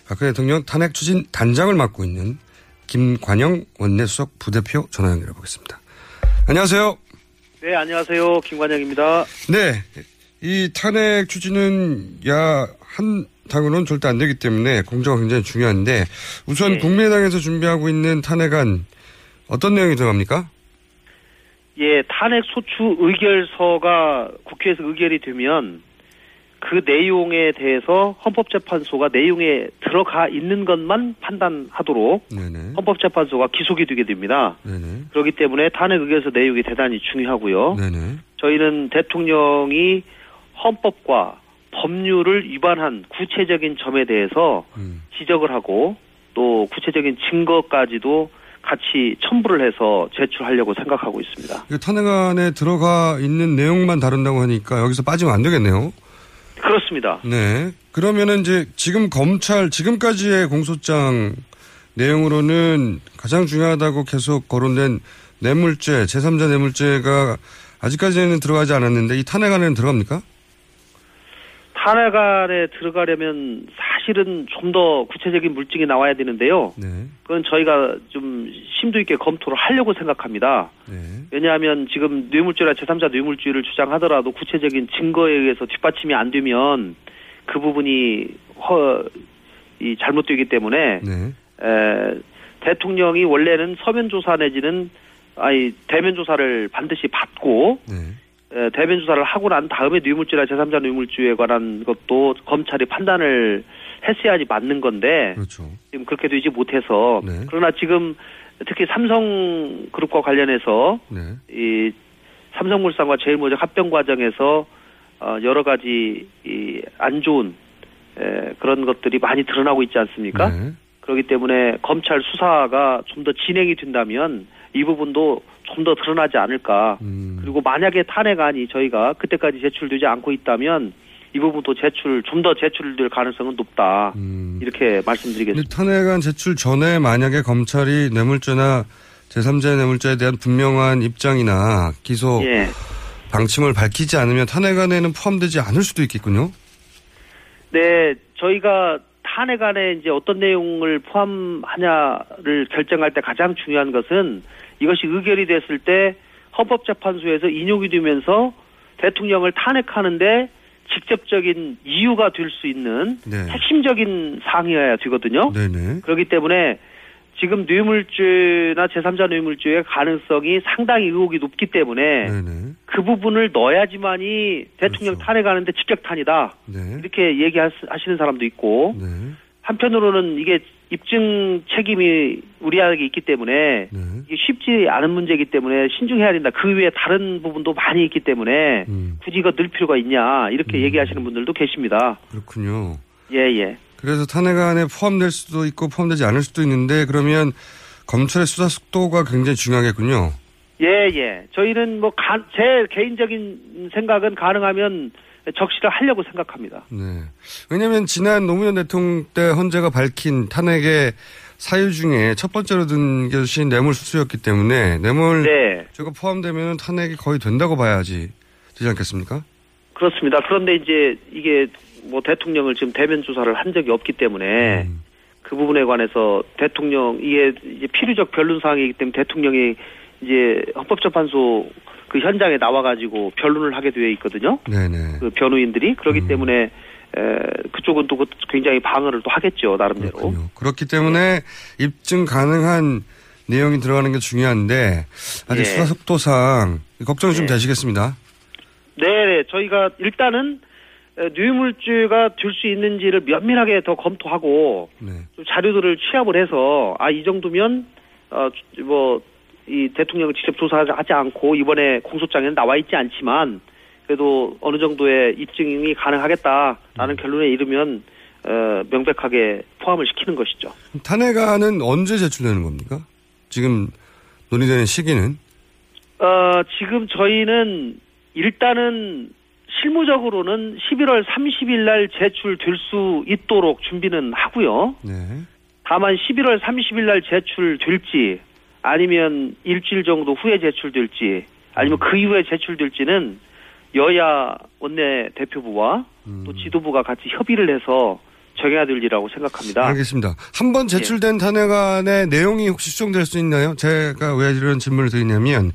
박근혜 0.09 0.33
대통령 0.33 0.65
탄핵 0.65 0.95
추진 0.95 1.27
단장을 1.31 1.73
맡고 1.75 2.05
있는 2.05 2.39
김관영 2.91 3.65
원내수석 3.79 4.39
부대표 4.39 4.87
전화 4.91 5.11
연결해 5.13 5.33
보겠습니다. 5.33 5.81
안녕하세요. 6.47 6.99
네, 7.63 7.75
안녕하세요. 7.75 8.41
김관영입니다. 8.41 9.25
네. 9.49 9.83
이 10.43 10.71
탄핵 10.75 11.29
추진은 11.29 12.21
야 12.27 12.67
한 12.91 13.25
당으로는 13.49 13.87
절대 13.87 14.09
안 14.09 14.19
되기 14.19 14.35
때문에 14.35 14.83
공정가 14.83 15.21
굉장히 15.21 15.43
중요한데 15.43 16.05
우선 16.47 16.75
네. 16.75 16.79
국민의당에서 16.79 17.39
준비하고 17.39 17.89
있는 17.89 18.21
탄핵안 18.21 18.85
어떤 19.49 19.75
내용이 19.75 19.97
들어갑니까? 19.97 20.49
예, 21.79 22.03
탄핵 22.09 22.45
소추 22.53 22.97
의결서가 22.99 24.33
국회에서 24.45 24.83
의결이 24.83 25.21
되면 25.21 25.83
그 26.61 26.83
내용에 26.87 27.53
대해서 27.53 28.15
헌법재판소가 28.25 29.09
내용에 29.13 29.69
들어가 29.81 30.29
있는 30.29 30.65
것만 30.65 31.17
판단하도록 31.21 32.29
헌법재판소가 32.77 33.49
기속이 33.49 33.87
되게 33.87 34.05
됩니다. 34.05 34.57
네네. 34.63 35.05
그렇기 35.11 35.33
때문에 35.33 35.71
탄핵 35.71 36.01
의결서 36.01 36.31
내용이 36.31 36.63
대단히 36.63 37.01
중요하고요. 37.01 37.77
네네. 37.77 38.19
저희는 38.37 38.91
대통령이 38.91 40.03
헌법과 40.63 41.41
법률을 41.73 42.45
위반한 42.45 43.05
구체적인 43.09 43.77
점에 43.79 44.05
대해서 44.05 44.67
지적을 45.19 45.51
하고 45.51 45.97
또 46.35 46.67
구체적인 46.73 47.17
증거까지도 47.31 48.31
같이 48.63 49.17
첨부를 49.21 49.67
해서 49.67 50.09
제출하려고 50.15 50.75
생각하고 50.75 51.21
있습니다. 51.21 51.65
이거 51.69 51.79
탄핵안에 51.79 52.51
들어가 52.51 53.19
있는 53.19 53.57
내용만 53.57 54.01
다룬다고 54.01 54.41
하니까 54.41 54.81
여기서 54.81 55.03
빠지면 55.03 55.33
안 55.33 55.43
되겠네요. 55.43 55.93
그렇습니다. 56.61 57.21
네. 57.25 57.73
그러면은 57.93 58.41
이제 58.41 58.67
지금 58.77 59.11
검찰 59.11 59.71
지금까지의 59.71 60.49
공소장 60.49 61.35
내용으로는 61.95 63.01
가장 63.17 63.47
중요하다고 63.47 64.05
계속 64.05 64.49
거론된 64.49 65.01
뇌물죄, 65.41 66.05
제3자 66.05 66.49
뇌물죄가 66.49 67.37
아직까지는 67.81 68.41
들어가지 68.41 68.73
않았는데 68.73 69.19
이 69.19 69.25
탄핵안에는 69.25 69.75
들어갑니까? 69.75 70.23
탄핵안에 71.85 72.67
들어가려면 72.79 73.67
사실은 73.77 74.47
좀 74.49 74.71
더 74.71 75.03
구체적인 75.05 75.53
물증이 75.55 75.87
나와야 75.87 76.15
되는데요. 76.15 76.73
그건 77.25 77.43
저희가 77.45 77.97
좀 78.11 78.49
심도 78.81 79.01
있게 79.01 79.17
검토를 79.17 79.59
하려고 79.59 79.95
생각합니다. 79.95 80.71
왜냐하면 81.33 81.89
지금 81.93 82.29
뇌물죄나 82.31 82.75
제3자 82.75 83.11
뇌물죄를 83.11 83.65
주장하더라도 83.65 84.31
구체적인 84.31 84.89
증거에 84.97 85.33
의해서 85.33 85.67
뒷받침이 85.67 86.15
안 86.15 86.31
되면 86.31 86.95
그 87.47 87.59
부분이 87.59 88.29
허, 88.61 89.05
이 89.81 89.97
잘못되기 89.99 90.45
때문에 90.49 91.01
에, 91.63 92.15
대통령이 92.61 93.25
원래는 93.25 93.77
서면 93.83 94.09
조사 94.09 94.37
내지는 94.37 94.89
아니 95.35 95.73
대면 95.89 96.15
조사를 96.15 96.69
반드시 96.69 97.09
받고 97.09 97.81
에, 97.91 97.95
대면 98.75 99.01
조사를 99.01 99.23
하고 99.23 99.49
난 99.49 99.69
다음에 99.69 100.01
뇌물죄나 100.03 100.45
제3자 100.47 100.81
뇌물죄에 100.83 101.35
관한 101.35 101.85
것도 101.85 102.35
검찰이 102.45 102.85
판단을 102.87 103.63
했어야지 104.07 104.45
맞는 104.49 104.81
건데 104.81 105.35
지금 105.91 106.05
그렇게 106.05 106.29
되지 106.29 106.49
못해서 106.49 107.21
그러나 107.49 107.71
지금 107.79 108.17
특히 108.67 108.87
삼성그룹과 108.87 110.23
관련해서 110.23 110.99
이 111.51 111.93
삼성물산과 112.55 113.17
제일모직 113.23 113.61
합병 113.63 113.91
과정에서 113.91 114.67
어, 115.21 115.39
여러 115.43 115.63
가지 115.63 116.27
이 116.45 116.81
안 116.99 117.23
좋은 117.23 117.55
에, 118.19 118.55
그런 118.59 118.85
것들이 118.85 119.19
많이 119.19 119.45
드러나고 119.45 119.83
있지 119.85 119.99
않습니까? 119.99 120.49
그렇기 121.11 121.25
때문에 121.29 121.79
검찰 121.83 122.23
수사가 122.23 123.03
좀 123.07 123.25
더 123.25 123.33
진행이 123.33 123.77
된다면 123.77 124.47
이 124.75 124.85
부분도 124.85 125.43
좀 125.75 125.85
더 125.85 125.95
드러나지 125.95 126.37
않을까. 126.37 126.99
그리고 127.41 127.61
만약에 127.61 128.03
탄핵안이 128.05 128.69
저희가 128.69 129.13
그때까지 129.15 129.61
제출되지 129.61 130.05
않고 130.07 130.33
있다면 130.33 130.93
이 131.35 131.39
부분도 131.39 131.75
제출 131.75 132.23
좀 132.25 132.43
더 132.43 132.55
제출될 132.55 133.09
가능성은 133.09 133.57
높다. 133.57 134.13
이렇게 134.61 135.01
말씀드리겠습니다. 135.07 135.77
탄핵안 135.77 136.21
제출 136.21 136.57
전에 136.57 136.99
만약에 136.99 137.43
검찰이 137.43 138.11
뇌물죄나 138.13 138.85
제3자 139.29 139.77
뇌물죄에 139.77 140.17
대한 140.17 140.37
분명한 140.37 141.03
입장이나 141.03 141.93
기소 142.03 142.41
예. 142.45 142.67
방침을 143.31 143.73
밝히지 143.75 144.17
않으면 144.17 144.47
탄핵안에는 144.47 145.13
포함되지 145.13 145.61
않을 145.61 145.83
수도 145.83 146.03
있겠군요. 146.03 146.51
네, 147.71 148.15
저희가 148.39 148.99
탄핵안에 149.23 149.93
이제 149.93 150.11
어떤 150.11 150.39
내용을 150.41 150.99
포함하냐를 151.01 152.67
결정할 152.71 153.13
때 153.13 153.21
가장 153.21 153.55
중요한 153.55 153.93
것은 153.93 154.43
이것이 154.81 155.07
의결이 155.07 155.47
됐을 155.47 155.79
때 155.79 156.17
헌법재판소에서 156.57 157.49
인용이 157.49 157.89
되면서 157.89 158.53
대통령을 158.99 159.53
탄핵하는데 159.53 160.49
직접적인 160.93 161.79
이유가 161.85 162.31
될 162.31 162.51
수 162.51 162.67
있는 162.67 163.17
핵심적인 163.33 164.41
사항이어야 164.43 164.97
되거든요. 164.97 165.53
네네. 165.53 166.01
그렇기 166.03 166.25
때문에 166.25 166.79
지금 167.41 167.65
뇌물죄나 167.67 168.87
제3자 168.89 169.29
뇌물죄의 169.29 169.85
가능성이 169.85 170.61
상당히 170.63 171.07
의혹이 171.07 171.39
높기 171.39 171.67
때문에 171.67 172.27
그 172.85 173.03
부분을 173.03 173.51
넣어야지만이 173.53 174.67
대통령 174.77 175.17
탄핵하는데 175.19 175.73
직격탄이다. 175.73 176.55
이렇게 177.01 177.41
얘기하시는 177.41 178.19
사람도 178.19 178.45
있고 178.45 178.95
한편으로는 179.63 180.39
이게 180.39 180.59
입증 180.93 181.63
책임이 181.75 182.43
우리에게 182.61 183.05
있기 183.07 183.21
때문에 183.23 183.89
이게 184.27 184.37
쉽지 184.37 184.89
않은 184.89 185.11
문제이기 185.11 185.47
때문에 185.47 185.89
신중해야 185.97 186.33
된다. 186.33 186.51
그 186.51 186.69
외에 186.75 186.91
다른 186.95 187.41
부분도 187.43 187.73
많이 187.75 188.05
있기 188.05 188.21
때문에 188.21 188.85
굳이 189.25 189.39
이거 189.39 189.53
넣을 189.57 189.69
필요가 189.69 189.97
있냐 189.97 190.51
이렇게 190.51 190.81
얘기하시는 190.83 191.23
분들도 191.25 191.53
계십니다. 191.55 192.19
그렇군요. 192.31 192.97
예 193.33 193.39
예. 193.39 193.77
그래서 194.01 194.27
탄핵안에 194.27 194.87
포함될 194.87 195.31
수도 195.31 195.65
있고 195.67 195.89
포함되지 195.89 196.25
않을 196.25 196.43
수도 196.43 196.63
있는데 196.63 197.05
그러면 197.07 197.53
검찰의 198.07 198.47
수사 198.47 198.69
속도가 198.69 199.25
굉장히 199.25 199.57
중요하겠군요. 199.57 200.33
예, 200.81 200.87
예. 201.15 201.47
저희는 201.53 202.01
뭐, 202.01 202.11
가, 202.11 202.39
제 202.57 202.87
개인적인 202.91 203.91
생각은 203.93 204.35
가능하면 204.35 205.13
적시를 205.57 205.91
하려고 205.91 206.23
생각합니다. 206.23 206.83
네. 206.91 207.23
왜냐하면 207.71 208.07
지난 208.07 208.47
노무현 208.47 208.75
대통령 208.75 209.25
때 209.35 209.49
헌재가 209.49 209.91
밝힌 209.91 210.49
탄핵의 210.49 211.13
사유 211.59 211.93
중에 211.93 212.35
첫 212.35 212.53
번째로 212.53 212.87
든 212.87 213.29
것이 213.29 213.65
뇌물 213.67 213.93
수수였기 213.95 214.39
때문에 214.39 214.99
뇌물 214.99 215.43
네. 215.43 215.87
죄가 215.93 216.11
포함되면 216.19 216.79
탄핵이 216.79 217.17
거의 217.17 217.39
된다고 217.39 217.77
봐야지 217.77 218.31
되지 218.75 218.89
않겠습니까? 218.89 219.43
그렇습니다. 219.93 220.39
그런데 220.49 220.77
이제 220.77 221.19
이게 221.31 221.67
뭐 222.05 222.21
대통령을 222.25 222.75
지금 222.75 222.93
대면 222.93 223.23
조사를 223.23 223.53
한 223.55 223.73
적이 223.73 223.91
없기 223.91 224.13
때문에 224.15 224.89
그 225.43 225.57
부분에 225.57 225.85
관해서 225.85 226.43
대통령 226.59 227.19
이게 227.21 227.53
이제 227.77 227.87
필요적 227.89 228.31
변론 228.31 228.61
사항이기 228.61 228.93
때문에 228.95 229.13
대통령이 229.17 229.75
이제 230.23 230.63
헌법재판소 230.77 231.71
그 232.09 232.19
현장에 232.19 232.57
나와가지고 232.59 233.33
변론을 233.37 233.75
하게 233.75 233.91
되어 233.91 234.09
있거든요. 234.11 234.59
네네. 234.69 235.19
그 235.21 235.31
변호인들이 235.31 235.95
그렇기 235.95 236.27
때문에 236.27 236.65
에, 236.65 237.21
그쪽은 237.73 238.07
또 238.07 238.17
그- 238.17 238.27
굉장히 238.49 238.81
방어를 238.81 239.21
또 239.23 239.31
하겠죠 239.31 239.77
나름대로. 239.77 240.33
그렇기 240.55 240.87
때문에 240.87 241.41
입증 241.79 242.25
가능한 242.25 243.03
내용이 243.49 243.81
들어가는 243.81 244.13
게 244.13 244.19
중요한데 244.19 245.07
아직 245.49 245.61
예. 245.61 245.65
수사 245.65 245.85
속도상 245.87 246.81
걱정이 247.05 247.35
좀 247.35 247.47
되시겠습니다. 247.47 248.17
네, 248.97 249.43
저희가 249.51 249.91
일단은 249.99 250.61
에, 251.21 251.29
뇌물죄가 251.29 252.31
될 252.37 252.53
수 252.53 252.67
있는지를 252.67 253.21
면밀하게 253.21 253.83
더 253.85 253.95
검토하고 253.95 254.89
좀 255.37 255.45
자료들을 255.49 255.97
취합을 255.99 256.41
해서 256.43 256.95
아 256.99 257.11
이 257.11 257.23
정도면 257.25 257.87
어뭐 258.31 259.23
이 259.69 259.89
대통령을 259.95 260.35
직접 260.35 260.57
조사하지 260.57 261.13
않고 261.13 261.55
이번에 261.55 262.01
공소장에는 262.01 262.55
나와 262.55 262.77
있지 262.77 262.97
않지만 262.97 263.61
그래도 264.07 264.57
어느 264.61 264.79
정도의 264.79 265.35
입증이 265.39 265.95
가능하겠다라는 265.95 267.17
결론에 267.17 267.49
이르면 267.49 268.03
어, 268.45 268.83
명백하게 268.91 269.63
포함을 269.81 270.07
시키는 270.07 270.35
것이죠. 270.35 270.73
탄핵안은 271.05 271.83
언제 271.83 272.17
제출되는 272.17 272.63
겁니까? 272.63 272.99
지금 273.51 273.89
논의되는 274.51 274.87
시기는 274.87 275.39
어, 276.19 276.63
지금 276.79 277.07
저희는 277.09 278.01
일단은 278.35 279.31
실무적으로는 279.81 280.79
11월 280.79 281.25
30일 281.25 281.85
날 281.85 282.09
제출될 282.09 282.77
수 282.77 283.25
있도록 283.27 283.83
준비는 283.83 284.33
하고요. 284.35 284.97
네. 285.03 285.13
다만 285.85 286.17
11월 286.17 286.61
30일 286.61 287.03
날 287.03 287.23
제출될지 287.23 288.41
아니면 288.83 289.57
일주일 289.65 290.05
정도 290.05 290.35
후에 290.35 290.59
제출될지 290.59 291.45
아니면 291.75 291.99
그 291.99 292.17
이후에 292.17 292.45
제출될지는 292.45 293.39
여야 293.95 294.57
원내 294.79 295.31
대표부와 295.35 296.05
또 296.45 296.53
지도부가 296.53 297.03
같이 297.03 297.29
협의를 297.29 297.75
해서 297.75 298.21
정해야 298.61 298.85
될 298.87 298.97
일이라고 298.99 299.29
생각합니다. 299.29 299.87
알겠습니다. 299.89 300.35
한 300.55 300.73
번 300.73 300.87
제출된 300.87 301.39
탄핵안의 301.39 302.27
내용이 302.29 302.69
혹시 302.69 302.91
수정될 302.91 303.25
수 303.27 303.39
있나요? 303.39 303.75
제가 303.77 304.37
왜 304.37 304.51
이런 304.53 304.79
질문을 304.79 305.11
드리냐면 305.11 305.73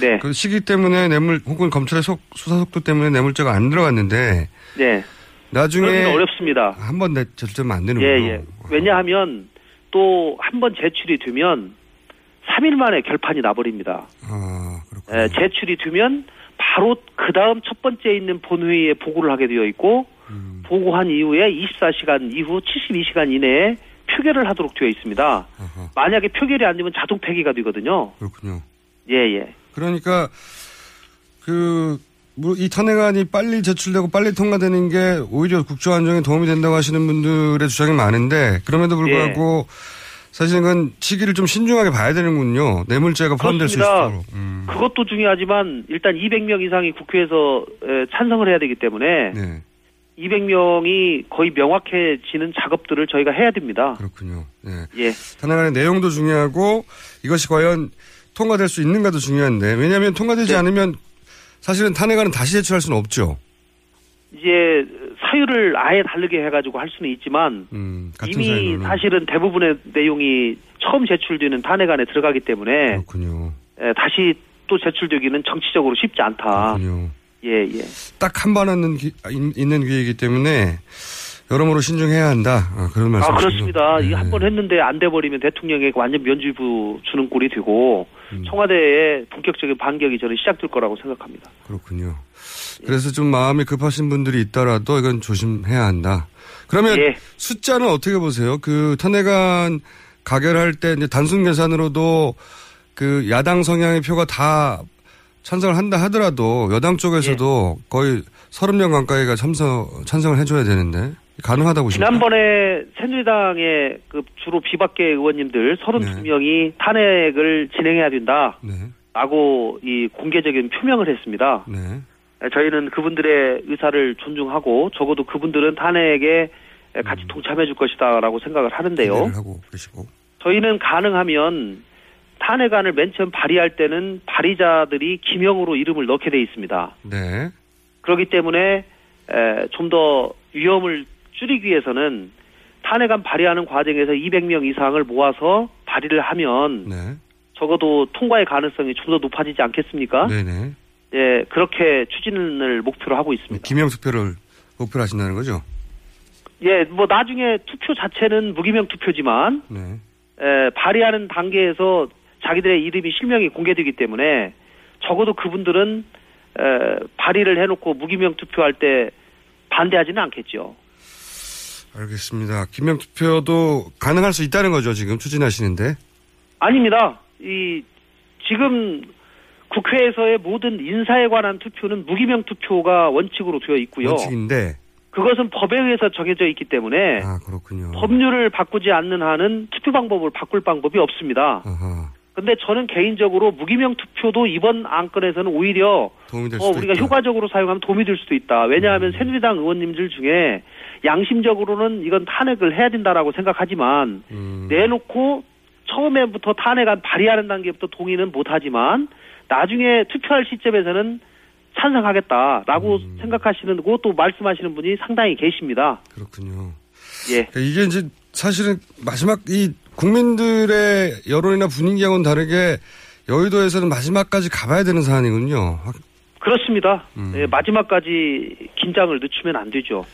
네. 0.00 0.18
그 0.20 0.32
시기 0.32 0.60
때문에 0.60 1.08
뇌물 1.08 1.40
혹은 1.46 1.68
검찰의 1.70 2.02
속, 2.02 2.20
수사 2.34 2.56
속도 2.58 2.80
때문에 2.80 3.10
뇌물죄가 3.10 3.52
안 3.52 3.68
들어갔는데 3.70 4.48
네. 4.78 5.04
나중에 5.50 6.04
어렵습니다. 6.04 6.74
한 6.78 6.98
번 6.98 7.14
제출되면 7.14 7.76
안 7.76 7.86
되는군요. 7.86 8.08
예, 8.10 8.28
예. 8.34 8.42
왜냐하면 8.70 9.48
또 9.90 10.36
한 10.40 10.60
번 10.60 10.74
제출이 10.74 11.18
되면 11.18 11.74
3일 12.46 12.74
만에 12.74 13.00
결판이 13.02 13.40
나버립니다. 13.40 14.06
아, 14.28 14.80
예, 15.12 15.28
제출이 15.28 15.76
되면 15.82 16.24
바로 16.58 16.96
그 17.14 17.32
다음 17.32 17.60
첫 17.64 17.80
번째 17.82 18.14
있는 18.14 18.40
본회의에 18.40 18.94
보고를 18.94 19.30
하게 19.30 19.46
되어 19.46 19.64
있고 19.64 20.00
음. 20.00 20.17
보고한 20.68 21.08
이후에 21.10 21.50
24시간 21.50 22.32
이후 22.34 22.60
72시간 22.60 23.32
이내에 23.32 23.76
표결을 24.10 24.48
하도록 24.50 24.72
되어 24.74 24.88
있습니다. 24.88 25.46
만약에 25.94 26.28
표결이 26.28 26.64
안 26.64 26.76
되면 26.76 26.92
자동 26.94 27.18
폐기가 27.18 27.52
되거든요. 27.54 28.12
그렇군요. 28.18 28.60
예, 29.10 29.16
예. 29.36 29.54
그러니까 29.74 30.28
그, 31.44 31.98
뭐, 32.34 32.54
이 32.56 32.68
탄핵안이 32.68 33.24
빨리 33.26 33.62
제출되고 33.62 34.08
빨리 34.10 34.34
통과되는 34.34 34.88
게 34.90 35.20
오히려 35.30 35.62
국정 35.62 35.94
안정에 35.94 36.20
도움이 36.22 36.46
된다고 36.46 36.74
하시는 36.74 37.04
분들의 37.06 37.68
주장이 37.68 37.92
많은데 37.92 38.60
그럼에도 38.64 38.96
불구하고 38.96 39.66
예. 39.66 39.98
사실은 40.30 40.92
시기를 41.00 41.34
좀 41.34 41.46
신중하게 41.46 41.90
봐야 41.90 42.12
되는군요. 42.12 42.84
뇌물죄가 42.86 43.36
포함될 43.36 43.68
수 43.68 43.76
그렇습니다. 43.78 44.06
있도록. 44.08 44.24
음. 44.34 44.66
그것도 44.68 45.06
중요하지만 45.06 45.84
일단 45.88 46.14
200명 46.14 46.62
이상이 46.64 46.92
국회에서 46.92 47.64
에, 47.82 48.06
찬성을 48.12 48.46
해야 48.48 48.58
되기 48.58 48.74
때문에 48.76 49.32
네. 49.34 49.62
200명이 50.18 51.28
거의 51.30 51.52
명확해지는 51.54 52.52
작업들을 52.60 53.06
저희가 53.06 53.30
해야 53.30 53.50
됩니다. 53.50 53.94
그렇군요. 53.98 54.44
네. 54.62 54.72
예. 54.96 55.10
탄핵안의 55.40 55.72
내용도 55.72 56.10
중요하고 56.10 56.84
이것이 57.24 57.48
과연 57.48 57.90
통과될 58.34 58.68
수 58.68 58.82
있는가도 58.82 59.18
중요한데 59.18 59.74
왜냐하면 59.74 60.14
통과되지 60.14 60.52
네. 60.52 60.58
않으면 60.58 60.94
사실은 61.60 61.92
탄핵안은 61.92 62.30
다시 62.30 62.54
제출할 62.54 62.80
수는 62.80 62.96
없죠. 62.98 63.36
이제 64.32 64.86
사유를 65.20 65.74
아예 65.76 66.02
다르게 66.02 66.44
해가지고 66.44 66.78
할 66.78 66.88
수는 66.90 67.10
있지만 67.12 67.66
음, 67.72 68.12
이미 68.26 68.46
사유로는. 68.46 68.80
사실은 68.80 69.26
대부분의 69.26 69.78
내용이 69.94 70.56
처음 70.80 71.06
제출되는 71.06 71.62
탄핵안에 71.62 72.04
들어가기 72.04 72.40
때문에 72.40 72.86
그렇군요. 72.88 73.52
에, 73.80 73.92
다시 73.94 74.34
또 74.66 74.78
제출되기는 74.78 75.42
정치적으로 75.46 75.94
쉽지 75.94 76.20
않다. 76.20 76.74
그렇군요. 76.76 77.08
예, 77.44 77.50
예. 77.78 77.84
딱 78.18 78.44
한번 78.44 78.68
하는 78.68 78.96
기- 78.96 79.12
아, 79.22 79.30
있- 79.30 79.56
있는 79.56 79.80
기회이기 79.84 80.14
때문에 80.14 80.78
여러모로 81.50 81.80
신중해야 81.80 82.28
한다. 82.28 82.68
아, 82.76 82.90
그런 82.92 83.10
말씀. 83.10 83.32
아 83.32 83.36
그렇습니다. 83.36 84.00
이한번 84.00 84.42
했는데 84.44 84.80
안 84.80 84.98
돼버리면 84.98 85.40
대통령에게 85.40 85.92
완전 85.94 86.22
면죄부 86.22 87.00
주는 87.10 87.30
꼴이 87.30 87.48
되고 87.50 88.06
음. 88.32 88.44
청와대의 88.50 89.26
본격적인 89.30 89.78
반격이 89.78 90.18
저는 90.18 90.36
시작될 90.36 90.68
거라고 90.70 90.96
생각합니다. 90.96 91.50
그렇군요. 91.66 92.16
그래서 92.84 93.10
좀 93.12 93.26
마음이 93.26 93.64
급하신 93.64 94.08
분들이 94.10 94.40
있더라도 94.42 94.98
이건 94.98 95.20
조심해야 95.22 95.84
한다. 95.86 96.26
그러면 96.66 96.98
예. 96.98 97.14
숫자는 97.38 97.88
어떻게 97.88 98.18
보세요? 98.18 98.58
그 98.58 98.96
탄핵안 98.98 99.80
가결할 100.24 100.74
때 100.74 100.92
이제 100.98 101.06
단순 101.06 101.44
계산으로도 101.44 102.34
그 102.94 103.26
야당 103.30 103.62
성향의 103.62 104.02
표가 104.02 104.26
다 104.26 104.82
찬성을 105.42 105.76
한다 105.76 105.96
하더라도 106.04 106.68
여당 106.72 106.96
쪽에서도 106.96 107.76
예. 107.78 107.82
거의 107.88 108.22
30명 108.50 108.92
가까이가 108.92 109.34
참석, 109.36 110.06
찬성을 110.06 110.38
해줘야 110.38 110.64
되는데 110.64 111.12
가능하다고? 111.42 111.90
지난번에 111.90 112.84
새누리당의 112.98 113.98
그 114.08 114.22
주로 114.44 114.60
비박계 114.60 115.04
의원님들 115.04 115.78
32명이 115.78 116.72
탄핵을 116.78 117.68
진행해야 117.76 118.10
된다라고 118.10 119.78
이 119.82 120.08
공개적인 120.12 120.70
표명을 120.70 121.08
했습니다. 121.08 121.64
네. 121.68 121.78
저희는 122.52 122.90
그분들의 122.90 123.62
의사를 123.66 124.14
존중하고 124.16 124.90
적어도 124.94 125.24
그분들은 125.24 125.74
탄핵에 125.74 126.50
같이 127.04 127.22
음. 127.22 127.28
동참해 127.28 127.66
줄 127.66 127.74
것이다라고 127.74 128.38
생각을 128.40 128.70
하는데요. 128.70 129.30
저희는 130.42 130.78
가능하면 130.78 131.82
탄핵안을 132.38 132.92
맨 132.92 133.12
처음 133.14 133.30
발의할 133.30 133.76
때는 133.76 134.20
발의자들이 134.26 135.18
기명으로 135.18 135.76
이름을 135.76 136.06
넣게 136.06 136.30
돼 136.30 136.40
있습니다. 136.40 136.94
네. 137.02 137.50
그렇기 138.02 138.26
때문에 138.26 138.84
좀 139.72 139.90
더 139.90 140.32
위험을 140.54 141.04
줄이기 141.32 141.68
위해서는 141.68 142.30
탄핵안 142.82 143.22
발의하는 143.22 143.66
과정에서 143.66 144.12
200명 144.12 144.64
이상을 144.66 145.02
모아서 145.04 145.68
발의를 145.86 146.20
하면 146.20 146.88
네. 146.88 146.96
적어도 147.54 148.06
통과의 148.12 148.44
가능성이 148.46 148.94
좀 148.94 149.06
더 149.12 149.18
높아지지 149.18 149.60
않겠습니까? 149.62 150.26
네네. 150.28 150.72
예, 151.14 151.44
그렇게 151.48 152.06
추진을 152.10 152.82
목표로 152.82 153.16
하고 153.16 153.32
있습니다. 153.32 153.62
기명 153.66 153.88
투표를 153.88 154.34
목표로 154.78 155.02
하신다는 155.02 155.34
거죠? 155.34 155.62
예, 156.62 156.84
뭐 156.84 157.06
나중에 157.08 157.58
투표 157.66 157.94
자체는 157.94 158.54
무기명 158.54 158.88
투표지만 158.88 159.62
네. 159.68 159.80
에, 160.40 160.70
발의하는 160.70 161.28
단계에서 161.28 162.08
자기들의 162.42 162.82
이름이 162.84 163.10
실명이 163.12 163.48
공개되기 163.50 163.92
때문에 163.92 164.52
적어도 165.00 165.34
그분들은 165.34 166.04
에, 166.58 166.62
발의를 167.16 167.60
해놓고 167.62 167.94
무기명 167.94 168.34
투표할 168.36 168.74
때 168.74 169.10
반대하지는 169.70 170.22
않겠죠. 170.24 170.74
알겠습니다. 171.96 172.66
기명 172.70 172.98
투표도 172.98 173.86
가능할 174.00 174.32
수 174.32 174.42
있다는 174.44 174.70
거죠, 174.70 174.92
지금 174.92 175.18
추진하시는데. 175.18 175.94
아닙니다. 176.60 177.20
이 177.40 177.82
지금 178.46 179.02
국회에서의 179.68 180.38
모든 180.38 180.80
인사에 180.80 181.28
관한 181.28 181.58
투표는 181.58 182.06
무기명 182.06 182.44
투표가 182.44 183.10
원칙으로 183.10 183.60
되어 183.60 183.76
있고요. 183.76 184.08
원칙인데. 184.10 184.76
그것은 185.10 185.50
법에 185.50 185.76
의해서 185.80 186.10
정해져 186.10 186.46
있기 186.46 186.64
때문에 186.66 187.20
아, 187.22 187.38
그렇군요. 187.44 187.90
법률을 187.92 188.50
바꾸지 188.50 188.90
않는 188.90 189.22
한은 189.22 189.68
투표 189.72 189.90
방법을 189.92 190.30
바꿀 190.30 190.60
방법이 190.60 190.98
없습니다. 190.98 191.62
근데 192.38 192.54
저는 192.60 192.86
개인적으로 192.86 193.50
무기명 193.50 193.96
투표도 193.96 194.46
이번 194.46 194.86
안건에서는 194.86 195.50
오히려 195.50 195.88
어, 195.92 196.12
우리가 196.32 196.92
있다. 196.92 197.00
음. 197.00 197.04
효과적으로 197.04 197.48
사용하면 197.48 197.80
도움이 197.80 198.04
될 198.04 198.16
수도 198.16 198.36
있다. 198.36 198.62
왜냐하면 198.66 199.10
새누리당 199.10 199.56
의원님들 199.56 200.08
중에 200.10 200.62
양심적으로는 201.04 202.04
이건 202.04 202.26
탄핵을 202.26 202.78
해야 202.78 202.90
된다라고 202.90 203.32
생각하지만 203.32 204.22
음. 204.30 204.68
내놓고 204.70 205.42
처음에부터 205.86 206.52
탄핵안 206.52 207.02
발의하는 207.02 207.48
단계부터 207.48 207.88
동의는 207.88 208.30
못하지만 208.30 209.08
나중에 209.48 210.04
투표할 210.08 210.46
시점에서는 210.48 211.18
찬성하겠다라고 211.76 212.96
음. 212.98 213.16
생각하시는 213.20 213.82
거또 213.82 214.12
말씀하시는 214.12 214.76
분이 214.76 214.94
상당히 215.00 215.34
계십니다. 215.34 216.00
그렇군요. 216.14 216.70
예. 217.32 217.48
이게 217.60 217.82
이제 217.82 218.02
사실은 218.30 218.76
마지막 219.04 219.40
이 219.48 219.72
국민들의 219.98 221.22
여론이나 221.28 221.66
분위기하고는 221.66 222.22
다르게 222.22 222.78
여의도에서는 223.28 223.88
마지막까지 223.88 224.48
가봐야 224.48 224.84
되는 224.84 225.02
사안이군요. 225.02 225.80
확- 225.84 225.96
그렇습니다. 226.40 227.04
음. 227.16 227.32
예, 227.36 227.46
마지막까지 227.46 228.70
긴장을 228.80 229.18
늦추면 229.20 229.56
안 229.56 229.70
되죠. 229.70 230.04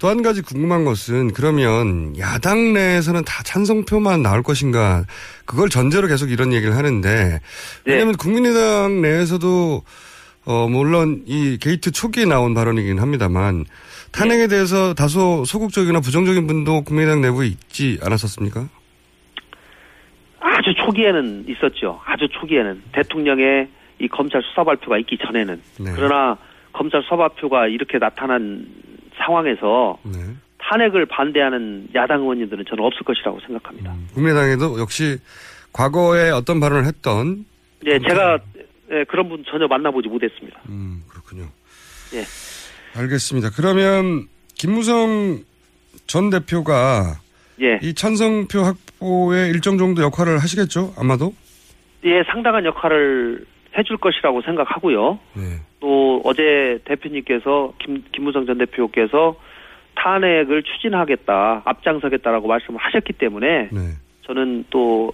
또 0.00 0.08
한 0.08 0.22
가지 0.22 0.40
궁금한 0.42 0.84
것은 0.84 1.32
그러면 1.32 2.16
야당 2.18 2.72
내에서는 2.72 3.24
다 3.24 3.42
찬성표만 3.42 4.22
나올 4.22 4.42
것인가 4.44 5.04
그걸 5.44 5.68
전제로 5.68 6.06
계속 6.06 6.30
이런 6.30 6.52
얘기를 6.52 6.76
하는데 6.76 7.40
왜냐하면 7.84 8.14
국민의당 8.16 9.02
내에서도 9.02 9.82
어 10.46 10.68
물론 10.68 11.24
이 11.26 11.58
게이트 11.60 11.90
초기에 11.90 12.26
나온 12.26 12.54
발언이긴 12.54 13.00
합니다만 13.00 13.64
탄핵에 14.12 14.46
대해서 14.46 14.94
다소 14.94 15.44
소극적이나 15.44 15.98
부정적인 16.00 16.46
분도 16.46 16.82
국민의당 16.82 17.20
내부에 17.20 17.48
있지 17.48 17.98
않았었습니까? 18.00 18.68
아주 20.40 20.74
초기에는 20.74 21.44
있었죠. 21.48 22.00
아주 22.04 22.28
초기에는 22.28 22.82
대통령의 22.92 23.68
이 24.00 24.08
검찰 24.08 24.42
수사 24.42 24.64
발표가 24.64 24.98
있기 24.98 25.18
전에는 25.18 25.60
네. 25.80 25.92
그러나 25.94 26.36
검찰 26.72 27.02
수사 27.02 27.16
발표가 27.16 27.66
이렇게 27.66 27.98
나타난 27.98 28.66
상황에서 29.16 29.98
네. 30.04 30.18
탄핵을 30.58 31.06
반대하는 31.06 31.88
야당 31.94 32.20
의원님들은 32.20 32.64
저는 32.68 32.84
없을 32.84 33.02
것이라고 33.02 33.40
생각합니다. 33.40 33.94
국민의당에도 34.14 34.78
역시 34.78 35.18
과거에 35.72 36.30
어떤 36.30 36.60
발언을 36.60 36.84
했던 36.86 37.44
예, 37.86 37.98
제가 37.98 38.38
예, 38.90 39.04
그런 39.04 39.28
분 39.28 39.44
전혀 39.50 39.66
만나보지 39.66 40.08
못했습니다. 40.08 40.60
음, 40.68 41.02
그렇군요. 41.08 41.44
예. 42.14 42.24
알겠습니다. 42.98 43.50
그러면 43.54 44.26
김무성 44.54 45.42
전 46.06 46.30
대표가 46.30 47.20
예. 47.60 47.78
이 47.82 47.94
찬성표 47.94 48.60
확보에 48.60 49.48
일정 49.48 49.78
정도 49.78 50.02
역할을 50.02 50.38
하시겠죠? 50.38 50.94
아마도? 50.98 51.32
예, 52.04 52.22
상당한 52.30 52.64
역할을 52.64 53.44
해줄 53.76 53.96
것이라고 53.96 54.42
생각하고요. 54.42 55.18
네. 55.34 55.42
또 55.80 56.20
어제 56.24 56.78
대표님께서 56.84 57.72
김, 57.78 58.02
김무성 58.12 58.46
전 58.46 58.58
대표께서 58.58 59.36
탄핵을 59.94 60.62
추진하겠다, 60.62 61.62
앞장서겠다라고 61.64 62.46
말씀을 62.48 62.78
하셨기 62.80 63.12
때문에 63.14 63.68
네. 63.72 63.80
저는 64.26 64.64
또 64.70 65.12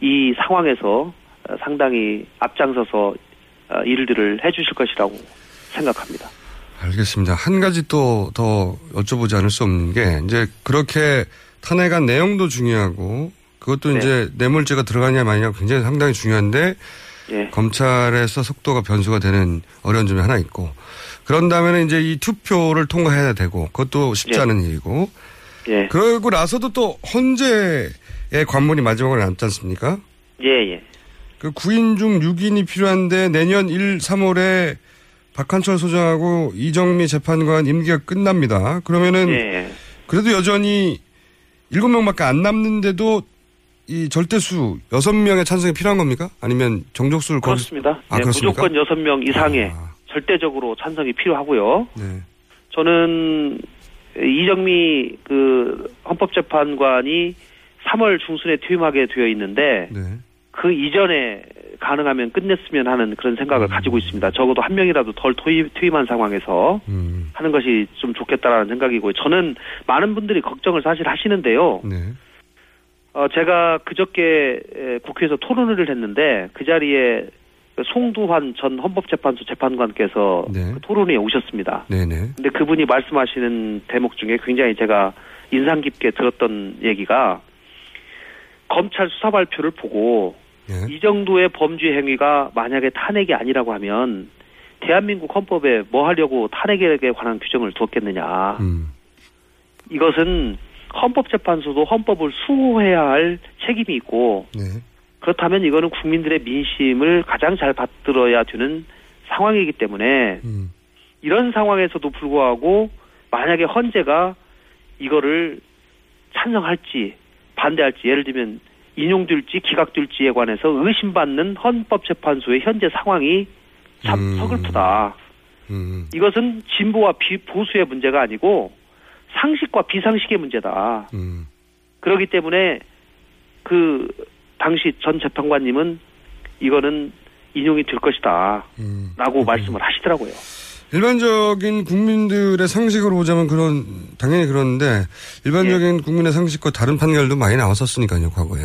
이 0.00 0.34
상황에서 0.36 1.12
어, 1.48 1.56
상당히 1.62 2.26
앞장서서 2.38 3.14
어, 3.68 3.82
일들을 3.84 4.40
해주실 4.44 4.74
것이라고 4.74 5.12
생각합니다. 5.70 6.28
알겠습니다. 6.82 7.34
한 7.34 7.60
가지 7.60 7.86
또 7.86 8.30
더 8.34 8.76
여쭤보지 8.94 9.36
않을 9.36 9.50
수 9.50 9.64
없는 9.64 9.92
게 9.92 10.20
이제 10.24 10.46
그렇게 10.64 11.24
탄핵안 11.60 12.06
내용도 12.06 12.48
중요하고 12.48 13.32
그것도 13.58 13.92
네. 13.92 13.98
이제 13.98 14.28
뇌물죄가 14.36 14.82
들어가냐 14.82 15.24
마냐 15.24 15.52
굉장히 15.52 15.82
상당히 15.82 16.12
중요한데 16.12 16.74
예. 17.32 17.48
검찰에서 17.50 18.42
속도가 18.42 18.82
변수가 18.82 19.18
되는 19.20 19.62
어려운 19.82 20.06
점이 20.06 20.20
하나 20.20 20.36
있고 20.38 20.70
그런 21.24 21.48
다음에는 21.48 21.86
이제 21.86 22.00
이 22.00 22.16
투표를 22.16 22.86
통과해야 22.86 23.34
되고 23.34 23.66
그것도 23.66 24.14
쉽지 24.14 24.38
예. 24.38 24.42
않은 24.42 24.62
일이고 24.62 25.10
예. 25.68 25.88
그러고 25.88 26.30
나서도 26.30 26.72
또 26.72 26.98
헌재의 27.14 28.44
관문이 28.48 28.80
마지막으로 28.80 29.20
남지 29.20 29.44
않습니까? 29.44 29.98
예, 30.42 30.72
예. 30.72 30.82
그 31.38 31.52
9인 31.52 31.98
중 31.98 32.20
6인이 32.20 32.66
필요한데 32.66 33.28
내년 33.28 33.68
1, 33.68 33.98
3월에 33.98 34.76
박한철 35.34 35.78
소장하고 35.78 36.52
이정미 36.54 37.06
재판관 37.08 37.66
임기가 37.66 37.98
끝납니다. 37.98 38.80
그러면은 38.84 39.28
예. 39.28 39.70
그래도 40.06 40.32
여전히 40.32 41.00
7명밖에 41.72 42.22
안 42.22 42.42
남는데도 42.42 43.22
이 43.88 44.08
절대수 44.08 44.78
6명의 44.90 45.44
찬성이 45.44 45.72
필요한 45.72 45.98
겁니까? 45.98 46.28
아니면 46.40 46.84
정족수를 46.92 47.40
그렇습니다. 47.40 48.00
아, 48.08 48.18
예, 48.18 48.22
그렇습니까? 48.22 48.62
아. 48.62 48.68
무조건 48.68 48.76
여섯 48.76 48.94
명 48.94 49.22
이상의 49.22 49.72
절대적으로 50.06 50.76
찬성이 50.76 51.12
필요하고요. 51.12 51.88
네. 51.96 52.20
저는 52.70 53.60
이정미 54.16 55.16
그 55.24 55.92
헌법재판관이 56.08 57.34
3월 57.86 58.18
중순에 58.26 58.58
퇴임하게 58.66 59.06
되어 59.14 59.26
있는데 59.28 59.88
네. 59.90 60.00
그 60.50 60.72
이전에 60.72 61.42
가능하면 61.80 62.30
끝냈으면 62.30 62.86
하는 62.86 63.16
그런 63.16 63.36
생각을 63.36 63.66
음. 63.66 63.70
가지고 63.70 63.98
있습니다. 63.98 64.30
적어도 64.30 64.62
한 64.62 64.74
명이라도 64.74 65.12
덜 65.12 65.34
퇴임, 65.34 65.68
퇴임한 65.74 66.06
상황에서 66.06 66.80
음. 66.88 67.30
하는 67.32 67.50
것이 67.50 67.86
좀 67.94 68.14
좋겠다라는 68.14 68.68
생각이고 68.68 69.12
저는 69.14 69.56
많은 69.86 70.14
분들이 70.14 70.40
걱정을 70.40 70.82
사실 70.82 71.08
하시는데요. 71.08 71.80
네. 71.84 71.96
어, 73.12 73.26
제가 73.28 73.78
그저께 73.78 74.60
에, 74.76 74.98
국회에서 74.98 75.36
토론을 75.36 75.88
했는데 75.88 76.48
그 76.52 76.64
자리에 76.64 77.26
송두환 77.84 78.54
전 78.56 78.78
헌법재판소 78.78 79.44
재판관께서 79.44 80.46
네. 80.52 80.72
그 80.74 80.80
토론에 80.82 81.16
오셨습니다. 81.16 81.86
네네. 81.88 82.32
근데 82.36 82.50
그분이 82.50 82.84
말씀하시는 82.84 83.82
대목 83.88 84.16
중에 84.16 84.38
굉장히 84.44 84.74
제가 84.76 85.12
인상 85.50 85.80
깊게 85.80 86.10
들었던 86.12 86.76
얘기가 86.82 87.40
검찰 88.68 89.08
수사 89.08 89.30
발표를 89.30 89.72
보고 89.72 90.36
네. 90.70 90.94
이 90.94 91.00
정도의 91.00 91.48
범죄 91.48 91.92
행위가 91.92 92.52
만약에 92.54 92.90
탄핵이 92.90 93.34
아니라고 93.34 93.72
하면 93.74 94.28
대한민국 94.80 95.34
헌법에 95.34 95.82
뭐 95.90 96.06
하려고 96.06 96.48
탄핵에 96.48 97.12
관한 97.12 97.38
규정을 97.40 97.72
두었겠느냐. 97.72 98.58
음. 98.60 98.92
이것은 99.90 100.56
헌법재판소도 100.94 101.84
헌법을 101.84 102.30
수호해야 102.46 103.02
할 103.02 103.38
책임이 103.66 103.96
있고 103.96 104.46
네. 104.54 104.80
그렇다면 105.20 105.64
이거는 105.64 105.90
국민들의 105.90 106.40
민심을 106.40 107.24
가장 107.24 107.56
잘 107.56 107.72
받들어야 107.72 108.44
되는 108.44 108.84
상황이기 109.28 109.72
때문에 109.72 110.40
음. 110.44 110.72
이런 111.20 111.52
상황에서도 111.52 112.08
불구하고 112.10 112.90
만약에 113.30 113.64
헌재가 113.64 114.34
이거를 114.98 115.60
찬성할지 116.34 117.14
반대할지 117.56 118.08
예를 118.08 118.24
들면 118.24 118.60
인용될지 119.02 119.60
기각될지에 119.60 120.32
관해서 120.32 120.68
의심받는 120.68 121.56
헌법재판소의 121.56 122.60
현재 122.60 122.88
상황이 122.90 123.46
참 124.04 124.18
음. 124.18 124.36
서글프다. 124.36 125.14
음. 125.70 126.08
이것은 126.14 126.62
진보와 126.76 127.12
비, 127.18 127.38
보수의 127.38 127.84
문제가 127.86 128.22
아니고 128.22 128.72
상식과 129.32 129.82
비상식의 129.82 130.38
문제다. 130.38 131.08
음. 131.14 131.46
그렇기 132.00 132.26
때문에 132.26 132.80
그 133.62 134.08
당시 134.58 134.92
전 135.00 135.20
재판관님은 135.20 135.98
이거는 136.60 137.12
인용이 137.54 137.84
될 137.84 137.96
것이다. 137.96 138.64
음. 138.78 139.10
라고 139.16 139.44
말씀을 139.44 139.80
하시더라고요. 139.80 140.32
일반적인 140.92 141.84
국민들의 141.84 142.66
상식으로 142.66 143.14
보자면 143.14 143.46
그런 143.46 143.84
당연히 144.18 144.46
그런데 144.46 145.04
일반적인 145.44 145.98
예. 145.98 146.02
국민의 146.02 146.32
상식과 146.32 146.70
다른 146.70 146.98
판결도 146.98 147.36
많이 147.36 147.56
나왔었으니까요 147.56 148.30
과거에. 148.30 148.62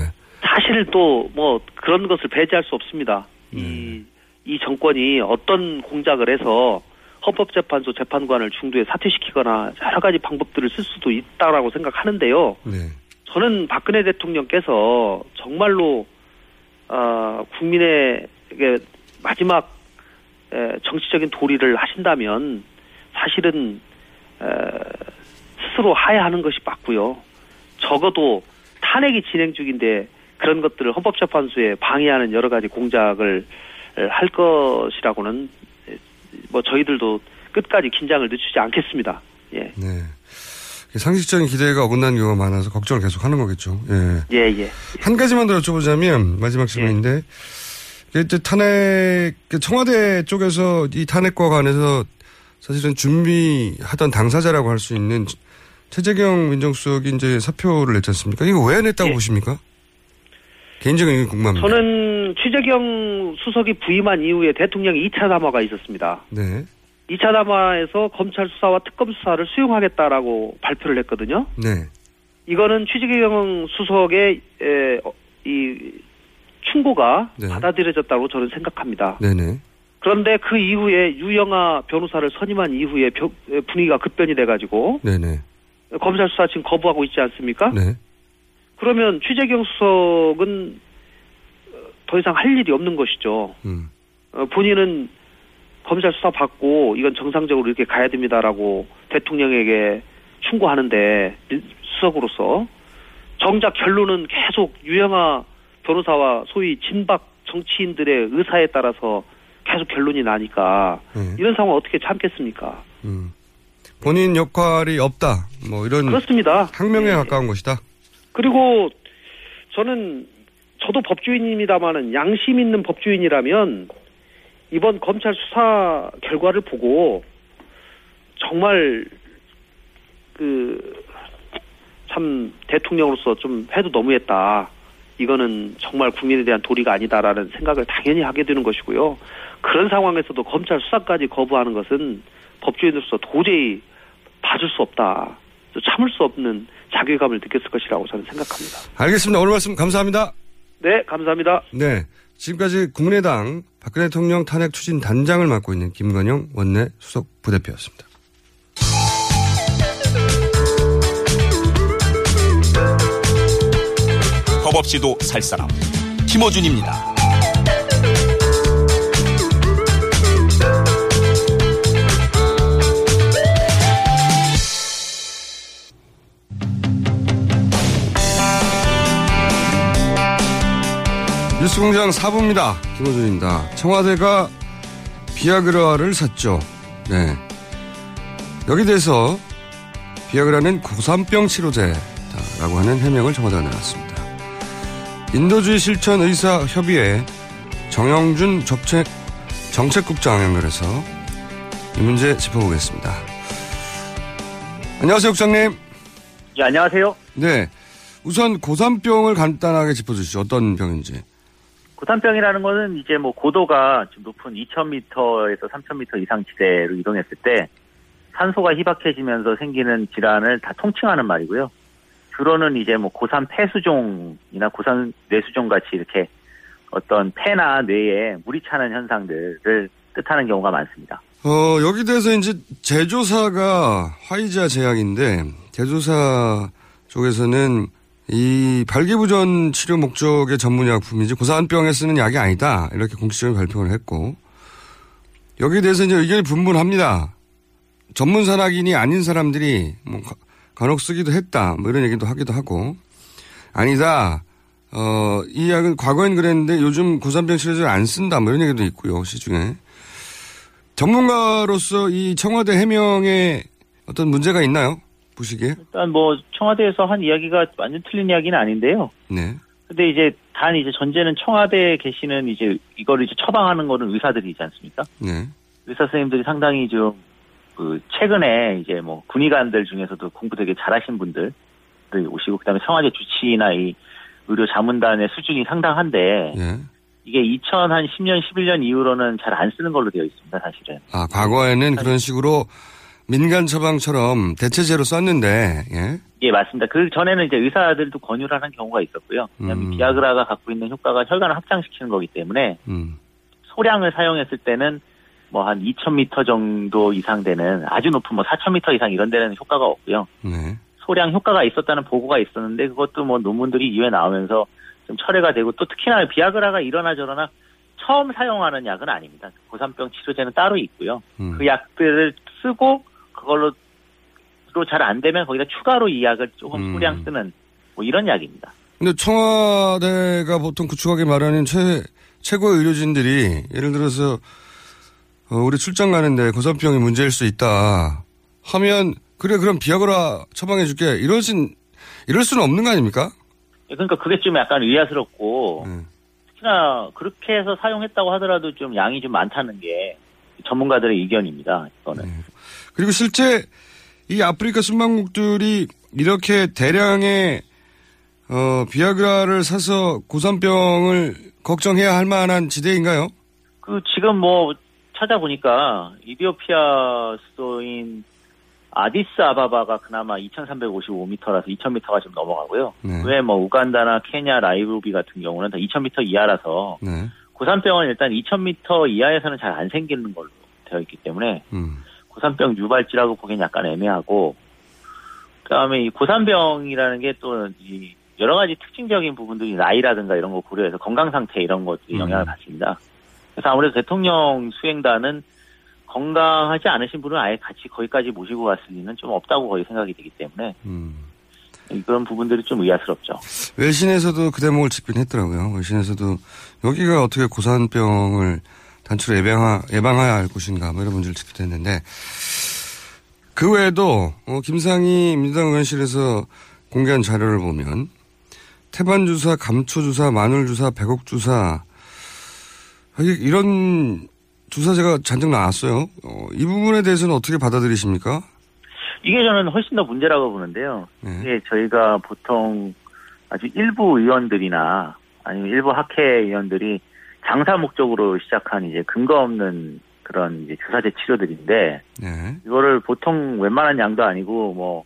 사실 0.56 0.86
또 0.86 1.30
뭐 1.36 1.60
그런 1.76 2.08
것을 2.08 2.30
배제할 2.30 2.64
수 2.64 2.76
없습니다. 2.76 3.28
네. 3.52 3.60
이, 3.62 4.04
이 4.46 4.60
정권이 4.60 5.20
어떤 5.22 5.82
공작을 5.82 6.30
해서 6.30 6.82
헌법재판소 7.26 7.94
재판관을 7.94 8.52
중도에 8.52 8.86
사퇴시키거나 8.86 9.74
여러 9.84 10.00
가지 10.00 10.18
방법들을 10.20 10.70
쓸 10.70 10.84
수도 10.84 11.12
있다라고 11.12 11.72
생각하는데요. 11.72 12.58
네. 12.64 12.74
저는 13.26 13.68
박근혜 13.68 14.04
대통령께서 14.04 15.24
정말로 15.36 16.06
어, 16.88 17.46
국민에게 17.58 18.78
마지막 19.24 19.76
에, 20.54 20.78
정치적인 20.84 21.32
도리를 21.32 21.76
하신다면 21.76 22.64
사실은 23.14 23.82
에, 24.42 24.46
스스로 25.60 25.94
하야하는 25.94 26.42
것이 26.44 26.60
맞고요. 26.64 27.18
적어도 27.80 28.44
탄핵이 28.82 29.24
진행 29.24 29.54
중인데 29.54 30.08
그런 30.38 30.62
것들을 30.62 30.92
헌법재판소에 30.96 31.76
방해하는 31.76 32.34
여러 32.34 32.50
가지 32.50 32.68
공작을 32.68 33.46
에, 33.98 34.06
할 34.08 34.28
것이라고는 34.30 35.50
에, 35.90 35.98
뭐 36.50 36.62
저희들도 36.62 37.20
끝까지 37.52 37.90
긴장을 37.90 38.28
늦추지 38.30 38.60
않겠습니다. 38.60 39.22
예, 39.54 39.72
네. 39.76 40.04
상식적인 40.96 41.48
기대가 41.48 41.84
어긋나는 41.84 42.18
경우가 42.18 42.36
많아서 42.36 42.70
걱정을 42.70 43.02
계속 43.02 43.24
하는 43.24 43.38
거겠죠. 43.38 43.80
예. 43.90 44.22
예, 44.38 44.58
예. 44.60 44.72
한 45.02 45.18
가지만 45.18 45.46
더 45.48 45.58
여쭤보자면 45.60 46.40
마지막 46.40 46.68
질문인데 46.68 47.22
이게 48.12 48.20
이제 48.22 48.38
탄핵 48.40 49.36
그 49.50 49.60
청와대 49.60 50.24
쪽에서 50.24 50.88
이 50.94 51.06
탄핵과 51.06 51.50
관해서 51.50 52.06
사실은 52.62 52.96
준비하던 52.96 54.10
당사자라고 54.12 54.70
할 54.70 54.80
수 54.80 54.96
있는 54.96 55.26
최재경 55.90 56.50
민정수석이 56.50 57.10
이제 57.16 57.40
사표를 57.40 57.94
냈지 57.94 58.10
않습니까? 58.10 58.46
이거 58.46 58.64
왜 58.64 58.82
냈다고 58.82 59.12
보십니까? 59.14 59.60
개인적인 60.86 61.16
의견 61.16 61.30
궁금합니다. 61.30 61.68
저는 61.68 62.36
최재경 62.38 63.38
수석이 63.40 63.74
부임한 63.86 64.22
이후에 64.22 64.54
대통령이 64.54 65.10
2차 65.10 65.28
담화가 65.28 65.62
있었습니다. 65.62 66.22
네. 66.30 66.64
2차 67.10 67.34
담화에서 67.34 68.10
검찰 68.10 68.48
수사와 68.50 68.80
특검 68.86 69.12
수사를 69.12 69.44
수용하겠다라고 69.48 70.60
발표를 70.62 71.00
했거든요. 71.00 71.48
네. 71.58 71.86
이거는 72.46 72.86
최재경 72.88 73.66
수석의 73.68 74.42
에, 74.62 74.98
어, 75.04 75.12
이 75.44 75.92
충고가 76.72 77.32
네. 77.38 77.48
받아들여졌다고 77.48 78.28
저는 78.28 78.50
생각합니다. 78.50 79.18
네네. 79.20 79.58
그런데 80.02 80.38
그 80.38 80.56
이후에 80.56 81.16
유영아 81.16 81.82
변호사를 81.88 82.30
선임한 82.38 82.74
이후에 82.76 83.08
에, 83.08 83.62
분위기가 83.62 83.98
급변이 83.98 84.36
돼가지고 84.36 85.00
네네. 85.04 85.40
검찰 86.00 86.30
수사 86.30 86.46
지금 86.46 86.62
거부하고 86.62 87.04
있지 87.06 87.20
않습니까? 87.22 87.72
네. 87.72 87.96
그러면 88.78 89.20
최재경 89.24 89.64
수석은 89.64 90.80
어, 91.74 91.78
더 92.08 92.20
이상 92.20 92.36
할 92.36 92.58
일이 92.58 92.72
없는 92.72 92.96
것이죠. 92.96 93.56
음. 93.66 93.90
어, 94.34 94.46
본인은 94.46 95.10
검찰 95.84 96.12
수사 96.14 96.32
받고 96.32 96.96
이건 96.98 97.14
정상적으로 97.16 97.68
이렇게 97.68 97.86
가야 97.86 98.08
됩니다라고 98.08 98.88
대통령에게 99.10 100.02
충고하는데 100.50 101.38
민- 101.50 101.64
수석으로서 101.84 102.68
정작 103.38 103.74
결론은 103.74 104.28
계속 104.28 104.74
유영아 104.84 105.44
변호사와 105.84 106.46
소위 106.48 106.78
진박 106.80 107.28
정치인들의 107.46 108.30
의사에 108.32 108.68
따라서 108.68 109.24
계속 109.64 109.88
결론이 109.88 110.24
나니까 110.24 111.00
네. 111.16 111.36
이런 111.40 111.54
상황 111.56 111.76
어떻게 111.76 112.00
참겠습니까? 112.00 112.84
음. 113.06 113.32
본인 114.04 114.36
역할이 114.36 115.00
없다. 115.00 115.48
뭐 115.70 115.86
이런 115.86 116.06
그렇습니다. 116.08 116.70
항명에 116.74 117.12
가까운 117.12 117.48
것이다. 117.48 117.78
그리고 118.36 118.90
저는 119.72 120.28
저도 120.80 121.02
법주인입니다만은 121.02 122.14
양심 122.14 122.60
있는 122.60 122.84
법주인이라면 122.84 123.90
이번 124.72 125.00
검찰 125.00 125.34
수사 125.34 126.12
결과를 126.22 126.62
보고 126.62 127.24
정말 128.38 129.06
그 130.34 131.06
참 132.16 132.54
대통령으로서 132.68 133.36
좀 133.36 133.68
해도 133.76 133.90
너무했다. 133.92 134.70
이거는 135.18 135.76
정말 135.80 136.12
국민에 136.12 136.46
대한 136.46 136.62
도리가 136.62 136.94
아니다라는 136.94 137.50
생각을 137.50 137.86
당연히 137.86 138.22
하게 138.22 138.44
되는 138.44 138.64
것이고요. 138.64 139.18
그런 139.60 139.90
상황에서도 139.90 140.42
검찰 140.44 140.80
수사까지 140.80 141.28
거부하는 141.28 141.74
것은 141.74 142.24
법조인으로서 142.62 143.18
도저히 143.18 143.82
봐줄 144.42 144.70
수 144.70 144.82
없다. 144.82 145.38
참을 145.84 146.10
수 146.10 146.24
없는 146.24 146.68
자괴감을 146.98 147.40
느꼈을 147.44 147.70
것이라고 147.70 148.08
저는 148.08 148.26
생각합니다. 148.26 148.78
알겠습니다. 148.96 149.40
오늘 149.40 149.52
말씀 149.52 149.76
감사합니다. 149.76 150.34
네, 150.80 151.04
감사합니다. 151.08 151.62
네. 151.74 152.06
지금까지 152.38 152.92
국민의당 152.94 153.64
박근혜 153.80 154.08
대통령 154.08 154.46
탄핵 154.46 154.74
추진 154.74 155.00
단장을 155.00 155.46
맡고 155.48 155.74
있는 155.74 155.92
김건영 155.94 156.50
원내 156.54 156.90
수석 157.00 157.28
부대표였습니다. 157.42 158.06
법 164.64 164.76
없이도 164.76 165.18
살 165.22 165.42
사람 165.42 165.68
김어준입니다. 166.28 167.15
뉴스공장 181.66 182.12
4부입니다. 182.12 182.76
김호준입니다. 182.96 183.72
청와대가 183.76 184.48
비아그라를 185.34 186.14
샀죠. 186.14 186.60
네. 187.10 187.36
여기 188.70 188.86
대해서 188.86 189.40
비아그라는 190.30 190.82
고산병 190.82 191.48
치료제다라고 191.48 192.78
하는 192.78 193.00
해명을 193.00 193.34
청와대가 193.34 193.64
내놨습니다. 193.64 194.16
인도주의 195.34 195.80
실천 195.80 196.22
의사 196.22 196.60
협의회 196.66 197.26
정영준 197.90 198.64
정책, 198.66 199.08
정책국장 199.72 200.44
연결해서 200.44 200.86
이 201.98 202.02
문제 202.02 202.38
짚어보겠습니다. 202.38 203.12
안녕하세요, 205.02 205.32
국장님. 205.32 205.76
예, 206.58 206.64
안녕하세요. 206.64 207.16
네. 207.34 207.70
우선 208.24 208.60
고산병을 208.60 209.34
간단하게 209.34 209.94
짚어주시죠. 209.94 210.42
어떤 210.42 210.76
병인지. 210.76 211.24
고산병이라는 212.06 212.62
거는 212.62 212.98
이제 212.98 213.18
뭐 213.18 213.32
고도가 213.32 214.06
좀 214.12 214.24
높은 214.24 214.54
2,000m에서 214.54 215.70
3,000m 215.70 216.22
이상 216.22 216.44
지대로 216.46 216.94
이동했을 216.96 217.32
때 217.44 217.68
산소가 218.34 218.76
희박해지면서 218.76 219.56
생기는 219.56 220.08
질환을 220.14 220.60
다 220.60 220.72
통칭하는 220.78 221.26
말이고요. 221.26 221.72
주로는 222.36 222.76
이제 222.78 222.96
뭐 222.98 223.10
고산 223.10 223.48
폐수종이나 223.48 224.70
고산 224.72 225.14
뇌수종 225.30 225.68
같이 225.68 225.88
이렇게 225.94 226.28
어떤 226.92 227.32
폐나 227.34 227.82
뇌에 227.82 228.38
물이 228.46 228.62
차는 228.68 228.92
현상들을 228.92 229.90
뜻하는 230.14 230.48
경우가 230.48 230.70
많습니다. 230.70 231.22
어, 231.44 231.78
여기 231.82 232.04
대해서 232.04 232.32
이제 232.32 232.54
제조사가 232.82 234.16
화이자 234.28 234.68
제약인데 234.68 235.44
제조사 235.72 236.70
쪽에서는 237.08 237.88
이 238.28 238.84
발기부전 238.88 239.72
치료 239.72 239.98
목적의 239.98 240.58
전문 240.58 240.88
의약품이지 240.88 241.36
고산병에 241.36 241.94
쓰는 241.94 242.18
약이 242.18 242.38
아니다 242.38 242.90
이렇게 242.94 243.16
공식적인 243.16 243.56
발표를 243.56 243.92
했고 243.92 244.36
여기에 245.60 245.82
대해서 245.82 246.04
이제 246.04 246.16
의견이 246.16 246.42
분분합니다. 246.42 247.34
전문 248.14 248.46
산악인이 248.46 248.96
아닌 248.96 249.24
사람들이 249.24 249.96
뭐 250.04 250.22
간혹 250.74 251.00
쓰기도 251.00 251.32
했다 251.32 251.76
뭐 251.80 251.92
이런 251.92 252.04
얘기도 252.04 252.26
하기도 252.26 252.54
하고 252.54 252.98
아니다. 253.74 254.44
어, 254.92 255.44
이 255.50 255.70
약은 255.70 255.98
과거엔 255.98 256.36
그랬는데 256.36 256.82
요즘 256.82 257.20
고산병 257.20 257.58
치료제를 257.58 257.88
안 257.88 258.06
쓴다 258.06 258.40
뭐 258.40 258.54
이런 258.54 258.66
얘기도 258.68 258.84
있고요 258.86 259.24
시중에 259.26 259.76
전문가로서 260.96 262.10
이 262.10 262.36
청와대 262.36 262.78
해명에 262.78 263.64
어떤 264.06 264.30
문제가 264.30 264.62
있나요? 264.62 265.02
보시기에? 265.36 265.76
일단 265.78 266.12
뭐 266.12 266.38
청와대에서 266.52 267.06
한 267.06 267.22
이야기가 267.22 267.66
완전 267.78 268.02
틀린 268.10 268.30
이야기는 268.30 268.58
아닌데요. 268.58 269.10
네. 269.30 269.56
근데 269.88 270.10
이제 270.10 270.32
단 270.54 270.76
이제 270.76 270.92
전제는 270.98 271.36
청와대에 271.44 271.98
계시는 271.98 272.48
이제 272.48 272.78
이거를 272.98 273.26
이제 273.26 273.36
처방하는 273.46 273.88
거는 273.88 274.14
의사들이지 274.14 274.62
않습니까? 274.64 275.04
네. 275.20 275.48
의사 275.86 276.06
선생님들이 276.06 276.44
상당히 276.44 276.88
좀 276.88 277.14
그 277.76 278.00
최근에 278.18 278.80
이제 278.80 279.02
뭐 279.02 279.22
군의관들 279.28 279.86
중에서도 279.86 280.30
공부 280.32 280.56
되게 280.56 280.74
잘하신 280.74 281.18
분들 281.18 281.54
오시고 282.30 282.58
그다음에 282.60 282.80
청와대 282.86 283.12
주치의나 283.12 283.74
이 283.74 283.94
의료 284.48 284.66
자문단의 284.68 285.28
수준이 285.36 285.66
상당한데 285.68 286.54
네. 286.56 286.80
이게 287.26 287.42
2010년 287.42 288.42
11년 288.42 288.84
이후로는 288.84 289.38
잘 289.44 289.54
안 289.54 289.72
쓰는 289.76 289.92
걸로 289.92 290.10
되어 290.12 290.24
있습니다, 290.24 290.60
사실은. 290.60 291.00
아, 291.12 291.28
과거에는 291.28 291.96
그런 291.96 292.18
식으로 292.18 292.66
민간 293.28 293.66
처방처럼 293.66 294.56
대체제로 294.56 295.04
썼는데, 295.04 295.48
예? 295.48 296.20
예, 296.42 296.52
맞습니다. 296.52 296.86
그 296.88 297.10
전에는 297.10 297.46
이제 297.46 297.58
의사들도 297.58 298.20
권유를 298.20 298.56
하는 298.56 298.72
경우가 298.72 299.02
있었고요. 299.02 299.48
왜냐하면 299.58 299.88
음. 299.88 299.98
비아그라가 299.98 300.46
갖고 300.46 300.72
있는 300.72 300.90
효과가 300.90 301.26
혈관을 301.28 301.56
확장시키는 301.56 302.10
거기 302.10 302.28
때문에 302.28 302.78
음. 302.88 303.18
소량을 303.64 304.12
사용했을 304.16 304.60
때는 304.60 305.02
뭐 305.50 305.66
한 305.68 305.82
2,000m 305.82 306.46
정도 306.46 307.14
이상 307.14 307.44
되는 307.44 307.86
아주 307.88 308.10
높은 308.10 308.36
뭐 308.36 308.44
4,000m 308.44 308.96
이상 308.96 309.12
이런 309.12 309.30
데는 309.30 309.56
효과가 309.60 309.86
없고요. 309.86 310.28
네. 310.42 310.78
소량 310.98 311.32
효과가 311.32 311.64
있었다는 311.64 312.04
보고가 312.04 312.40
있었는데 312.40 312.90
그것도 312.90 313.26
뭐 313.26 313.38
논문들이 313.38 313.88
이후에 313.88 314.10
나오면서 314.10 314.66
좀 315.08 315.16
철회가 315.18 315.54
되고 315.54 315.72
또 315.72 315.86
특히나 315.86 316.28
비아그라가 316.28 316.82
이러나 316.82 317.16
저러나 317.16 317.48
처음 317.98 318.34
사용하는 318.34 318.86
약은 318.86 319.08
아닙니다. 319.08 319.50
고산병 319.70 320.12
치료제는 320.12 320.52
따로 320.54 320.78
있고요. 320.78 321.22
음. 321.40 321.58
그 321.58 321.66
약들을 321.66 322.34
쓰고 322.62 323.04
그걸로 323.36 323.72
잘 324.90 325.02
안 325.02 325.22
되면 325.22 325.46
거기다 325.46 325.66
추가로 325.78 326.10
이 326.10 326.24
약을 326.24 326.52
조금 326.58 326.82
음. 326.82 326.94
소량 326.94 327.24
쓰는 327.24 327.54
뭐 327.96 328.04
이런 328.04 328.28
약입니다. 328.28 328.74
근데 328.98 329.14
청와대가 329.14 330.58
보통 330.60 330.88
구축하게 330.88 331.26
말하는 331.26 331.66
최, 331.66 332.02
최고의 332.42 332.80
의료진들이 332.80 333.64
예를 333.74 333.92
들어서 333.92 334.38
어, 335.50 335.56
우리 335.58 335.78
출장 335.78 336.12
가는데 336.12 336.52
고산병이 336.52 337.00
문제일 337.00 337.32
수 337.32 337.46
있다 337.46 338.24
하면 338.66 339.14
그래 339.38 339.58
그럼 339.58 339.80
비아그라 339.80 340.46
처방해 340.54 340.86
줄게 340.86 341.16
이러진 341.18 341.76
이럴 342.28 342.44
수는 342.44 342.64
없는 342.64 342.84
거 342.84 342.90
아닙니까? 342.90 343.30
예, 343.92 343.96
그러니까 343.96 344.16
그게 344.18 344.40
좀 344.40 344.58
약간 344.58 344.82
의아스럽고 344.82 345.84
음. 345.86 346.06
특히나 346.48 347.12
그렇게 347.14 347.58
해서 347.60 347.78
사용했다고 347.80 348.32
하더라도 348.34 348.74
좀 348.76 348.96
양이 348.96 349.22
좀 349.22 349.32
많다는 349.32 349.80
게 349.80 350.18
전문가들의 350.66 351.18
의견입니다. 351.20 351.88
이거는. 352.02 352.24
그리고 352.96 353.12
실제 353.12 353.64
이 354.30 354.42
아프리카 354.42 354.82
순방국들이 354.82 355.88
이렇게 356.14 356.68
대량의 356.74 357.62
어, 358.50 358.86
비아그라를 358.92 359.64
사서 359.64 360.20
고산병을 360.28 361.36
걱정해야 361.64 362.16
할 362.16 362.26
만한 362.26 362.70
지대인가요? 362.70 363.28
그 363.82 364.02
지금 364.16 364.38
뭐 364.38 364.74
찾아보니까 365.18 366.14
이디오피아 366.26 367.38
수도인 367.50 368.24
아디스 368.92 369.42
아바바가 369.42 369.98
그나마 369.98 370.38
2,355m라서 370.38 371.66
2,000m가 371.68 372.22
좀 372.24 372.32
넘어가고요. 372.34 372.94
네. 373.02 373.22
왜뭐 373.26 373.56
우간다나 373.58 374.20
케냐, 374.32 374.60
라이브비 374.62 375.12
같은 375.12 375.42
경우는 375.42 375.70
다 375.72 375.78
2,000m 375.78 376.26
이하라서 376.28 377.00
네. 377.02 377.10
고산병은 377.54 378.08
일단 378.08 378.32
2,000m 378.32 379.10
이하에서는 379.10 379.58
잘 379.60 379.74
안 379.74 379.90
생기는 379.90 380.34
걸로 380.34 380.48
되어 380.86 381.00
있기 381.02 381.18
때문에 381.18 381.64
음. 381.74 381.98
고산병 382.36 382.78
유발지라고 382.78 383.36
보기엔 383.36 383.60
약간 383.62 383.86
애매하고 383.88 384.56
그다음에 385.64 386.04
이 386.04 386.10
고산병이라는 386.12 387.20
게 387.20 387.34
또 387.40 387.68
이 387.80 388.14
여러 388.40 388.56
가지 388.56 388.76
특징적인 388.76 389.36
부분들이 389.36 389.76
나이라든가 389.76 390.36
이런 390.36 390.52
거 390.52 390.60
고려해서 390.60 390.98
건강 390.98 391.32
상태 391.32 391.62
이런 391.62 391.86
것들이 391.86 392.16
음. 392.16 392.20
영향을 392.22 392.46
받습니다. 392.46 393.00
그래서 393.54 393.70
아무래도 393.70 393.94
대통령 393.94 394.70
수행단은 394.74 395.42
건강하지 396.08 396.88
않으신 396.88 397.22
분은 397.22 397.38
아예 397.38 397.56
같이 397.58 397.88
거기까지 397.90 398.32
모시고 398.32 398.66
갔을 398.66 398.84
리는 398.90 399.16
좀 399.16 399.32
없다고 399.32 399.70
거의 399.70 399.86
생각이 399.86 400.14
되기 400.14 400.30
때문에 400.32 400.76
음. 400.86 401.16
그런 402.06 402.24
부분들이 402.26 402.64
좀 402.64 402.82
의아스럽죠. 402.82 403.40
외신에서도 403.78 404.52
그 404.52 404.60
대목을 404.60 404.90
짚긴 404.90 405.18
했더라고요. 405.18 405.74
외신에서도 405.76 406.38
여기가 406.84 407.24
어떻게 407.24 407.46
고산병을 407.46 408.60
단추로 409.06 409.38
예방하, 409.38 409.82
예방해야 409.94 410.34
할 410.36 410.48
곳인가 410.48 410.92
뭐 410.92 411.02
이런 411.02 411.14
문제를 411.14 411.36
짚기도 411.36 411.64
했는데 411.64 412.02
그 413.54 413.72
외에도 413.72 414.34
어, 414.48 414.60
김상희 414.62 415.38
민주당 415.38 415.68
의원실에서 415.68 416.46
공개한 416.92 417.22
자료를 417.22 417.60
보면 417.60 418.10
태반 418.92 419.26
주사, 419.26 419.56
감초 419.56 420.02
주사, 420.02 420.32
마늘 420.32 420.66
주사, 420.68 420.90
백옥 420.90 421.26
주사 421.26 421.84
이런 423.20 424.28
주사제가 424.70 425.20
잔뜩 425.24 425.50
나왔어요. 425.50 426.08
어, 426.24 426.48
이 426.54 426.66
부분에 426.66 427.02
대해서는 427.02 427.34
어떻게 427.36 427.58
받아들이십니까? 427.58 428.42
이게 429.24 429.38
저는 429.38 429.70
훨씬 429.70 429.96
더 429.96 430.04
문제라고 430.04 430.52
보는데요. 430.52 431.08
네. 431.22 431.40
이게 431.42 431.62
저희가 431.70 432.18
보통 432.20 432.94
아주 433.50 433.68
일부 433.74 434.20
의원들이나 434.20 435.16
아니면 435.44 435.70
일부 435.70 435.92
학회 435.92 436.22
의원들이 436.22 437.00
장사 437.46 437.78
목적으로 437.78 438.38
시작한 438.40 438.86
이제 438.86 439.04
근거 439.06 439.40
없는 439.42 440.00
그런 440.24 440.64
이제 440.64 440.76
주사제 440.86 441.12
치료들인데 441.22 442.02
네. 442.22 442.56
이거를 442.66 443.00
보통 443.00 443.60
웬만한 443.60 444.00
양도 444.00 444.24
아니고 444.24 444.74
뭐 444.74 445.04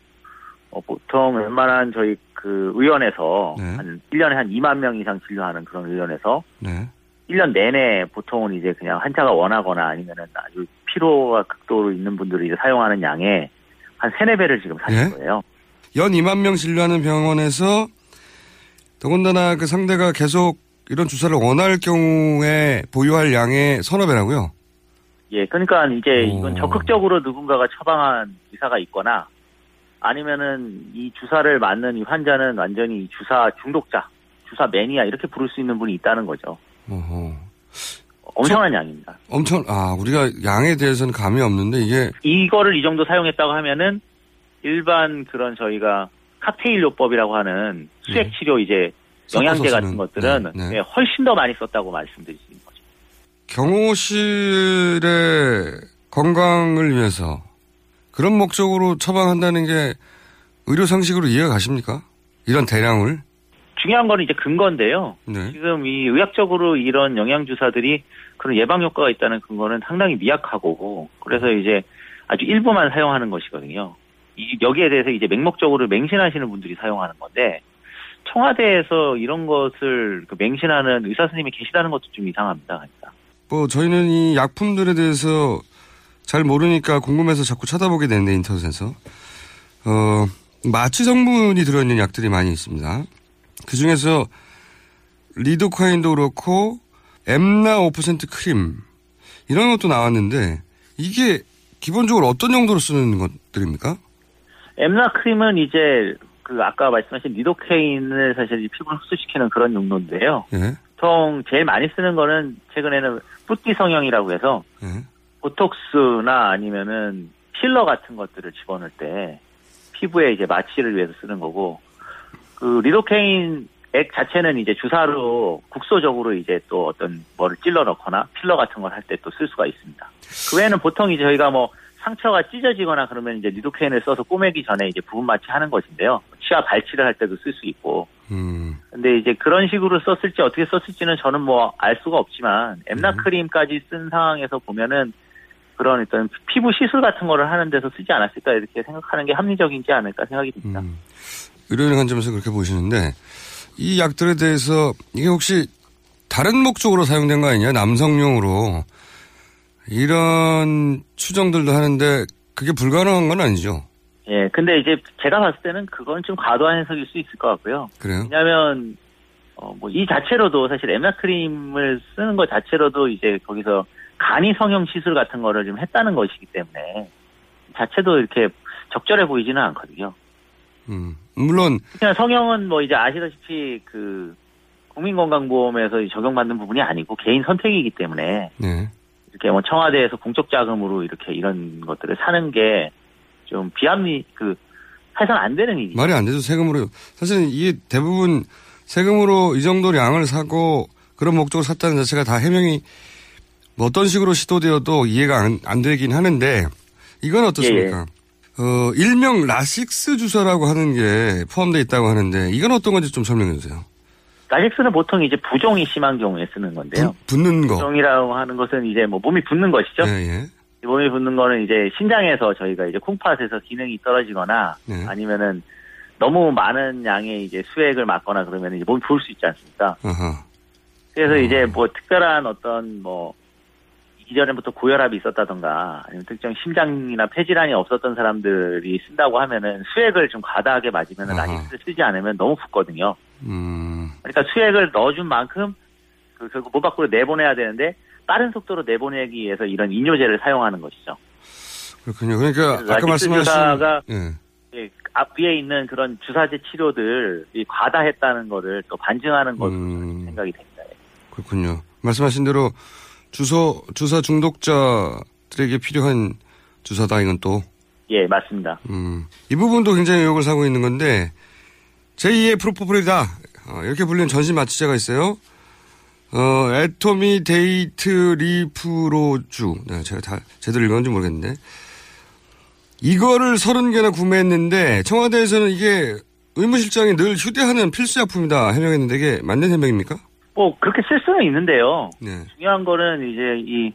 어, 0.72 0.82
보통 0.82 1.36
웬만한 1.36 1.91
저희 1.94 2.16
그 2.34 2.72
의원에서 2.76 3.56
네. 3.57 3.76
한 3.76 4.02
1년에 4.11 4.34
한 4.34 4.49
2만 4.49 4.78
명 4.78 4.98
이상 4.98 5.20
진료하는 5.28 5.66
그런 5.66 5.90
의원에서 5.90 6.41
네. 6.60 6.88
1년 7.30 7.52
내내 7.52 8.06
보통은 8.06 8.53
이제 8.56 8.74
그냥 8.74 8.99
환자가 8.99 9.32
원하거나 9.32 9.88
아니면은 9.90 10.26
아주 10.34 10.66
피로가 10.86 11.44
극도로 11.44 11.91
있는 11.91 12.16
분들이 12.16 12.48
이제 12.48 12.56
사용하는 12.61 13.02
양의 13.02 13.49
한 13.98 14.11
세네 14.18 14.38
배를 14.38 14.61
지금 14.61 14.78
사는 14.78 14.98
예? 14.98 15.10
거예요. 15.16 15.41
연 15.98 16.11
2만 16.11 16.40
명 16.40 16.56
진료하는 16.56 17.03
병원에서 17.03 17.88
더군다나 18.99 19.56
그 19.56 19.68
상대가 19.68 20.11
계속 20.11 20.57
이런 20.90 21.07
주사를 21.07 21.36
원할 21.36 21.78
경우에 21.78 22.82
보유할 22.91 23.32
양의 23.32 23.84
서너 23.84 24.07
배라고요? 24.07 24.52
예, 25.32 25.45
그러니까 25.45 25.86
이제 25.86 26.10
오. 26.32 26.40
이건 26.40 26.56
적극적으로 26.56 27.20
누군가가 27.20 27.68
처방한 27.78 28.36
의사가 28.52 28.80
있거나 28.80 29.28
아니면은 29.99 30.91
이 30.94 31.11
주사를 31.20 31.60
맞는 31.60 31.98
이 31.98 32.02
환자는 32.03 32.57
완전히 32.57 33.03
이 33.03 33.10
주사 33.16 33.52
중독자, 33.61 34.07
주사 34.49 34.66
매니아 34.66 35.03
이렇게 35.03 35.28
부를 35.28 35.48
수 35.49 35.61
있는 35.61 35.78
분이 35.78 35.94
있다는 35.95 36.26
거죠. 36.26 36.57
어허. 36.90 37.34
엄청난 38.36 38.74
양입니다. 38.74 39.18
엄청, 39.30 39.64
아, 39.68 39.95
우리가 39.99 40.30
양에 40.44 40.76
대해서는 40.76 41.11
감이 41.11 41.41
없는데 41.41 41.80
이게, 41.80 42.10
이거를 42.24 42.76
이 42.78 42.82
정도 42.82 43.03
사용했다고 43.06 43.52
하면은 43.52 44.02
일반 44.64 45.26
그런 45.26 45.56
저희가 45.56 46.10
칵테일 46.40 46.82
요법이라고 46.82 47.36
하는 47.36 47.90
수액 48.02 48.32
치료 48.38 48.60
이제 48.60 48.91
영양제 49.34 49.69
같은 49.69 49.97
것들은 49.97 50.43
네, 50.43 50.51
네. 50.56 50.77
예, 50.77 50.80
훨씬 50.80 51.26
더 51.26 51.35
많이 51.35 51.53
썼다고 51.53 51.91
말씀드릴 51.91 52.38
수 52.38 52.51
있는 52.51 52.65
거죠. 52.65 52.81
경호실의 53.47 55.01
건강을 56.11 56.95
위해서 56.95 57.41
그런 58.11 58.38
목적으로 58.38 58.97
처방한다는 58.97 59.65
게 59.65 59.93
의료 60.68 60.85
상식으로 60.85 61.27
이해가 61.27 61.49
가십니까? 61.49 62.01
이런 62.47 62.65
대량을? 62.65 63.19
중요한 63.81 64.07
거는 64.07 64.26
이제 64.26 64.34
근거인데요. 64.34 65.15
네. 65.26 65.51
지금 65.51 65.85
이 65.85 66.07
의학적으로 66.07 66.76
이런 66.76 67.18
영양 67.18 67.45
주사들이 67.45 68.03
그런 68.38 68.57
예방 68.57 68.81
효과가 68.81 69.10
있다는 69.10 69.39
근거는 69.41 69.81
상당히 69.88 70.15
미약하고 70.15 71.10
그래서 71.19 71.49
이제 71.49 71.81
아주 72.27 72.45
일부만 72.45 72.89
사용하는 72.91 73.30
것이거든요. 73.30 73.95
이 74.35 74.57
여기에 74.61 74.89
대해서 74.89 75.10
이제 75.10 75.27
맹목적으로 75.27 75.88
맹신하시는 75.88 76.49
분들이 76.49 76.76
사용하는 76.76 77.15
건데 77.19 77.61
청와대에서 78.31 79.18
이런 79.18 79.47
것을 79.47 80.26
그 80.27 80.35
맹신하는 80.38 81.06
의사 81.06 81.23
선생님이 81.23 81.51
계시다는 81.51 81.89
것도 81.91 82.03
좀 82.11 82.27
이상합니다. 82.27 82.76
그러니까. 82.77 83.11
뭐, 83.49 83.68
저희는 83.68 84.06
이 84.10 84.35
약품들에 84.35 84.93
대해서 84.93 85.60
잘 86.23 86.43
모르니까 86.43 86.99
궁금해서 86.99 87.43
자꾸 87.43 87.65
찾아보게 87.65 88.07
되는데, 88.07 88.34
인터넷에서. 88.34 88.93
어, 89.85 90.26
마취 90.65 91.03
성분이 91.03 91.64
들어있는 91.64 91.97
약들이 91.97 92.30
많이 92.30 92.51
있습니다. 92.51 93.03
그 93.68 93.77
중에서 93.77 94.26
리도카인도 95.35 96.14
그렇고, 96.14 96.80
엠나 97.27 97.80
5% 97.80 98.30
크림, 98.30 98.77
이런 99.49 99.72
것도 99.72 99.88
나왔는데, 99.88 100.61
이게 100.97 101.41
기본적으로 101.80 102.27
어떤 102.27 102.53
용도로 102.53 102.80
쓰는 102.80 103.18
것들입니까? 103.18 103.97
엠나 104.77 105.11
크림은 105.14 105.57
이제 105.57 106.14
그 106.49 106.63
아까 106.63 106.89
말씀하신 106.89 107.34
리도케인을 107.34 108.34
사실 108.34 108.63
이 108.63 108.67
피부를 108.69 108.97
흡수시키는 108.97 109.49
그런 109.49 109.71
용도인데요. 109.76 110.45
예. 110.53 110.76
보통 110.95 111.43
제일 111.47 111.63
많이 111.63 111.88
쓰는 111.95 112.15
거는 112.15 112.57
최근에는 112.73 113.19
쁘띠 113.45 113.76
성형이라고 113.76 114.31
해서 114.34 114.63
예. 114.81 114.88
보톡스나 115.41 116.49
아니면은 116.49 117.30
필러 117.51 117.85
같은 117.85 118.15
것들을 118.15 118.51
집어넣을 118.53 118.89
때 118.97 119.39
피부에 119.93 120.34
이제 120.34 120.47
마취를 120.47 120.95
위해서 120.95 121.13
쓰는 121.21 121.39
거고 121.39 121.80
그 122.55 122.81
리도케인 122.84 123.69
액 123.93 124.11
자체는 124.13 124.57
이제 124.57 124.73
주사로 124.73 125.61
국소적으로 125.69 126.34
이제 126.34 126.59
또 126.67 126.88
어떤 126.88 127.23
뭐를 127.38 127.57
찔러 127.57 127.84
넣거나 127.84 128.27
필러 128.34 128.57
같은 128.57 128.81
걸 128.81 128.91
할 128.91 129.03
때 129.03 129.15
또 129.17 129.30
쓸 129.38 129.47
수가 129.47 129.67
있습니다. 129.67 130.09
그 130.49 130.57
외에는 130.57 130.80
보통 130.80 131.11
이제 131.11 131.21
저희가 131.23 131.51
뭐 131.51 131.69
상처가 132.01 132.41
찢어지거나 132.49 133.07
그러면 133.07 133.38
이제 133.38 133.49
리도케인을 133.49 134.01
써서 134.05 134.23
꼬매기 134.23 134.63
전에 134.63 134.88
이제 134.88 135.01
부분 135.01 135.26
마취하는 135.26 135.69
것인데요. 135.69 136.21
치아 136.41 136.63
발치를 136.63 137.05
할 137.05 137.13
때도 137.15 137.35
쓸 137.43 137.53
수 137.53 137.65
있고. 137.65 138.07
음. 138.31 138.77
근데 138.91 139.17
이제 139.17 139.34
그런 139.34 139.67
식으로 139.67 139.99
썼을지 139.99 140.41
어떻게 140.41 140.65
썼을지는 140.65 141.17
저는 141.21 141.41
뭐 141.41 141.73
알 141.77 141.99
수가 142.03 142.17
없지만 142.17 142.81
엠라 142.88 143.11
음. 143.11 143.17
크림까지 143.17 143.81
쓴 143.89 144.09
상황에서 144.09 144.59
보면은 144.59 145.13
그런 145.76 146.01
어떤 146.01 146.27
피부 146.47 146.71
시술 146.73 147.01
같은 147.01 147.27
거를 147.27 147.49
하는 147.49 147.69
데서 147.69 147.89
쓰지 147.95 148.11
않았을까 148.11 148.51
이렇게 148.53 148.84
생각하는 148.84 149.26
게 149.26 149.34
합리적이지 149.34 149.91
않을까 149.91 150.26
생각이 150.26 150.51
듭니다. 150.51 150.81
음. 150.81 150.97
의료인 151.69 151.95
관점에서 151.95 152.31
그렇게 152.31 152.49
보시는데, 152.49 153.13
이 153.77 153.99
약들에 153.99 154.35
대해서 154.35 154.91
이게 155.13 155.27
혹시 155.27 155.67
다른 156.27 156.57
목적으로 156.57 157.03
사용된 157.03 157.41
거 157.41 157.47
아니냐? 157.47 157.71
남성용으로. 157.71 158.84
이런 159.90 161.03
추정들도 161.16 161.72
하는데, 161.72 162.26
그게 162.56 162.72
불가능한 162.78 163.30
건 163.30 163.41
아니죠. 163.41 163.84
예, 164.28 164.48
근데 164.49 164.80
이제 164.80 164.98
제가 165.24 165.40
봤을 165.40 165.60
때는 165.64 165.86
그건 165.88 166.22
좀 166.24 166.36
과도한 166.36 166.80
해석일 166.80 167.06
수 167.07 167.18
있을 167.18 167.32
것 167.40 167.48
같고요. 167.48 167.90
그래요? 167.99 168.28
왜냐하면 168.30 168.98
어, 169.56 169.74
뭐 169.80 169.90
이 169.90 170.06
자체로도 170.06 170.68
사실 170.68 170.90
엠나 170.90 171.11
크림을 171.16 171.99
쓰는 172.16 172.36
것 172.36 172.49
자체로도 172.49 173.07
이제 173.10 173.40
거기서 173.45 173.86
간이 174.18 174.53
성형 174.57 174.86
시술 174.86 175.14
같은 175.14 175.41
거를 175.41 175.66
좀 175.66 175.80
했다는 175.80 176.14
것이기 176.16 176.45
때문에 176.48 177.10
자체도 177.76 178.20
이렇게 178.20 178.49
적절해 178.94 179.26
보이지는 179.26 179.61
않거든요. 179.61 180.14
음. 180.90 181.16
물론, 181.36 181.80
그냥 181.98 182.14
성형은 182.14 182.68
뭐 182.68 182.82
이제 182.82 182.94
아시다시피 182.95 183.80
그 183.86 184.36
국민건강보험에서 184.90 186.07
적용받는 186.11 186.57
부분이 186.57 186.82
아니고 186.82 187.16
개인 187.16 187.44
선택이기 187.44 187.91
때문에 187.91 188.52
네. 188.57 188.90
이렇게 189.31 189.51
뭐 189.51 189.61
청와대에서 189.61 190.18
공적 190.18 190.49
자금으로 190.49 191.03
이렇게 191.03 191.34
이런 191.34 191.81
것들을 191.81 192.18
사는 192.26 192.51
게 192.51 192.91
좀 193.49 193.72
비합리 193.76 194.23
그 194.34 194.56
해선 195.19 195.35
안 195.35 195.56
되는 195.56 195.77
일이죠. 195.77 195.97
말이 195.97 196.14
안 196.14 196.23
되죠. 196.23 196.39
세금으로. 196.39 196.88
사실은 197.15 197.49
이게 197.49 197.77
대부분 197.89 198.45
세금으로 198.85 199.56
이 199.56 199.61
정도 199.61 199.91
량을 199.91 200.26
사고 200.26 200.88
그런 201.15 201.35
목적으로 201.35 201.64
샀다는 201.64 201.97
자체가 201.97 202.23
다 202.23 202.35
해명이 202.38 202.81
뭐 203.76 203.88
어떤 203.88 204.07
식으로 204.07 204.34
시도되어도 204.34 205.06
이해가 205.07 205.38
안, 205.39 205.60
안 205.65 205.81
되긴 205.81 206.14
하는데 206.14 206.65
이건 207.22 207.45
어떻습니까? 207.45 208.06
어, 208.60 208.91
일명 208.95 209.45
라식스 209.45 210.18
주사라고 210.18 210.65
하는 210.65 210.93
게 210.93 211.45
포함되어 211.51 211.81
있다고 211.81 212.07
하는데 212.07 212.51
이건 212.51 212.72
어떤 212.72 212.93
건지 212.93 213.11
좀 213.11 213.23
설명해 213.23 213.56
주세요. 213.56 213.84
라식스는 214.49 214.91
보통 214.91 215.23
이제 215.23 215.35
부종이 215.38 215.85
심한 215.85 216.17
경우에 216.17 216.47
쓰는 216.53 216.73
건데요. 216.73 217.15
붓는 217.27 217.67
거. 217.67 217.76
부종이라고 217.76 218.34
하는 218.34 218.57
것은 218.57 218.85
이제 218.85 219.05
뭐 219.05 219.19
몸이 219.21 219.43
붓는 219.43 219.71
것이죠. 219.71 220.03
예, 220.07 220.27
예. 220.27 220.45
이 220.84 220.88
몸이 220.88 221.09
붓는 221.09 221.35
거는 221.35 221.63
이제 221.63 221.89
신장에서 221.97 222.53
저희가 222.55 222.88
이제 222.88 222.97
콩팥에서 222.97 223.59
기능이 223.59 223.99
떨어지거나 224.03 224.76
네. 224.85 225.05
아니면은 225.07 225.61
너무 226.17 226.51
많은 226.51 227.05
양의 227.05 227.45
이제 227.45 227.61
수액을 227.73 228.05
맞거나 228.05 228.45
그러면 228.45 228.76
이제 228.76 228.84
몸이 228.85 228.99
부을 229.01 229.19
수 229.21 229.31
있지 229.31 229.45
않습니까? 229.45 229.95
아하. 230.03 230.43
그래서 231.13 231.35
이제 231.38 231.65
뭐 231.65 231.88
특별한 231.88 232.45
어떤 232.45 233.01
뭐 233.01 233.34
이전에부터 234.30 234.71
고혈압이 234.71 235.17
있었다던가 235.17 236.03
아니면 236.05 236.23
특정 236.27 236.53
심장이나 236.63 237.26
폐질환이 237.27 237.73
없었던 237.73 238.15
사람들이 238.15 238.99
쓴다고 239.07 239.39
하면은 239.41 239.84
수액을 239.93 240.30
좀 240.30 240.39
과다하게 240.41 240.91
맞으면. 240.91 241.35
라식스를 241.35 241.80
쓰지 241.84 242.01
않으면 242.01 242.38
너무 242.38 242.55
붓거든요. 242.55 243.15
음. 243.43 243.98
그러니까 244.21 244.43
수액을 244.53 244.91
넣어준 244.91 245.25
만큼 245.25 245.75
그 246.35 246.47
결국 246.49 246.71
몸 246.71 246.81
밖으로 246.81 247.07
내보내야 247.07 247.55
되는데 247.55 247.95
빠른 248.25 248.51
속도로 248.51 248.83
내보내기 248.83 249.41
위해서 249.41 249.65
이런 249.65 249.91
이뇨제를 249.91 250.39
사용하는 250.43 250.81
것이죠. 250.81 251.17
그렇군요. 252.03 252.37
그러니까 252.37 252.93
아까 252.93 253.07
말씀하신 253.07 253.43
주사가 253.43 254.01
예. 254.09 254.33
예, 254.75 254.89
앞 255.13 255.37
위에 255.37 255.57
있는 255.57 255.87
그런 255.87 256.17
주사제 256.25 256.59
치료들이 256.69 257.65
과다했다는 257.67 258.49
거를 258.49 258.83
또 258.87 258.95
반증하는 258.97 259.57
것으로 259.57 259.77
음. 259.77 260.25
생각이 260.25 260.51
됩니다. 260.51 260.83
그렇군요. 261.31 261.81
말씀하신 262.01 262.43
대로 262.43 262.71
주소 263.31 263.83
주사 263.93 264.21
중독자들에게 264.21 265.77
필요한 265.83 266.33
주사다 266.83 267.21
이건 267.21 267.39
또 267.39 267.61
예, 268.09 268.25
맞습니다. 268.27 268.79
음, 268.89 269.25
이 269.51 269.55
부분도 269.55 269.93
굉장히 269.93 270.21
의혹을 270.21 270.41
사고 270.43 270.65
있는 270.65 270.81
건데 270.81 271.31
제2의 272.15 272.59
프로포폴이다 272.59 273.23
어, 273.69 273.83
이렇게 273.83 274.05
불리는 274.05 274.27
전신 274.27 274.55
마취제가 274.55 274.95
있어요. 274.95 275.37
어, 276.31 276.73
애토미 276.73 277.43
데이트 277.43 278.35
리프로주. 278.37 279.75
네, 279.87 280.01
제가 280.03 280.21
다 280.21 280.39
제대로 280.59 280.85
읽었는지 280.85 281.09
모르겠는데. 281.09 281.53
이거를 283.01 283.53
30개나 283.53 284.13
구매했는데 284.13 285.03
청와대에서는 285.03 285.69
이게 285.69 286.15
의무실장이 286.55 287.15
늘 287.15 287.35
휴대하는 287.35 287.91
필수약품이다 287.91 288.71
해명했는데 288.71 289.15
이게 289.15 289.39
맞는 289.43 289.71
해명입니까? 289.71 290.15
뭐 290.53 290.77
그렇게 290.79 291.01
쓸 291.07 291.21
수는 291.23 291.45
있는데요. 291.45 292.09
네. 292.21 292.43
중요한 292.55 292.83
거는 292.83 293.29
이제 293.29 293.41
이 293.65 293.93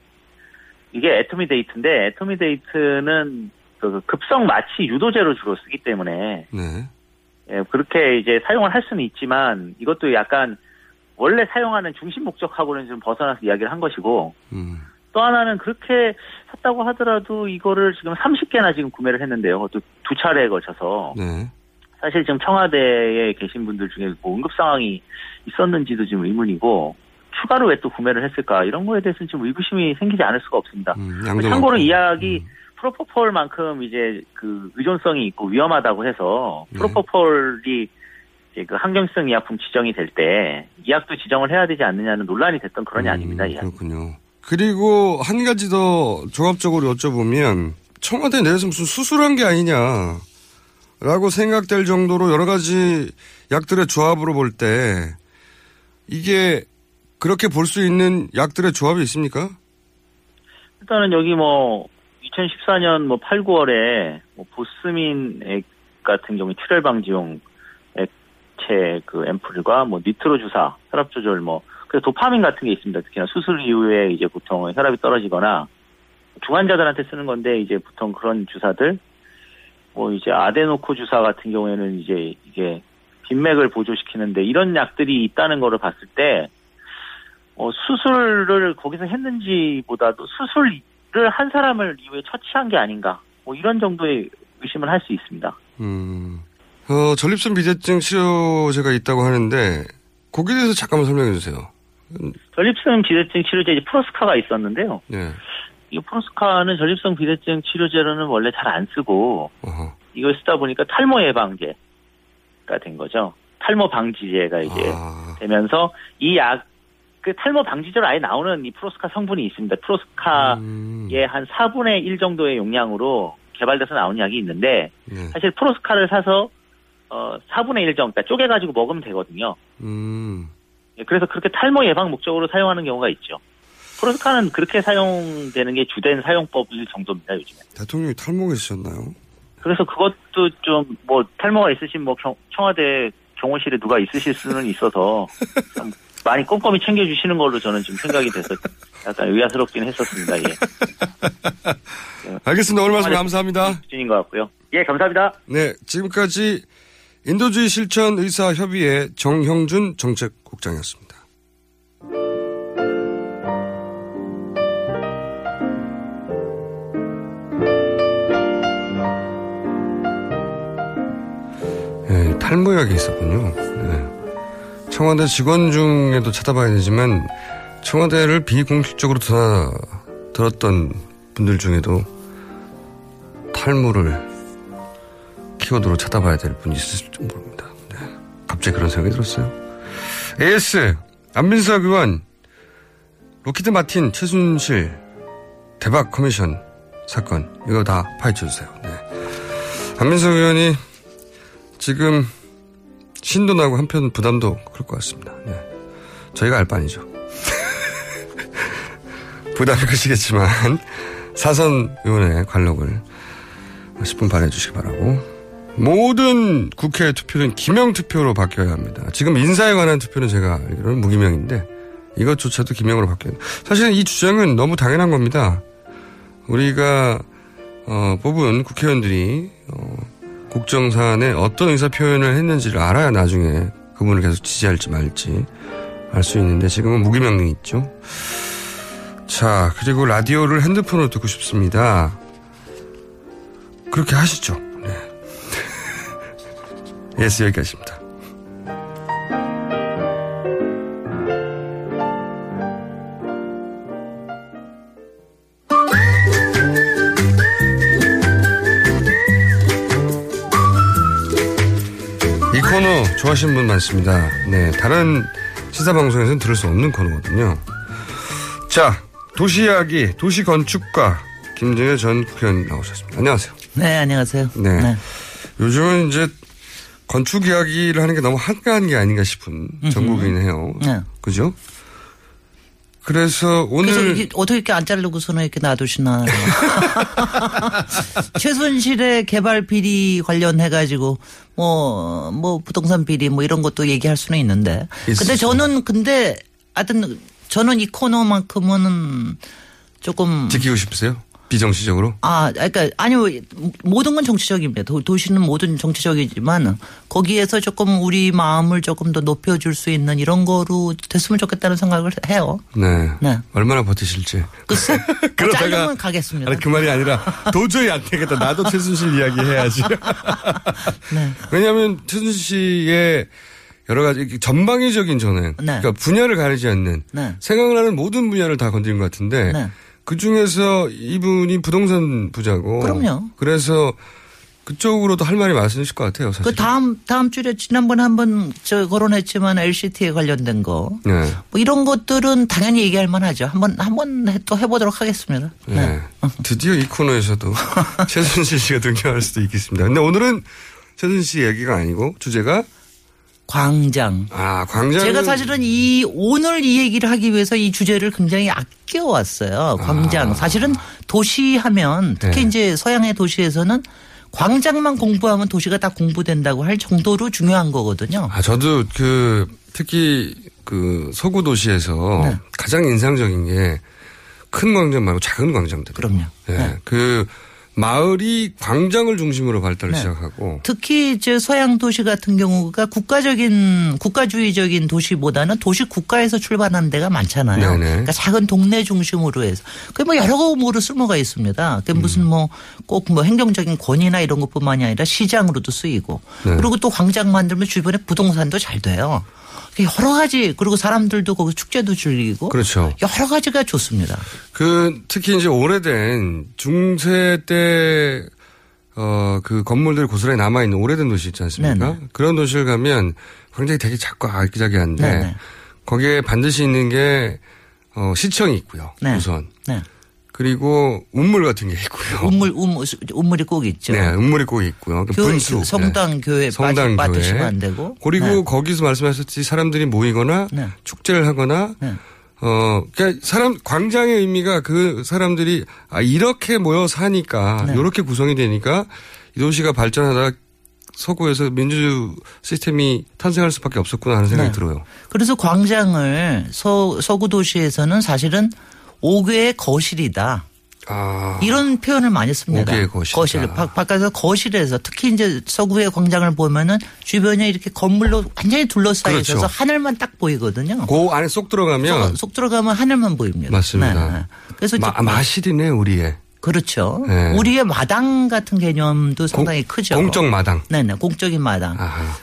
이게 0.92 1.18
애토미 1.18 1.48
데이트인데 1.48 2.06
애토미 2.06 2.38
데이트는 2.38 3.50
그 3.78 4.00
급성 4.06 4.46
마취 4.46 4.86
유도제로 4.86 5.34
주로 5.34 5.56
쓰기 5.56 5.82
때문에 5.84 6.46
네. 6.50 6.88
예, 7.50 7.62
그렇게 7.70 8.18
이제 8.18 8.40
사용을 8.46 8.74
할 8.74 8.82
수는 8.88 9.02
있지만 9.04 9.74
이것도 9.78 10.12
약간 10.14 10.56
원래 11.16 11.46
사용하는 11.52 11.92
중심 11.98 12.24
목적하고는 12.24 12.88
좀 12.88 13.00
벗어나서 13.00 13.40
이야기를 13.42 13.70
한 13.70 13.80
것이고 13.80 14.34
음. 14.52 14.78
또 15.12 15.22
하나는 15.22 15.58
그렇게 15.58 16.14
샀다고 16.50 16.82
하더라도 16.84 17.46
이거를 17.48 17.94
지금 17.94 18.14
30개나 18.14 18.74
지금 18.74 18.90
구매를 18.90 19.20
했는데요. 19.20 19.60
그것도 19.60 19.80
두 20.02 20.14
차례에 20.16 20.48
걸쳐서 20.48 21.14
네. 21.16 21.48
사실 22.00 22.24
지금 22.24 22.38
청와대에 22.40 23.32
계신 23.34 23.64
분들 23.64 23.88
중에 23.90 24.12
뭐 24.22 24.34
응급 24.34 24.52
상황이 24.56 25.00
있었는지도 25.46 26.06
지금 26.06 26.24
의문이고 26.24 26.96
추가로 27.40 27.66
왜 27.68 27.76
또 27.76 27.90
구매를 27.90 28.24
했을까 28.28 28.64
이런 28.64 28.86
거에 28.86 29.00
대해서는 29.00 29.28
좀 29.28 29.44
의구심이 29.44 29.94
생기지 29.98 30.22
않을 30.22 30.40
수가 30.40 30.58
없습니다. 30.58 30.94
양도 31.26 31.42
참고로 31.42 31.72
많고. 31.72 31.76
이 31.76 31.90
약이 31.90 32.44
프로포폴만큼 32.94 33.82
이제 33.82 34.20
그 34.34 34.70
의존성이 34.76 35.26
있고 35.28 35.46
위험하다고 35.46 36.06
해서 36.06 36.66
네. 36.70 36.78
프로포폴이 36.78 37.88
이제 38.52 38.64
그 38.66 38.74
항정성 38.76 39.26
의약품 39.26 39.56
지정이 39.58 39.92
될 39.94 40.08
때 40.14 40.66
이 40.84 40.90
약도 40.90 41.16
지정을 41.16 41.50
해야 41.50 41.66
되지 41.66 41.82
않느냐는 41.82 42.26
논란이 42.26 42.58
됐던 42.60 42.84
그런 42.84 43.04
게 43.04 43.08
아닙니다. 43.10 43.44
음, 43.44 43.54
그렇군요. 43.56 44.16
그리고 44.42 45.18
한 45.22 45.42
가지 45.44 45.70
더 45.70 46.22
종합적으로 46.30 46.92
여쭤보면 46.94 47.72
청와대 48.00 48.42
내에서 48.42 48.66
무슨 48.66 48.84
수술한 48.84 49.34
게 49.36 49.44
아니냐라고 49.44 51.30
생각될 51.30 51.86
정도로 51.86 52.30
여러 52.30 52.44
가지 52.44 53.10
약들의 53.50 53.86
조합으로 53.86 54.34
볼 54.34 54.52
때 54.52 55.14
이게 56.06 56.64
그렇게 57.18 57.48
볼 57.48 57.64
수 57.64 57.82
있는 57.84 58.28
약들의 58.36 58.72
조합이 58.72 59.00
있습니까? 59.04 59.48
일단은 60.82 61.12
여기 61.12 61.34
뭐 61.34 61.88
2014년 62.34 63.06
뭐 63.06 63.18
8, 63.18 63.42
9월에 63.42 64.20
뭐 64.36 64.46
보스민 64.52 65.40
액 65.44 65.64
같은 66.02 66.36
경우 66.36 66.52
출혈 66.54 66.82
방지용 66.82 67.40
액체 67.96 69.00
그 69.06 69.24
앰플과 69.26 69.84
뭐 69.86 70.00
니트로 70.04 70.38
주사, 70.38 70.76
혈압 70.90 71.10
조절 71.10 71.40
뭐 71.40 71.62
그래서 71.88 72.04
도파민 72.04 72.42
같은 72.42 72.66
게 72.66 72.72
있습니다. 72.72 73.00
특히나 73.02 73.26
수술 73.26 73.60
이후에 73.60 74.10
이제 74.10 74.26
보통 74.26 74.70
혈압이 74.72 75.00
떨어지거나 75.00 75.68
중환자들한테 76.44 77.04
쓰는 77.04 77.26
건데 77.26 77.60
이제 77.60 77.78
보통 77.78 78.12
그런 78.12 78.46
주사들 78.46 78.98
뭐 79.94 80.12
이제 80.12 80.30
아데노코 80.30 80.94
주사 80.96 81.20
같은 81.20 81.52
경우에는 81.52 82.00
이제 82.00 82.34
이게 82.44 82.82
빈맥을 83.28 83.68
보조시키는데 83.68 84.42
이런 84.42 84.74
약들이 84.74 85.24
있다는 85.24 85.60
거를 85.60 85.78
봤을 85.78 86.08
때 86.14 86.48
어, 87.56 87.70
수술을 87.70 88.74
거기서 88.74 89.04
했는지보다도 89.04 90.26
수술을 90.26 90.80
한 91.30 91.50
사람을 91.50 91.96
이후에 92.00 92.22
처치한 92.30 92.68
게 92.68 92.76
아닌가 92.76 93.20
뭐 93.44 93.54
이런 93.54 93.78
정도의 93.80 94.28
의심을 94.62 94.88
할 94.88 95.00
수 95.06 95.12
있습니다. 95.12 95.56
음. 95.80 96.40
어, 96.88 97.14
전립선 97.16 97.54
비대증 97.54 98.00
치료제가 98.00 98.92
있다고 98.92 99.22
하는데 99.22 99.84
거기에 100.32 100.54
대해서 100.56 100.74
잠깐만 100.74 101.06
설명해 101.06 101.32
주세요. 101.32 101.56
전립선 102.54 103.02
비대증 103.02 103.42
치료제 103.44 103.72
이제 103.72 103.84
프로스카가 103.84 104.36
있었는데요. 104.36 105.00
네. 105.06 105.30
이 105.90 105.98
프로스카는 106.00 106.76
전립선 106.76 107.14
비대증 107.16 107.62
치료제로는 107.62 108.26
원래 108.26 108.50
잘 108.52 108.66
안 108.68 108.86
쓰고 108.94 109.50
이걸 110.14 110.34
쓰다 110.40 110.56
보니까 110.56 110.84
탈모 110.84 111.22
예방제가 111.22 112.78
된 112.82 112.96
거죠. 112.96 113.34
탈모 113.60 113.88
방지제가 113.88 114.60
이제 114.60 114.74
되면서 115.40 115.92
이 116.20 116.36
약 116.36 116.64
그 117.24 117.32
탈모 117.36 117.62
방지제로 117.62 118.06
아예 118.06 118.18
나오는 118.18 118.66
이 118.66 118.70
프로스카 118.72 119.08
성분이 119.08 119.46
있습니다. 119.46 119.76
프로스카의 119.82 121.26
한 121.26 121.46
4분의 121.46 122.04
1 122.04 122.18
정도의 122.18 122.58
용량으로 122.58 123.34
개발돼서 123.54 123.94
나온 123.94 124.18
약이 124.18 124.36
있는데 124.40 124.90
네. 125.06 125.16
사실 125.32 125.50
프로스카를 125.52 126.06
사서 126.08 126.50
어 127.08 127.38
4분의 127.50 127.78
1 127.84 127.96
정도 127.96 128.12
그러니까 128.12 128.22
쪼개 128.28 128.46
가지고 128.46 128.72
먹으면 128.74 129.02
되거든요. 129.04 129.54
음. 129.80 130.48
예, 130.98 131.04
그래서 131.04 131.24
그렇게 131.24 131.48
탈모 131.48 131.86
예방 131.86 132.10
목적으로 132.10 132.46
사용하는 132.48 132.84
경우가 132.84 133.08
있죠. 133.10 133.38
프로스카는 134.00 134.50
그렇게 134.50 134.82
사용되는 134.82 135.72
게 135.74 135.86
주된 135.94 136.20
사용법일 136.20 136.86
정도입니다, 136.92 137.34
요즘에. 137.36 137.60
대통령이 137.78 138.14
탈모가 138.14 138.52
있으셨나요? 138.52 139.14
그래서 139.62 139.82
그것도 139.84 140.50
좀 140.60 140.84
뭐 141.06 141.24
탈모가 141.38 141.70
있으신 141.70 142.02
뭐 142.02 142.14
경- 142.16 142.34
청와대 142.54 143.10
경호실에 143.36 143.78
누가 143.78 143.98
있으실 143.98 144.34
수는 144.34 144.66
있어서 144.66 145.26
참 145.74 145.90
많이 146.24 146.44
꼼꼼히 146.44 146.80
챙겨주시는 146.84 147.36
걸로 147.36 147.58
저는 147.60 147.82
지금 147.82 147.96
생각이 147.98 148.30
돼서 148.30 148.54
약간 149.06 149.28
의아스럽긴 149.28 149.84
했었습니다. 149.84 150.38
예. 150.38 150.42
알겠습니다. 152.44 152.82
오늘 152.82 152.94
말씀 152.94 153.12
감사합니다. 153.12 153.74
수준인 153.82 154.08
것 154.08 154.14
같고요. 154.16 154.48
예, 154.72 154.82
감사합니다. 154.84 155.34
네, 155.46 155.74
지금까지 155.86 156.62
인도주의 157.26 157.68
실천 157.68 158.18
의사 158.18 158.52
협의회 158.52 159.08
정형준 159.14 159.96
정책국장이었습니다. 159.96 161.14
네, 172.08 172.38
탈모 172.38 172.74
약이 172.74 172.94
있었군요. 172.94 173.63
네. 174.94 174.96
청와대 174.96 175.26
직원 175.26 175.72
중에도 175.72 176.30
찾아봐야 176.30 176.72
되지만 176.74 177.26
청와대를 177.82 178.44
비공식적으로 178.44 179.18
드나, 179.18 179.72
들었던 180.32 180.92
분들 181.34 181.58
중에도 181.58 182.04
탈모를 183.52 184.34
키워드로 185.58 185.96
찾아봐야 185.96 186.36
될 186.36 186.56
분이 186.58 186.76
있을지 186.76 187.10
모릅니다. 187.20 187.66
네. 187.90 187.96
갑자기 188.46 188.76
그런 188.76 188.88
생각이 188.88 189.12
들었어요. 189.12 189.50
AS 190.40 190.94
안민석 191.34 191.84
의원 191.84 192.22
록히드 193.42 193.70
마틴 193.70 194.12
최순실 194.12 194.96
대박 195.80 196.12
커미션 196.12 196.60
사건 197.08 197.52
이거 197.68 197.82
다 197.82 198.04
파헤쳐 198.20 198.46
주세요. 198.46 198.68
네. 198.84 198.90
안민석 199.98 200.30
의원이 200.30 200.76
지금 201.78 202.24
신도 203.24 203.54
나고 203.54 203.78
한편 203.78 204.10
부담도 204.10 204.58
클 204.74 204.84
것 204.86 204.96
같습니다. 204.96 205.32
네. 205.46 205.58
저희가 206.34 206.58
알 206.58 206.66
바 206.66 206.74
아니죠. 206.74 207.00
부담이 209.56 209.80
크시겠지만 209.86 210.78
사선 211.34 211.96
의원의 212.04 212.44
관록을 212.46 213.00
10분 214.00 214.30
발휘해 214.30 214.50
주시기 214.50 214.74
바라고 214.74 215.18
모든 215.76 216.68
국회 216.70 217.12
투표는 217.12 217.54
기명 217.54 217.94
투표로 217.94 218.34
바뀌어야 218.34 218.70
합니다. 218.70 219.04
지금 219.12 219.38
인사에 219.38 219.72
관한 219.72 219.98
투표는 219.98 220.28
제가 220.28 220.56
알기로는 220.56 221.00
무기명인데 221.00 221.66
이것조차도 222.18 222.74
기명으로 222.74 223.06
바뀌어야 223.06 223.32
합니다. 223.32 223.46
사실 223.64 223.90
이 223.92 224.04
주장은 224.04 224.54
너무 224.54 224.76
당연한 224.76 225.10
겁니다. 225.10 225.62
우리가 226.46 227.20
어, 227.86 228.18
뽑은 228.22 228.64
국회의원들이 228.64 229.50
어, 229.72 229.96
국정 230.54 230.88
사안에 230.92 231.32
어떤 231.32 231.70
의사 231.70 231.88
표현을 231.88 232.36
했는지를 232.36 232.80
알아야 232.80 233.10
나중에 233.10 233.70
그분을 233.96 234.22
계속 234.22 234.44
지지할지 234.44 234.88
말지 234.88 235.44
알 236.12 236.22
수 236.22 236.38
있는데 236.38 236.68
지금은 236.68 237.02
무기명이 237.02 237.50
있죠. 237.50 237.92
자 239.26 239.74
그리고 239.80 240.06
라디오를 240.06 240.62
핸드폰으로 240.62 241.10
듣고 241.10 241.26
싶습니다. 241.26 242.16
그렇게 243.90 244.14
하시죠. 244.14 244.56
네. 244.84 244.94
yes 247.24 247.42
여기까지입니다. 247.42 247.93
좋아하시는 263.34 263.54
분 263.54 263.66
많습니다. 263.66 264.30
네, 264.48 264.70
다른 264.72 265.24
시사 265.72 265.92
방송에서는 265.92 266.38
들을 266.38 266.54
수 266.56 266.68
없는 266.68 266.92
코너거든요. 266.92 267.58
자, 268.70 269.02
도시 269.36 269.64
이야기, 269.64 270.12
도시 270.16 270.44
건축가 270.44 271.20
김정혜 271.56 271.96
전 271.96 272.24
국회의원 272.24 272.66
나오셨습니다. 272.66 273.18
안녕하세요. 273.18 273.52
네, 273.74 273.96
안녕하세요. 273.98 274.50
네. 274.54 274.96
요즘은 275.60 276.08
이제 276.08 276.28
건축 277.06 277.46
이야기를 277.46 278.00
하는 278.00 278.14
게 278.14 278.20
너무 278.20 278.36
한가한 278.38 278.86
게 278.86 278.96
아닌가 278.96 279.24
싶은 279.24 279.68
전국이긴 279.92 280.40
해요. 280.40 280.74
네. 280.82 281.00
그죠? 281.20 281.54
그래서 283.04 283.68
오늘 283.70 283.92
그래서 283.92 284.10
이게 284.10 284.28
어떻게 284.34 284.56
이렇게 284.56 284.72
안 284.72 284.86
자르고서는 284.86 285.42
이렇게 285.42 285.60
놔두시나. 285.60 286.24
최순실의 288.40 289.26
개발 289.26 289.66
비리 289.66 290.22
관련해 290.24 290.70
가지고 290.70 291.18
뭐, 291.54 292.30
뭐 292.32 292.58
부동산 292.58 293.04
비리 293.04 293.28
뭐 293.28 293.44
이런 293.44 293.60
것도 293.60 293.88
얘기할 293.88 294.16
수는 294.16 294.38
있는데. 294.38 294.88
근데 295.04 295.12
있으시죠. 295.12 295.36
저는 295.36 295.84
근데 295.84 296.36
하여튼 296.74 297.20
저는 297.48 297.80
이 297.80 297.86
코너만큼은 297.86 299.36
조금 300.00 300.48
지키고 300.50 300.76
싶으세요? 300.76 301.16
비정치적으로? 301.48 302.14
아, 302.22 302.50
그러니까 302.52 302.88
아니요 302.96 303.26
모든 303.84 304.14
건 304.14 304.24
정치적입니다. 304.24 304.82
도, 304.82 305.02
도시는 305.02 305.40
모든 305.42 305.76
정치적이지만 305.78 306.78
거기에서 307.08 307.60
조금 307.60 308.02
우리 308.02 308.32
마음을 308.32 308.80
조금 308.80 309.12
더 309.12 309.20
높여줄 309.20 309.74
수 309.74 309.90
있는 309.90 310.18
이런 310.18 310.44
거로 310.44 310.94
됐으면 311.08 311.38
좋겠다는 311.38 311.76
생각을 311.76 312.10
해요. 312.28 312.58
네. 312.74 313.10
네. 313.20 313.38
얼마나 313.52 313.82
버티실지. 313.84 314.42
글쎄, 314.66 314.98
그러다가- 315.36 315.96
가겠습니다. 315.96 316.50
아니, 316.50 316.60
그 316.60 316.68
말이 316.68 316.88
아니라 316.90 317.22
도저히 317.52 317.90
안 317.90 318.02
되겠다. 318.04 318.36
나도 318.36 318.68
최순실 318.70 319.14
이야기 319.18 319.40
해야지. 319.40 319.82
네. 321.14 321.32
왜냐하면 321.52 322.00
최순실 322.06 322.34
씨의 322.34 323.26
여러 323.90 324.02
가지 324.02 324.38
전방위적인 324.40 325.18
전행, 325.18 325.54
그러니까 325.56 325.92
분야를 325.92 326.36
가리지 326.36 326.68
않는 326.68 327.02
네. 327.12 327.36
생각나는 327.38 327.94
모든 327.96 328.30
분야를 328.30 328.56
다 328.56 328.70
건드린 328.70 328.98
것 328.98 329.04
같은데 329.04 329.52
네. 329.52 329.68
그 330.04 330.16
중에서 330.16 330.88
이분이 330.90 331.62
부동산 331.62 332.30
부자고 332.30 332.80
그럼요. 332.80 333.30
그래서 333.36 333.92
그쪽으로도 334.64 335.24
할 335.24 335.36
말이 335.36 335.52
많으실 335.52 335.94
것 335.94 336.04
같아요. 336.04 336.32
사실. 336.32 336.44
그 336.44 336.54
다음 336.54 337.00
다음 337.06 337.30
주에 337.30 337.54
지난번에 337.54 338.02
한번 338.02 338.52
저 338.62 338.88
거론했지만 338.88 339.58
LCT에 339.58 340.12
관련된 340.12 340.62
거. 340.62 340.90
네. 341.04 341.32
뭐 341.50 341.60
이런 341.60 341.84
것들은 341.84 342.48
당연히 342.48 342.82
얘기할 342.82 343.06
만하죠. 343.06 343.46
한번 343.46 343.76
한번 343.78 344.38
또 344.46 344.56
해보도록 344.56 345.00
하겠습니다. 345.00 345.50
네. 345.66 346.00
드디어 346.42 346.74
이 346.74 346.86
코너에서도 346.86 347.52
최순실 348.08 348.58
씨가 348.58 348.80
등장할 348.80 349.20
수도 349.20 349.42
있겠습니다. 349.42 349.84
근데 349.84 350.00
오늘은 350.00 350.42
최순실 350.96 351.24
씨 351.24 351.40
얘기가 351.42 351.76
아니고 351.76 352.14
주제가 352.18 352.62
광장. 353.46 354.26
아, 354.30 354.64
광장. 354.64 355.00
제가 355.00 355.22
사실은 355.22 355.58
이 355.60 356.04
오늘 356.14 356.64
이 356.64 356.78
얘기를 356.78 357.10
하기 357.10 357.32
위해서 357.32 357.56
이 357.56 357.70
주제를 357.72 358.10
굉장히 358.10 358.50
아껴왔어요. 358.50 359.76
광장. 359.80 360.34
사실은 360.34 360.74
도시하면 361.06 362.16
특히 362.18 362.42
네. 362.42 362.48
이제 362.48 362.76
서양의 362.76 363.14
도시에서는 363.14 363.82
광장만 364.30 364.96
공부하면 364.98 365.48
도시가 365.48 365.78
다 365.78 365.90
공부된다고 365.90 366.64
할 366.64 366.78
정도로 366.78 367.30
중요한 367.30 367.70
거거든요. 367.70 368.28
아, 368.32 368.42
저도 368.42 368.84
그 368.94 369.46
특히 369.72 370.34
그 370.64 371.10
서구 371.14 371.42
도시에서 371.42 372.22
네. 372.24 372.36
가장 372.56 372.84
인상적인 372.84 373.46
게 373.46 373.80
큰 374.54 374.72
광장 374.72 375.04
말고 375.04 375.18
작은 375.18 375.52
광장들. 375.52 375.94
그럼요. 375.94 376.22
네. 376.46 376.76
그 376.84 377.26
마을이 377.76 378.52
광장을 378.60 379.16
중심으로 379.16 379.60
발달을 379.60 379.92
네. 379.92 379.98
시작하고 379.98 380.60
특히 380.62 381.12
이제 381.12 381.38
서양 381.40 381.76
도시 381.78 382.04
같은 382.04 382.36
경우가 382.36 382.86
국가적인 382.86 383.98
국가주의적인 383.98 384.86
도시보다는 384.86 385.58
도시 385.58 385.84
국가에서 385.84 386.38
출발하는 386.38 386.90
데가 386.90 387.10
많잖아요. 387.10 387.72
네네. 387.72 387.84
그러니까 387.90 388.12
작은 388.12 388.46
동네 388.46 388.84
중심으로 388.84 389.42
해서 389.42 389.62
그 389.92 390.04
뭐 390.04 390.16
여러 390.16 390.54
모로 390.54 390.80
쓸모가 390.80 391.16
있습니다. 391.16 391.82
그 391.86 391.92
무슨 391.92 392.22
음. 392.22 392.48
뭐꼭뭐 392.86 393.22
행정적인 393.24 393.78
권위나 393.78 394.20
이런 394.20 394.38
것뿐만이 394.40 394.84
아니라 394.84 395.04
시장으로도 395.04 395.70
쓰이고 395.72 396.20
네. 396.44 396.56
그리고 396.56 396.76
또 396.76 396.90
광장 396.90 397.32
만들면 397.32 397.66
주변에 397.66 397.98
부동산도 398.06 398.58
잘 398.58 398.80
돼요. 398.80 399.24
여러 399.80 400.12
가지 400.14 400.54
그리고 400.56 400.76
사람들도 400.76 401.34
거기 401.34 401.54
축제도 401.54 401.94
즐기고 401.94 402.48
그렇죠. 402.48 402.94
여러 403.02 403.28
가지가 403.28 403.64
좋습니다. 403.64 404.18
그 404.52 405.02
특히 405.08 405.36
이제 405.36 405.48
오래된 405.48 406.46
중세 406.56 407.40
때 407.46 408.26
어, 408.96 409.40
그 409.42 409.64
건물들이 409.64 410.06
고스란히 410.06 410.38
남아있는 410.38 410.78
오래된 410.78 411.08
도시 411.08 411.28
있지 411.28 411.42
않습니까? 411.42 411.74
네네. 411.74 412.08
그런 412.12 412.36
도시를 412.36 412.64
가면 412.64 413.14
굉장히 413.56 413.78
되게 413.78 413.96
작고 413.96 414.28
아기자기한데 414.28 415.02
네네. 415.02 415.36
거기에 415.86 416.20
반드시 416.20 416.62
있는 416.64 416.88
게 416.88 417.40
어, 417.96 418.12
시청이 418.16 418.56
있고요. 418.58 418.92
네. 419.00 419.16
우선. 419.16 419.48
네. 419.66 419.82
그리고 420.36 421.04
운물 421.12 421.44
같은 421.44 421.68
게 421.68 421.74
있고요. 421.74 422.28
운물 422.28 422.50
운물 422.56 422.84
운물이 423.12 423.44
꼭 423.44 423.64
있죠. 423.66 423.92
네, 423.92 424.08
운물이 424.08 424.46
꼭 424.46 424.62
있고요. 424.62 425.06
그 425.06 425.12
교회, 425.12 425.28
분수. 425.28 425.62
성당 425.62 426.20
교회 426.20 426.50
성당 426.50 426.96
빠지, 426.96 427.20
교회. 427.20 427.40
안 427.40 427.60
되고. 427.60 427.94
그리고 428.02 428.26
네. 428.26 428.42
거기서 428.42 428.82
말씀하셨듯이 428.82 429.44
사람들이 429.44 429.86
모이거나 429.86 430.48
네. 430.50 430.70
축제를 430.82 431.28
하거나 431.28 431.76
네. 431.78 431.94
어, 432.40 432.82
그러니까 432.92 433.20
사람 433.22 433.56
광장의 433.62 434.16
의미가 434.16 434.62
그 434.62 435.04
사람들이 435.04 435.66
아 435.88 436.00
이렇게 436.00 436.58
모여 436.58 436.88
사니까 436.88 437.66
네. 437.68 437.74
이렇게 437.74 438.02
구성이 438.02 438.34
되니까 438.34 438.86
이 439.36 439.38
도시가 439.38 439.70
발전하다 439.72 440.36
서구에서 440.96 441.50
민주 441.50 442.12
시스템이 442.42 443.04
탄생할 443.18 443.52
수밖에 443.52 443.78
없었구나 443.78 444.16
하는 444.16 444.28
생각이 444.28 444.48
네. 444.48 444.52
들어요. 444.52 444.82
그래서 445.10 445.36
광장을 445.36 446.48
서, 446.50 447.00
서구 447.00 447.28
도시에서는 447.28 448.00
사실은 448.00 448.50
옥외의 449.04 449.54
거실이다. 449.58 450.44
아. 450.86 451.40
이런 451.42 451.78
표현을 451.78 452.08
많이 452.08 452.32
씁니다. 452.32 452.72
옥외의. 452.72 452.88
거실. 452.88 453.46
바, 453.48 453.66
바깥에서 453.66 454.08
거실에서 454.10 454.78
특히 454.82 455.12
이제 455.12 455.42
서구의 455.44 455.90
광장을 455.90 456.34
보면은 456.34 456.78
주변에 457.02 457.48
이렇게 457.50 457.70
건물로 457.70 458.24
완전히 458.34 458.66
둘러싸여 458.66 459.12
그렇죠. 459.12 459.32
있어서 459.34 459.46
하늘만 459.46 459.98
딱 459.98 460.18
보이거든요. 460.18 460.86
그 460.86 461.08
안에 461.10 461.28
쏙 461.28 461.50
들어가면 461.50 462.08
속, 462.08 462.16
속 462.16 462.32
들어가면 462.32 462.74
하늘만 462.74 463.18
보입니다. 463.18 463.50
맞습니다. 463.50 464.08
네, 464.08 464.18
네. 464.18 464.24
그래서 464.56 464.78
마, 464.78 464.90
마실이네 465.02 465.68
우리의. 465.68 466.16
그렇죠. 466.44 467.02
네. 467.08 467.32
우리의 467.38 467.64
마당 467.64 468.28
같은 468.28 468.58
개념도 468.58 469.26
상당히 469.28 469.62
크죠. 469.62 469.94
공적 469.94 470.26
마당. 470.26 470.60
네네, 470.68 470.96
공적인 470.96 471.40
마당. 471.40 471.78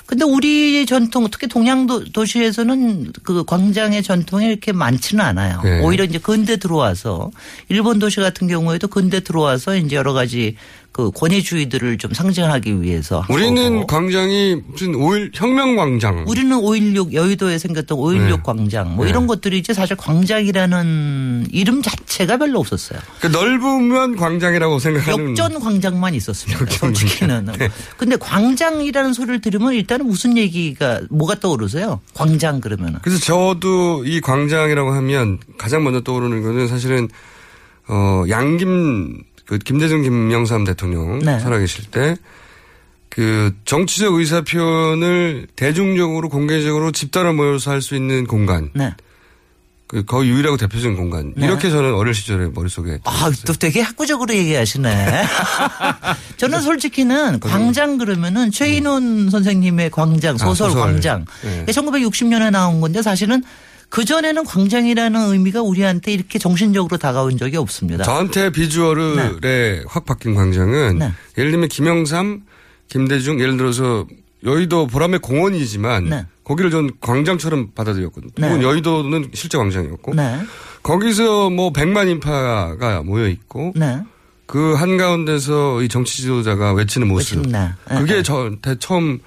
근데 0.06 0.24
우리 0.24 0.86
전통, 0.86 1.28
특히 1.32 1.48
동양도 1.48 2.12
도시에서는 2.12 3.14
그 3.24 3.44
광장의 3.44 4.04
전통이 4.04 4.46
이렇게 4.46 4.74
많지는 4.74 5.26
않아요. 5.26 5.62
네. 5.64 5.82
오히려 5.82 6.04
이제 6.04 6.20
근대 6.20 6.58
들어와서 6.58 7.32
일본 7.68 7.98
도시 7.98 8.20
같은 8.20 8.48
경우에도 8.48 8.88
근대 8.88 9.22
들어와서 9.22 9.76
이제 9.76 9.96
여러 9.96 10.14
가지 10.14 10.56
그 10.92 11.10
권위주의들을 11.12 11.98
좀 11.98 12.14
상징하기 12.14 12.82
위해서. 12.82 13.22
한 13.22 13.34
우리는. 13.36 13.88
광장이 13.88 14.62
무슨 14.68 14.96
오일 14.96 15.32
혁명 15.34 15.78
광장. 15.78 16.26
우리는 16.28 16.56
5.16 16.58 17.14
여의도에 17.14 17.58
생겼던 17.60 17.98
5.16 17.98 18.28
네. 18.28 18.38
광장 18.44 18.96
뭐 18.96 19.06
네. 19.06 19.12
이런 19.12 19.26
것들이 19.26 19.58
이제 19.58 19.74
사실 19.74 19.96
광장이라는 19.96 21.48
이름 21.52 21.82
자체가 21.82 22.36
별로 22.38 22.60
없었어요. 22.60 23.00
그 23.22 23.28
넓으면 23.28 24.18
광장이라고 24.18 24.80
생각하는. 24.80 25.30
역전 25.30 25.60
광장만 25.62 26.14
있었습니다. 26.16 26.66
솔직히는. 26.66 27.48
근데 27.96 28.18
광장이라는 28.18 29.14
소리를 29.14 29.40
들으면 29.40 29.74
일단은 29.74 30.06
무슨 30.08 30.38
얘기가 30.38 31.02
뭐가 31.10 31.36
떠오르세요? 31.36 32.02
광장 32.14 32.60
그러면은. 32.60 33.00
그래서 33.02 33.20
저도 33.22 34.04
이 34.06 34.20
광장이라고 34.20 34.92
하면 34.92 35.40
가장 35.58 35.86
먼저 35.86 36.02
떠오르는 36.02 36.44
거는 36.44 36.68
사실은 36.68 37.08
어 37.88 38.24
양김 38.30 39.24
그 39.52 39.58
김대중 39.58 40.02
김영삼 40.02 40.64
대통령 40.64 41.20
네. 41.20 41.38
살아계실 41.40 41.92
때 41.92 42.16
그 43.12 43.54
정치적 43.66 44.14
의사 44.14 44.42
표현을 44.42 45.46
대중적으로 45.58 46.30
공개적으로 46.30 46.94
집단을 46.94 47.34
모여서 47.34 47.70
할 47.70 47.82
수 47.82 47.96
있는 47.96 48.26
공간. 48.26 48.70
네. 48.74 48.94
그 49.86 50.06
거의 50.06 50.30
유일하고 50.30 50.56
대표적인 50.56 50.96
공간. 50.96 51.34
네. 51.36 51.46
이렇게 51.46 51.70
저는 51.70 51.94
어릴 51.94 52.14
시절에 52.14 52.48
머릿속에 52.54 53.00
아, 53.04 53.30
또 53.46 53.52
되게 53.52 53.82
학구적으로 53.82 54.34
얘기하시네. 54.34 55.24
저는 56.38 56.62
솔직히는 56.62 57.42
광장 57.42 57.98
그러면은 57.98 58.50
최인원 58.50 59.30
선생님의 59.30 59.90
광장, 59.92 60.38
소설, 60.38 60.68
아, 60.68 60.70
소설. 60.70 60.82
광장. 60.82 61.26
네. 61.44 61.66
1960년에 61.66 62.50
나온 62.52 62.80
건데 62.80 63.02
사실은 63.02 63.44
그전에는 63.92 64.46
광장이라는 64.46 65.34
의미가 65.34 65.62
우리한테 65.62 66.14
이렇게 66.14 66.40
정신적으로 66.40 66.98
다가온 66.98 67.38
적이 67.38 67.58
없습니다. 67.58 68.04
저한테 68.04 68.50
비주얼에 68.50 69.84
확 69.86 70.06
바뀐 70.06 70.34
광장은 70.34 70.98
네. 70.98 71.12
예를 71.38 71.52
들면 71.52 71.70
김영삼, 71.70 72.44
김대중 72.88 73.40
예를 73.40 73.58
들어서 73.58 74.08
여의도 74.44 74.88
보람의 74.88 75.20
공원이지만 75.20 76.10
네. 76.10 76.26
거기를 76.46 76.72
전 76.72 76.90
광장처럼 77.02 77.72
받아들였거든요. 77.76 78.32
네. 78.38 78.48
물론 78.48 78.64
여의도는 78.64 79.32
실제 79.34 79.58
광장이었고 79.58 80.16
네. 80.16 80.40
거기서 80.84 81.50
뭐 81.50 81.72
백만 81.74 82.08
인파가 82.08 83.04
모여 83.04 83.28
있고 83.28 83.74
네. 83.76 84.02
그 84.46 84.74
한가운데서 84.74 85.82
이 85.82 85.90
정치 85.90 86.22
지도자가 86.22 86.74
외치는 86.74 87.08
모습 87.10 87.38
외칩니다. 87.38 87.78
네. 87.90 87.98
그게 87.98 88.16
네. 88.16 88.24
저한테 88.24 88.76
처음 88.80 89.20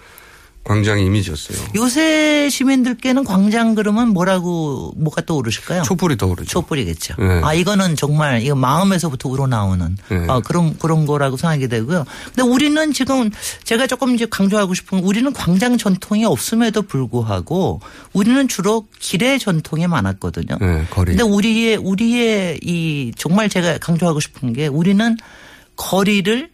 광장의 0.65 1.05
이미지였어요. 1.05 1.59
요새 1.77 2.49
시민들께는 2.51 3.25
광장 3.25 3.75
그러면 3.75 4.09
뭐라고 4.09 4.93
뭐가 4.97 5.23
떠오르실까요? 5.27 5.83
촛불이 5.83 6.17
떠오르죠. 6.17 6.49
촛불이겠죠. 6.49 7.15
네. 7.19 7.41
아 7.43 7.53
이거는 7.53 7.97
정말 7.97 8.43
이거 8.43 8.55
마음에서부터 8.55 9.29
우러나오는 9.29 9.97
네. 10.09 10.27
아, 10.27 10.41
그런 10.41 10.77
그런 10.79 11.05
거라고 11.05 11.37
생각이 11.37 11.69
되고요. 11.69 12.05
근데 12.35 12.43
우리는 12.43 12.93
지금 12.95 13.31
제가 13.65 13.87
조금 13.87 14.15
이제 14.15 14.27
강조하고 14.27 14.73
싶은 14.73 14.99
건 15.01 15.07
우리는 15.07 15.31
광장 15.35 15.77
전통이 15.77 16.25
없음에도 16.25 16.83
불구하고 16.83 17.81
우리는 18.15 18.49
주로 18.49 18.87
길의 18.99 19.39
전통이 19.39 19.87
많았거든요. 19.87 20.57
네, 20.61 20.87
거리. 20.89 21.11
근데 21.11 21.23
우리의 21.25 21.77
우리의 21.77 22.61
이 22.63 23.13
정말 23.19 23.51
제가 23.51 23.77
강조하고 23.79 24.21
싶은 24.21 24.55
게 24.55 24.67
우리는 24.67 25.17
거리를 25.77 26.54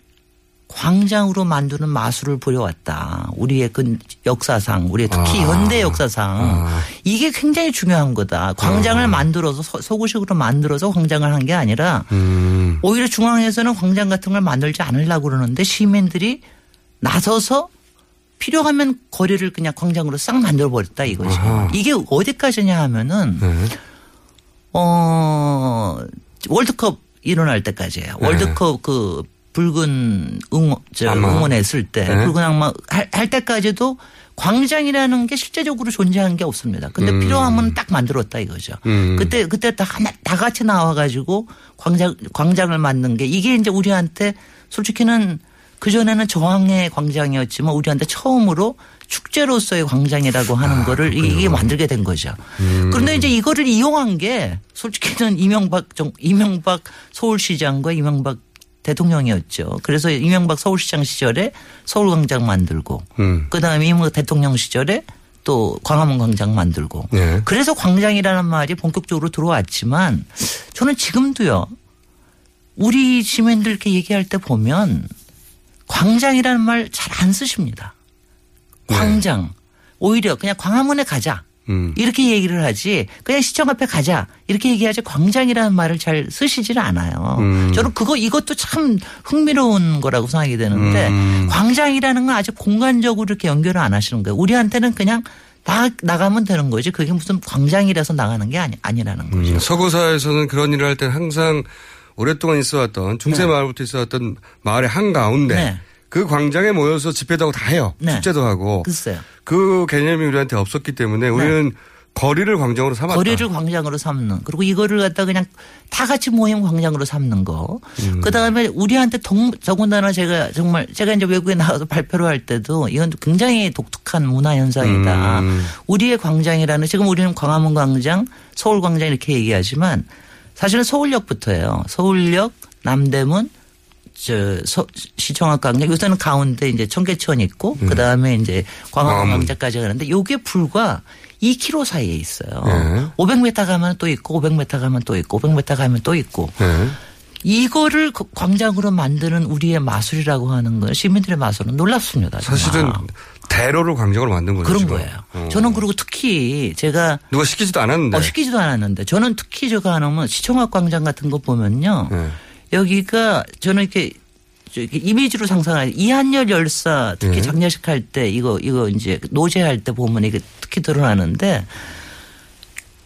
광장으로 0.72 1.44
만드는 1.44 1.88
마술을 1.88 2.38
부려왔다. 2.38 3.30
우리의 3.36 3.70
그 3.72 3.98
역사상, 4.24 4.86
우리의 4.90 5.08
특히 5.10 5.40
아. 5.42 5.48
현대 5.48 5.80
역사상 5.82 6.68
이게 7.04 7.30
굉장히 7.32 7.72
중요한 7.72 8.14
거다. 8.14 8.52
광장을 8.54 9.06
만들어서 9.08 9.62
서- 9.62 9.80
서구식으로 9.80 10.34
만들어서 10.36 10.90
광장을 10.92 11.30
한 11.32 11.40
게 11.40 11.54
아니라 11.54 12.04
음. 12.12 12.78
오히려 12.82 13.08
중앙에서는 13.08 13.74
광장 13.74 14.08
같은 14.08 14.32
걸 14.32 14.40
만들지 14.42 14.82
않으려고 14.82 15.28
그러는데 15.28 15.64
시민들이 15.64 16.42
나서서 17.00 17.68
필요하면 18.38 18.98
거리를 19.10 19.52
그냥 19.52 19.72
광장으로 19.74 20.16
싹 20.18 20.36
만들어 20.36 20.70
버렸다 20.70 21.04
이거지. 21.04 21.36
이게 21.74 21.92
어디까지냐 22.08 22.80
하면은 22.82 23.38
네. 23.40 23.64
어 24.72 25.98
월드컵 26.48 26.98
일어날 27.22 27.62
때까지예요. 27.62 28.16
네. 28.20 28.26
월드컵 28.26 28.82
그 28.82 29.22
붉은 29.52 30.40
응원 30.54 30.76
저 30.94 31.10
악마. 31.10 31.28
응원했을 31.30 31.84
때 31.84 32.06
네. 32.06 32.24
붉은 32.24 32.42
악마 32.42 32.72
할, 32.88 33.08
할 33.12 33.30
때까지도 33.30 33.98
광장이라는 34.36 35.26
게 35.26 35.36
실제적으로 35.36 35.90
존재한 35.90 36.36
게 36.36 36.44
없습니다. 36.44 36.88
근데 36.92 37.12
음. 37.12 37.20
필요하면 37.20 37.74
딱 37.74 37.86
만들었다 37.90 38.38
이거죠. 38.38 38.74
음. 38.86 39.16
그때 39.18 39.46
그때 39.46 39.74
다, 39.76 39.84
하나- 39.84 40.12
다 40.24 40.36
같이 40.36 40.64
나와 40.64 40.94
가지고 40.94 41.46
광장 41.76 42.14
광장을 42.32 42.76
만든 42.78 43.16
게 43.16 43.26
이게 43.26 43.54
이제 43.54 43.68
우리한테 43.70 44.34
솔직히는 44.70 45.40
그 45.78 45.90
전에는 45.90 46.28
저항의 46.28 46.90
광장이었지만 46.90 47.74
우리한테 47.74 48.04
처음으로 48.04 48.76
축제로서의 49.08 49.84
광장이라고 49.86 50.54
하는 50.54 50.84
거를 50.84 51.14
이게 51.14 51.48
만들게 51.48 51.86
된 51.86 52.04
거죠. 52.04 52.32
음. 52.60 52.90
그런데 52.92 53.16
이제 53.16 53.28
이거를 53.28 53.66
이용한 53.66 54.18
게 54.18 54.58
솔직히는 54.74 55.38
이명박 55.38 55.96
정 55.96 56.12
이명박 56.18 56.82
서울시장과 57.12 57.92
이명박 57.92 58.38
대통령이었죠. 58.94 59.80
그래서 59.82 60.10
이명박 60.10 60.58
서울시장 60.58 61.04
시절에 61.04 61.52
서울광장 61.84 62.44
만들고 62.46 63.02
음. 63.18 63.46
그다음에 63.50 63.86
이명박 63.86 64.12
대통령 64.12 64.56
시절에 64.56 65.04
또 65.44 65.78
광화문 65.82 66.18
광장 66.18 66.54
만들고 66.54 67.08
네. 67.12 67.40
그래서 67.44 67.74
광장이라는 67.74 68.44
말이 68.44 68.74
본격적으로 68.74 69.30
들어왔지만 69.30 70.24
저는 70.74 70.96
지금도요. 70.96 71.66
우리 72.76 73.22
시민들 73.22 73.72
이렇게 73.72 73.92
얘기할 73.92 74.24
때 74.24 74.38
보면 74.38 75.08
광장이라는 75.88 76.60
말 76.60 76.88
잘 76.92 77.10
안 77.22 77.32
쓰십니다. 77.32 77.94
광장. 78.86 79.52
오히려 79.98 80.36
그냥 80.36 80.54
광화문에 80.58 81.04
가자. 81.04 81.42
음. 81.70 81.94
이렇게 81.96 82.30
얘기를 82.30 82.62
하지 82.62 83.06
그냥 83.22 83.40
시청 83.40 83.68
앞에 83.70 83.86
가자 83.86 84.26
이렇게 84.48 84.70
얘기하지 84.70 85.02
광장이라는 85.02 85.72
말을 85.72 85.98
잘 85.98 86.26
쓰시질 86.30 86.78
않아요. 86.78 87.36
음. 87.38 87.72
저는 87.74 87.94
그거 87.94 88.16
이것도 88.16 88.54
참 88.54 88.98
흥미로운 89.24 90.00
거라고 90.00 90.26
생각이 90.26 90.56
되는데 90.56 91.08
음. 91.08 91.46
광장이라는 91.50 92.26
건 92.26 92.34
아직 92.34 92.54
공간적으로 92.56 93.24
이렇게 93.28 93.48
연결을 93.48 93.80
안 93.80 93.94
하시는 93.94 94.22
거예요. 94.22 94.34
우리한테는 94.36 94.94
그냥 94.94 95.22
나 95.64 95.88
나가면 96.02 96.44
되는 96.44 96.70
거지 96.70 96.90
그게 96.90 97.12
무슨 97.12 97.38
광장이라서 97.40 98.14
나가는 98.14 98.48
게 98.50 98.58
아니 98.58 98.76
아니라는 98.82 99.30
거죠. 99.30 99.52
음, 99.52 99.58
서구사에서는 99.58 100.48
그런 100.48 100.72
일을 100.72 100.86
할 100.86 100.96
때 100.96 101.06
항상 101.06 101.62
오랫동안 102.16 102.58
있어 102.58 102.78
왔던 102.78 103.18
중세 103.18 103.44
네. 103.44 103.50
마을부터 103.52 103.84
있어 103.84 103.98
왔던 103.98 104.36
마을의 104.62 104.88
한 104.88 105.12
가운데 105.12 105.54
네. 105.54 105.80
그 106.10 106.26
광장에 106.26 106.72
모여서 106.72 107.12
집회도 107.12 107.44
하고 107.46 107.52
다 107.52 107.70
해요. 107.70 107.94
네. 107.98 108.14
축제도 108.14 108.44
하고. 108.44 108.82
글쎄요. 108.82 109.18
그 109.44 109.86
개념이 109.88 110.26
우리한테 110.26 110.56
없었기 110.56 110.92
때문에 110.92 111.28
우리는 111.28 111.72
거리를 112.14 112.54
광장으로 112.58 112.94
삼았다. 112.94 113.14
거리를 113.14 113.48
광장으로 113.48 113.96
삼는 113.96 114.40
그리고 114.44 114.64
이거를 114.64 114.98
갖다 114.98 115.24
그냥 115.24 115.46
다 115.88 116.06
같이 116.06 116.30
모임 116.30 116.60
광장으로 116.62 117.04
삼는 117.04 117.44
거. 117.44 117.78
음. 118.00 118.20
그 118.20 118.32
다음에 118.32 118.66
우리한테 118.66 119.18
동, 119.18 119.52
더군다나 119.52 120.10
제가 120.10 120.50
정말 120.50 120.88
제가 120.92 121.12
이제 121.12 121.24
외국에 121.24 121.54
나가서 121.54 121.84
발표를 121.84 122.26
할 122.26 122.44
때도 122.44 122.88
이건 122.88 123.12
굉장히 123.20 123.70
독특한 123.70 124.26
문화 124.26 124.56
현상이다. 124.56 125.40
음. 125.40 125.64
우리의 125.86 126.18
광장이라는 126.18 126.86
지금 126.88 127.06
우리는 127.06 127.32
광화문 127.34 127.74
광장, 127.74 128.26
서울 128.56 128.80
광장 128.80 129.08
이렇게 129.08 129.32
얘기하지만 129.34 130.04
사실은 130.56 130.82
서울역부터예요. 130.82 131.84
서울역, 131.88 132.52
남대문, 132.82 133.48
저 134.22 134.58
서, 134.66 134.86
시청 135.16 135.50
앞 135.50 135.60
광장 135.62 135.88
요새는 135.90 136.18
가운데 136.18 136.68
이제 136.68 136.86
청계천 136.86 137.40
있고 137.40 137.76
그 137.78 137.94
다음에 137.94 138.34
이제 138.34 138.64
광화문. 138.90 139.30
광장까지 139.38 139.80
가는데 139.80 140.08
요게 140.10 140.38
불과 140.38 141.00
2km 141.42 141.84
사이에 141.86 142.14
있어요. 142.14 142.62
네. 142.66 143.06
500m 143.16 143.66
가면 143.66 143.96
또 143.98 144.08
있고 144.08 144.40
500m 144.42 144.78
가면 144.78 145.02
또 145.06 145.16
있고 145.16 145.40
500m 145.40 145.76
가면 145.76 146.00
또 146.02 146.14
있고 146.14 146.50
네. 146.58 146.88
이거를 147.42 148.10
그 148.12 148.24
광장으로 148.34 148.90
만드는 148.90 149.44
우리의 149.44 149.80
마술이라고 149.80 150.52
하는 150.52 150.80
건 150.80 150.92
시민들의 150.92 151.38
마술은 151.38 151.76
놀랍습니다. 151.76 152.40
정말. 152.40 152.58
사실은 152.58 152.92
대로를 153.48 153.94
광장으로 153.94 154.30
만든 154.30 154.54
거죠. 154.54 154.66
그런 154.66 154.80
지금. 154.80 154.96
거예요. 154.98 155.10
어. 155.32 155.48
저는 155.50 155.72
그리고 155.72 155.94
특히 155.94 156.74
제가 156.76 157.18
누가 157.30 157.44
시키지도 157.44 157.80
않았는데. 157.80 158.18
어, 158.18 158.20
시키지도 158.20 158.58
않았는데 158.58 159.04
저는 159.06 159.36
특히 159.36 159.70
제가 159.70 159.94
하면 159.94 160.26
시청 160.26 160.60
앞 160.60 160.70
광장 160.70 161.04
같은 161.04 161.30
거 161.30 161.38
보면요. 161.38 162.08
네. 162.10 162.28
여기가 162.72 163.44
저는 163.60 163.82
이렇게 163.84 164.12
이미지로 164.92 165.46
상상할 165.46 165.92
이한열 165.96 166.48
열사 166.48 167.16
특히 167.18 167.36
네. 167.36 167.42
장례식 167.42 167.88
할 167.88 168.02
때 168.02 168.28
이거 168.30 168.58
이거 168.62 168.88
이제 168.88 169.18
노제할 169.30 169.80
때 169.80 169.90
보면 169.92 170.24
이게 170.24 170.38
특히 170.60 170.80
드러나는데 170.80 171.66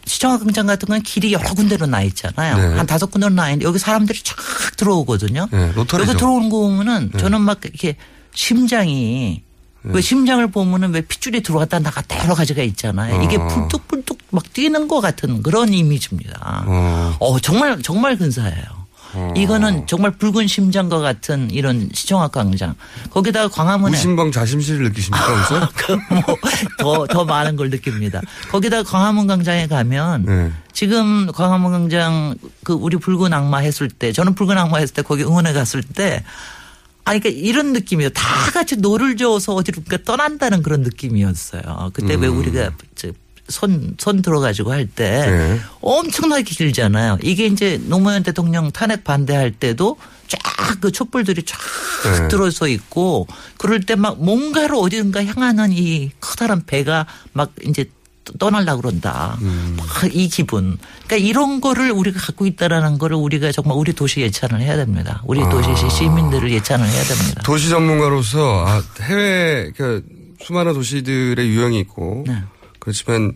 시청 0.05 0.37
광장 0.37 0.67
같은 0.67 0.87
건 0.87 1.01
길이 1.01 1.33
여러 1.33 1.43
군데로 1.55 1.87
나 1.87 2.03
있잖아요. 2.03 2.57
네. 2.57 2.77
한 2.77 2.85
다섯 2.85 3.07
군데로 3.09 3.33
나 3.33 3.47
있는데 3.49 3.65
여기 3.65 3.79
사람들이 3.79 4.19
쫙 4.21 4.35
들어오거든요. 4.77 5.47
네, 5.51 5.71
로터리죠. 5.73 6.11
여기 6.11 6.19
들어오는 6.19 6.49
거 6.51 6.57
보면은 6.59 7.09
네. 7.11 7.17
저는 7.17 7.41
막 7.41 7.59
이렇게 7.63 7.95
심장이 8.35 9.41
왜 9.81 10.01
심장을 10.01 10.45
보면은 10.51 10.93
왜 10.93 11.01
핏줄이 11.01 11.41
들어갔다 11.41 11.79
나갔다 11.79 12.23
여러 12.23 12.35
가지가 12.35 12.61
있잖아요. 12.61 13.23
이게 13.23 13.37
어. 13.37 13.47
불뚝불뚝 13.47 14.19
막 14.29 14.51
뛰는 14.53 14.87
것 14.87 15.01
같은 15.01 15.41
그런 15.41 15.73
이미지입니다. 15.73 16.63
어. 16.67 17.15
어, 17.19 17.39
정말 17.39 17.81
정말 17.81 18.15
근사해요. 18.17 18.63
이거는 19.35 19.87
정말 19.87 20.11
붉은 20.11 20.47
심장과 20.47 20.99
같은 20.99 21.49
이런 21.51 21.89
시청학 21.93 22.31
광장. 22.31 22.75
거기다가 23.09 23.47
광화문에 23.49 23.97
우심방 23.97 24.31
자심실을 24.31 24.83
느끼십니까, 24.83 25.33
여기서? 25.33 25.69
더, 26.79 27.07
더 27.07 27.25
많은 27.25 27.55
걸 27.55 27.69
느낍니다. 27.69 28.21
거기다가 28.51 28.83
광화문 28.83 29.27
광장에 29.27 29.67
가면 29.67 30.25
네. 30.25 30.51
지금 30.73 31.31
광화문 31.31 31.71
광장 31.71 32.35
그 32.63 32.73
우리 32.73 32.97
붉은 32.97 33.33
악마 33.33 33.59
했을 33.59 33.89
때 33.89 34.11
저는 34.11 34.35
붉은 34.35 34.57
악마 34.57 34.77
했을 34.77 34.93
때 34.93 35.01
거기 35.01 35.23
응원해 35.23 35.53
갔을 35.53 35.81
때 35.81 36.23
아니, 37.05 37.19
그러니까 37.19 37.41
이런 37.41 37.71
느낌이에요. 37.73 38.09
다 38.09 38.23
같이 38.51 38.77
노를 38.77 39.15
저어서 39.15 39.53
어디로 39.53 39.83
그러니까 39.85 40.11
떠난다는 40.11 40.63
그런 40.63 40.81
느낌이었어요. 40.81 41.91
그때 41.93 42.15
왜 42.15 42.27
음. 42.27 42.39
우리가 42.39 42.71
저 42.95 43.09
손, 43.47 43.95
손 43.99 44.21
들어가지고 44.21 44.71
할때 44.71 45.25
네. 45.29 45.59
엄청나게 45.81 46.43
길잖아요. 46.43 47.19
이게 47.21 47.45
이제 47.45 47.79
노무현 47.85 48.23
대통령 48.23 48.71
탄핵 48.71 49.03
반대할 49.03 49.51
때도 49.51 49.97
쫙 50.27 50.39
그 50.81 50.91
촛불들이 50.91 51.43
쫙 51.43 51.57
네. 52.03 52.27
들어서 52.27 52.67
있고 52.67 53.27
그럴 53.57 53.81
때 53.81 53.95
막 53.95 54.21
뭔가로 54.23 54.79
어딘가 54.81 55.23
향하는 55.23 55.71
이 55.71 56.11
커다란 56.19 56.63
배가 56.65 57.05
막 57.33 57.53
이제 57.63 57.85
떠날라 58.39 58.75
그런다. 58.77 59.37
음. 59.41 59.77
막이 59.77 60.27
기분. 60.29 60.77
그러니까 61.05 61.17
이런 61.17 61.61
거를 61.61 61.91
우리가 61.91 62.19
갖고 62.19 62.47
있다라는 62.47 62.97
거를 62.97 63.17
우리가 63.17 63.51
정말 63.51 63.77
우리 63.77 63.93
도시 63.93 64.21
예찬을 64.21 64.61
해야 64.61 64.75
됩니다. 64.75 65.21
우리 65.25 65.41
아. 65.43 65.49
도시 65.49 65.69
시민들을 65.89 66.51
예찬을 66.51 66.87
해야 66.87 67.03
됩니다. 67.03 67.43
도시 67.43 67.69
전문가로서 67.69 68.65
아, 68.67 68.83
해외 69.03 69.71
그 69.77 70.03
수많은 70.43 70.73
도시들의 70.73 71.47
유형이 71.47 71.79
있고 71.81 72.23
네. 72.27 72.41
그렇지만 72.85 73.33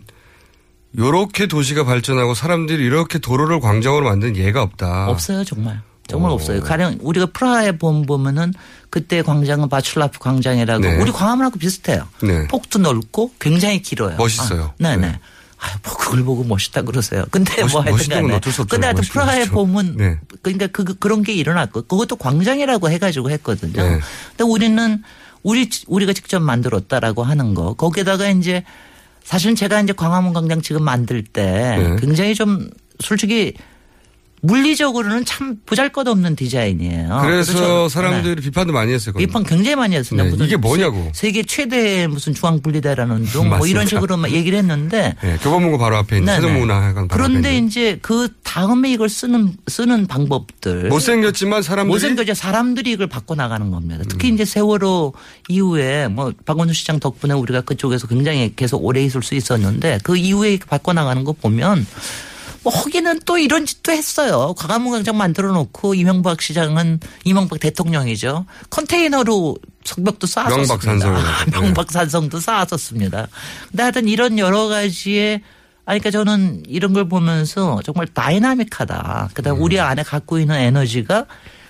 요렇게 0.96 1.46
도시가 1.46 1.84
발전하고 1.84 2.34
사람들이 2.34 2.84
이렇게 2.84 3.18
도로를 3.18 3.60
광장으로 3.60 4.04
만든 4.06 4.36
예가 4.36 4.62
없다. 4.62 5.08
없어요, 5.08 5.44
정말. 5.44 5.82
정말 6.08 6.30
오. 6.32 6.34
없어요. 6.34 6.60
가령 6.62 6.98
우리가 7.02 7.26
프라하에 7.26 7.72
본 7.78 8.04
보면은 8.06 8.52
그때 8.90 9.22
광장은 9.22 9.68
바출라프 9.68 10.18
광장이라고 10.18 10.80
네. 10.82 10.96
우리 11.00 11.12
광화문하고 11.12 11.58
비슷해요. 11.58 12.08
네. 12.22 12.48
폭도 12.48 12.80
넓고 12.80 13.34
굉장히 13.38 13.80
길어요. 13.82 14.16
멋있어요. 14.16 14.62
아, 14.64 14.74
네네. 14.78 14.96
네. 15.06 15.20
아유, 15.58 15.72
뭐 15.84 15.96
그걸 15.96 16.24
보고 16.24 16.42
멋있다 16.42 16.82
그러세요. 16.82 17.24
근데 17.30 17.60
멋있- 17.62 17.72
뭐 17.72 17.82
하여튼 17.82 18.08
간에. 18.08 18.40
근데 18.68 18.86
하여튼 18.86 19.04
프라하에. 19.04 19.44
보면 19.46 19.96
네. 19.96 20.18
그러니까 20.42 20.66
그, 20.68 20.82
그런 20.98 21.22
게 21.22 21.32
일어났고 21.34 21.82
그것도 21.82 22.16
광장이라고 22.16 22.90
해가지고 22.90 23.30
했거든요. 23.30 23.80
네. 23.80 24.00
근데 24.30 24.44
우리는 24.44 25.02
우리 25.44 25.70
우리가 25.86 26.12
직접 26.12 26.40
만들었다라고 26.40 27.22
하는 27.22 27.54
거 27.54 27.74
거기에다가 27.74 28.28
이제 28.30 28.64
사실은 29.30 29.54
제가 29.54 29.80
이제 29.80 29.92
광화문 29.92 30.32
광장 30.32 30.60
지금 30.60 30.82
만들 30.82 31.22
때 31.22 31.76
네. 31.78 31.96
굉장히 32.00 32.34
좀 32.34 32.68
솔직히 32.98 33.54
물리적으로는 34.42 35.24
참 35.26 35.56
보잘것없는 35.66 36.34
디자인이에요. 36.36 37.18
그래서 37.22 37.52
저- 37.52 37.88
사람들이 37.88 38.36
네. 38.36 38.40
비판도 38.42 38.72
많이 38.72 38.92
했어요. 38.92 39.14
비판 39.14 39.44
굉장히 39.44 39.76
많이 39.76 39.94
했습니다. 39.96 40.24
네, 40.24 40.30
무슨 40.30 40.46
이게 40.46 40.56
뭐냐고. 40.56 41.10
세, 41.14 41.30
계 41.30 41.42
최대의 41.42 42.08
무슨 42.08 42.32
중앙 42.34 42.60
분리대라는 42.62 43.24
등뭐 43.26 43.66
이런. 43.66 43.86
식으로 43.86 44.16
막 44.16 44.30
얘기를 44.30 44.56
했는데 44.58 45.16
네, 45.22 45.36
교보문고 45.42 45.76
바로 45.78 45.96
앞에 45.96 46.18
있는 46.18 46.26
네네. 46.32 46.40
세종문화회관 46.46 47.08
바로 47.08 47.24
앞에 47.24 47.32
그런데. 47.32 47.58
이제 47.58 47.98
그 48.02 48.28
다음에 48.44 48.90
이걸 48.92 49.08
쓰는 49.08 49.54
쓰는 49.68 50.06
방법들 50.06 50.88
못생겼지만 50.88 51.62
사람들이 51.62 51.92
못생겨져 51.92 52.34
사람들이 52.34 52.92
이걸 52.92 53.08
바꿔 53.08 53.34
나가는 53.34 53.70
겁니다. 53.70 54.04
특히 54.08 54.28
음. 54.30 54.34
이제 54.34 54.44
세월호 54.44 55.12
이후에 55.48 56.08
뭐 56.08 56.32
박원순 56.46 56.72
시장 56.74 57.00
덕분에 57.00 57.34
우리가 57.34 57.62
그쪽에서 57.62 58.06
굉장히 58.06 58.52
계속 58.54 58.84
오래 58.84 59.02
있을 59.02 59.22
수 59.22 59.34
있었는데 59.34 59.98
그 60.04 60.16
이후에 60.16 60.58
바꿔 60.68 60.92
나가는 60.92 61.24
거 61.24 61.32
보면 61.32 61.84
뭐 62.62 62.72
허기는 62.72 63.20
또 63.24 63.38
이런 63.38 63.64
짓도 63.64 63.92
했어요. 63.92 64.54
광화문 64.56 64.92
광장 64.92 65.16
만들어 65.16 65.52
놓고 65.52 65.94
이명박 65.94 66.42
시장은 66.42 67.00
이명박 67.24 67.60
대통령이죠. 67.60 68.46
컨테이너로 68.68 69.56
성벽도 69.84 70.26
쌓았었습니다. 70.26 70.74
명박산성. 70.74 71.14
네. 71.14 71.60
명박산성도 71.60 72.40
쌓았었습니다. 72.40 73.28
근데 73.70 73.82
하여튼 73.82 74.08
이런 74.08 74.38
여러 74.38 74.68
가지의 74.68 75.42
아니, 75.86 75.98
그러니까 75.98 76.10
저는 76.10 76.62
이런 76.68 76.92
걸 76.92 77.08
보면서 77.08 77.80
정말 77.84 78.06
다이나믹하다. 78.06 79.30
그다음 79.34 79.56
음. 79.56 79.62
우리 79.62 79.80
안에 79.80 80.02
갖고 80.02 80.38
있는 80.38 80.54
에너지가 80.54 81.26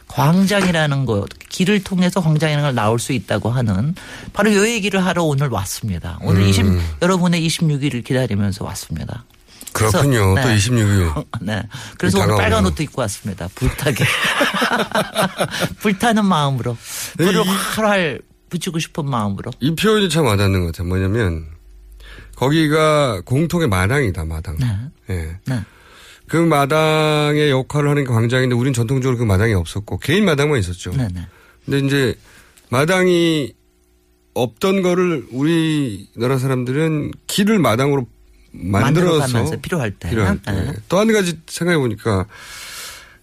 광장이라는 0.09 1.07
거, 1.07 1.25
길을 1.49 1.85
통해서 1.85 2.21
광장이라는 2.21 2.69
걸 2.69 2.75
나올 2.75 2.99
수 2.99 3.13
있다고 3.13 3.49
하는 3.49 3.95
바로 4.33 4.53
요 4.55 4.67
얘기를 4.67 5.05
하러 5.05 5.23
오늘 5.23 5.49
왔습니다. 5.49 6.19
오늘 6.23 6.43
음. 6.43 6.49
20, 6.49 6.67
여러분의 7.01 7.47
26일을 7.47 8.05
기다리면서 8.05 8.65
왔습니다. 8.65 9.25
그렇군요. 9.73 10.35
또 10.35 10.49
네. 10.49 10.57
26일. 10.57 11.27
네. 11.43 11.63
그래서 11.99 12.21
오늘. 12.21 12.37
빨간 12.37 12.67
옷도 12.67 12.83
입고 12.83 13.01
왔습니다. 13.03 13.49
불타게. 13.55 14.05
불타는 15.81 16.25
마음으로. 16.25 16.77
불을 17.17 17.43
활활 17.47 18.21
붙이고 18.49 18.79
싶은 18.79 19.09
마음으로. 19.09 19.51
이 19.61 19.75
표현이 19.75 20.09
참 20.09 20.27
와닿는 20.27 20.61
것 20.61 20.67
같아요. 20.67 20.89
뭐냐면 20.89 21.47
거기가 22.37 23.23
공통의 23.25 23.69
마당이다 23.69 24.25
마당. 24.25 24.57
네. 24.59 24.77
예. 25.11 25.37
네. 25.47 25.61
그 26.27 26.37
마당의 26.37 27.51
역할을 27.51 27.91
하는 27.91 28.05
게 28.05 28.13
광장인데 28.13 28.55
우린 28.55 28.73
전통적으로 28.73 29.19
그 29.19 29.25
마당이 29.25 29.53
없었고 29.55 29.99
개인 29.99 30.25
마당만 30.25 30.61
있었죠. 30.61 30.93
네, 30.93 31.09
네. 31.13 31.27
근데 31.65 31.87
이제 31.87 32.15
마당이 32.69 33.53
없던 34.35 34.83
거를 34.83 35.27
우리나라 35.33 36.39
사람들은 36.39 37.11
길을 37.27 37.59
마당으로 37.59 38.07
만들어서 38.53 39.57
필요할 39.61 39.93
때. 39.93 40.11
필요할 40.11 40.39
때. 40.43 40.53
네. 40.53 40.73
또한 40.89 41.13
가지 41.13 41.39
생각해 41.47 41.79
보니까 41.79 42.27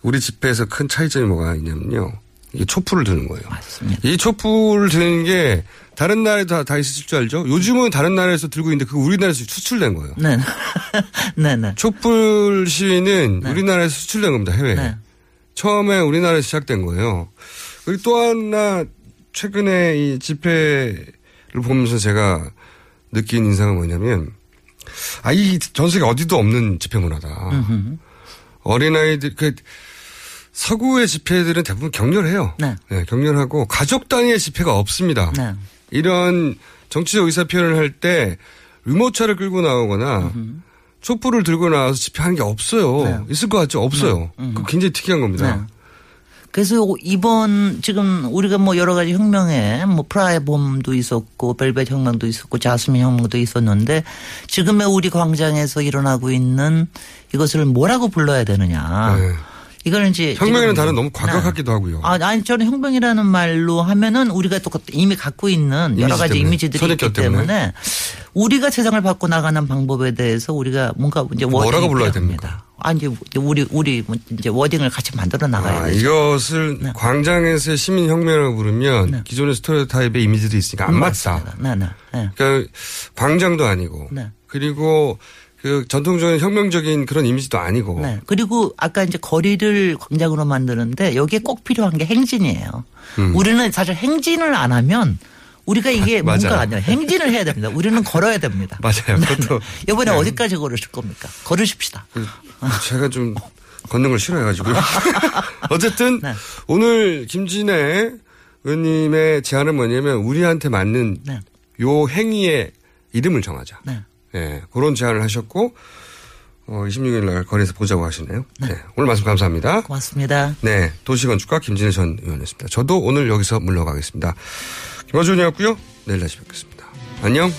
우리 0.02 0.20
집회에서 0.20 0.66
큰 0.66 0.88
차이점이 0.88 1.28
뭐가 1.28 1.56
있냐면요. 1.56 2.14
이게 2.54 2.66
촛불을 2.66 3.04
드는 3.04 3.28
거예요. 3.28 3.44
맞습니다. 3.49 4.08
이 4.08 4.18
촛불을 4.18 4.90
드는 4.90 5.26
게 5.26 5.64
다른 5.95 6.24
나라에 6.24 6.45
다, 6.45 6.64
다 6.64 6.78
있을 6.78 7.06
줄 7.06 7.20
알죠? 7.20 7.45
요즘은 7.48 7.90
다른 7.90 8.16
나라에서 8.16 8.48
들고 8.48 8.70
있는데 8.70 8.86
그거 8.86 8.99
우리나라에서 8.99 9.44
수출된 9.44 9.95
거예요. 9.95 10.14
네. 10.18 10.38
네, 11.36 11.56
네. 11.56 11.74
촛불 11.76 12.66
시위는 12.68 13.44
우리나라에서 13.45 13.94
수출된 13.94 14.32
겁니다, 14.32 14.54
해외에. 14.54 14.76
네. 14.76 14.95
처음에 15.56 15.99
우리나라에서 15.99 16.45
시작된 16.45 16.86
거예요. 16.86 17.30
그리고 17.84 18.02
또 18.04 18.18
하나, 18.18 18.86
최근에 19.34 19.98
이 19.98 20.20
집회를 20.20 21.06
보면서 21.64 21.98
제가 21.98 22.52
느낀 23.12 23.45
인상은 23.45 23.76
뭐냐면, 23.76 24.32
아, 25.23 25.31
이 25.34 25.59
전 25.73 25.89
세계 25.89 26.05
어디도 26.05 26.38
없는 26.38 26.80
집회 26.80 26.97
문화다. 26.99 27.27
음흠. 27.51 27.97
어린아이들, 28.64 29.35
그, 29.35 29.53
서구의 30.51 31.07
집회들은 31.07 31.64
대부분 31.64 31.91
격렬해요. 31.91 32.55
네. 32.57 32.76
격렬하고 33.07 33.68
가족 33.68 34.09
단위의 34.09 34.39
집회가 34.39 34.76
없습니다. 34.77 35.31
네. 35.38 35.53
이런 35.91 36.55
정치적 36.89 37.26
의사 37.26 37.43
표현을 37.43 37.76
할 37.77 37.91
때 37.99 38.38
유모차를 38.88 39.35
끌고 39.35 39.61
나오거나 39.61 40.31
촛불을 41.01 41.43
들고 41.43 41.69
나와서 41.69 41.93
집회하는 41.99 42.35
게 42.38 42.41
없어요. 42.41 43.03
네. 43.03 43.19
있을 43.34 43.49
것 43.49 43.57
같죠? 43.59 43.81
없어요. 43.84 44.31
그거 44.35 44.64
굉장히 44.64 44.91
특이한 44.93 45.22
겁니다. 45.22 45.68
네. 46.58 46.64
그래서 46.64 46.96
이번 47.04 47.82
지금 47.84 48.28
우리가 48.34 48.58
뭐 48.58 48.78
여러 48.78 48.96
가지 48.96 49.14
혁명에 49.14 49.86
뭐 49.86 50.04
프라의 50.10 50.44
봄도 50.44 50.96
있었고 50.96 51.54
벨벳 51.54 51.92
혁명도 51.92 52.26
있었고 52.26 52.58
자스민 52.58 53.04
혁명도 53.04 53.38
있었는데 53.38 54.04
지금의 54.48 54.88
우리 54.88 55.12
광장에서 55.12 55.84
일어나고 55.84 56.32
있는 56.32 56.88
이것을 57.32 57.66
뭐라고 57.66 58.08
불러야 58.08 58.44
되느냐. 58.44 59.16
이거는 59.88 60.09
이제 60.09 60.27
네. 60.27 60.35
혁명이라는 60.35 60.76
단어 60.76 60.91
너무 60.91 61.09
과격하기도 61.11 61.72
하고요. 61.72 62.01
아, 62.03 62.18
아니 62.22 62.43
저는 62.43 62.65
혁명이라는 62.65 63.26
말로 63.26 63.81
하면은 63.81 64.30
우리가 64.31 64.59
또 64.59 64.69
이미 64.91 65.15
갖고 65.15 65.47
있는 65.49 65.97
여러 65.97 66.07
이미지 66.07 66.19
가지 66.19 66.34
때문에. 66.34 66.39
이미지들이 66.47 66.91
있기 66.91 67.14
때문에. 67.14 67.45
때문에 67.47 67.73
우리가 68.34 68.69
세상을 68.69 69.01
바꿔 69.01 69.27
나가는 69.27 69.68
방법에 69.68 70.14
대해서 70.14 70.53
우리가 70.53 70.93
뭔가 70.97 71.26
이제 71.34 71.45
뭐라고 71.45 71.88
불러야 71.88 72.11
필요합니다. 72.11 72.65
아 72.80 72.91
이제 72.91 73.09
우리 73.38 73.65
우리 73.72 74.03
뭐 74.05 74.15
이제 74.30 74.49
워딩을 74.49 74.89
같이 74.89 75.15
만들어 75.15 75.47
나가야 75.47 75.80
아, 75.80 75.85
되죠. 75.88 75.99
이것을 75.99 76.77
네. 76.81 76.93
광장에서의 76.95 77.77
시민 77.77 78.09
혁명이라고 78.09 78.55
부르면 78.55 79.23
기존의 79.23 79.55
스토리오타입의 79.55 80.22
이미지도 80.22 80.57
있으니까 80.57 80.88
안 80.88 80.99
맞다. 80.99 81.55
네, 81.59 81.76
네. 81.76 81.88
네. 82.14 82.30
그러니까 82.35 82.69
광장도 83.15 83.65
아니고 83.65 84.09
네. 84.11 84.31
그리고 84.45 85.18
그 85.62 85.86
전통적인 85.88 86.40
혁명적인 86.40 87.06
그런 87.06 87.26
이미지도 87.26 87.58
아니고 87.58 88.00
네. 88.02 88.20
그리고 88.26 88.74
아까 88.78 89.04
이제 89.04 89.18
거리를 89.18 89.98
광장으로 89.98 90.46
만드는데 90.46 91.16
여기에 91.16 91.40
꼭 91.40 91.64
필요한 91.64 91.98
게 91.98 92.06
행진이에요. 92.06 92.84
음. 93.20 93.36
우리는 93.36 93.72
사실 93.72 93.96
행진을 93.96 94.54
안 94.54 94.72
하면 94.72 95.18
우리가 95.66 95.90
이게 95.90 96.22
맞아요. 96.24 96.40
뭔가 96.42 96.62
아니라 96.62 96.80
행진을 96.80 97.32
해야 97.32 97.44
됩니다. 97.44 97.70
우리는 97.74 98.04
걸어야 98.04 98.38
됩니다. 98.38 98.78
맞아요. 98.84 99.20
그것도 99.20 99.60
이번에 99.90 100.12
네. 100.12 100.18
어디까지 100.18 100.58
걸으실 100.58 100.90
겁니까? 100.90 101.28
걸으십시다. 101.44 102.06
그 102.14 102.26
제가 102.88 103.10
좀 103.10 103.34
걷는 103.90 104.10
걸 104.10 104.20
싫어해가지고요. 104.20 104.76
어쨌든 105.72 106.20
네. 106.22 106.34
오늘 106.68 107.26
김진애 107.26 108.12
의원님의 108.64 109.42
제안은 109.44 109.76
뭐냐면 109.76 110.18
우리한테 110.18 110.70
맞는 110.70 111.20
네. 111.26 111.40
요 111.82 112.08
행위의 112.08 112.72
이름을 113.14 113.42
정하자. 113.42 113.80
네. 113.86 114.02
예, 114.38 114.61
그런 114.72 114.95
제안을 114.95 115.22
하셨고 115.23 115.73
어, 116.68 116.84
26일 116.85 117.23
날 117.23 117.43
거리에서 117.45 117.73
보자고 117.73 118.05
하시네요. 118.05 118.45
네. 118.59 118.77
오늘 118.95 119.07
말씀 119.07 119.23
감사합니다. 119.23 119.81
고맙습니다. 119.81 120.55
네, 120.61 120.91
도시건축가 121.05 121.59
김진애 121.59 121.91
전 121.91 122.18
의원이었습니다. 122.22 122.68
저도 122.69 122.99
오늘 122.99 123.30
여기서 123.30 123.59
물러가겠습니다. 123.59 124.35
김어준이었고요. 125.09 125.77
내일 126.05 126.19
다시 126.19 126.38
뵙겠습니다. 126.38 126.85
안녕. 127.22 127.51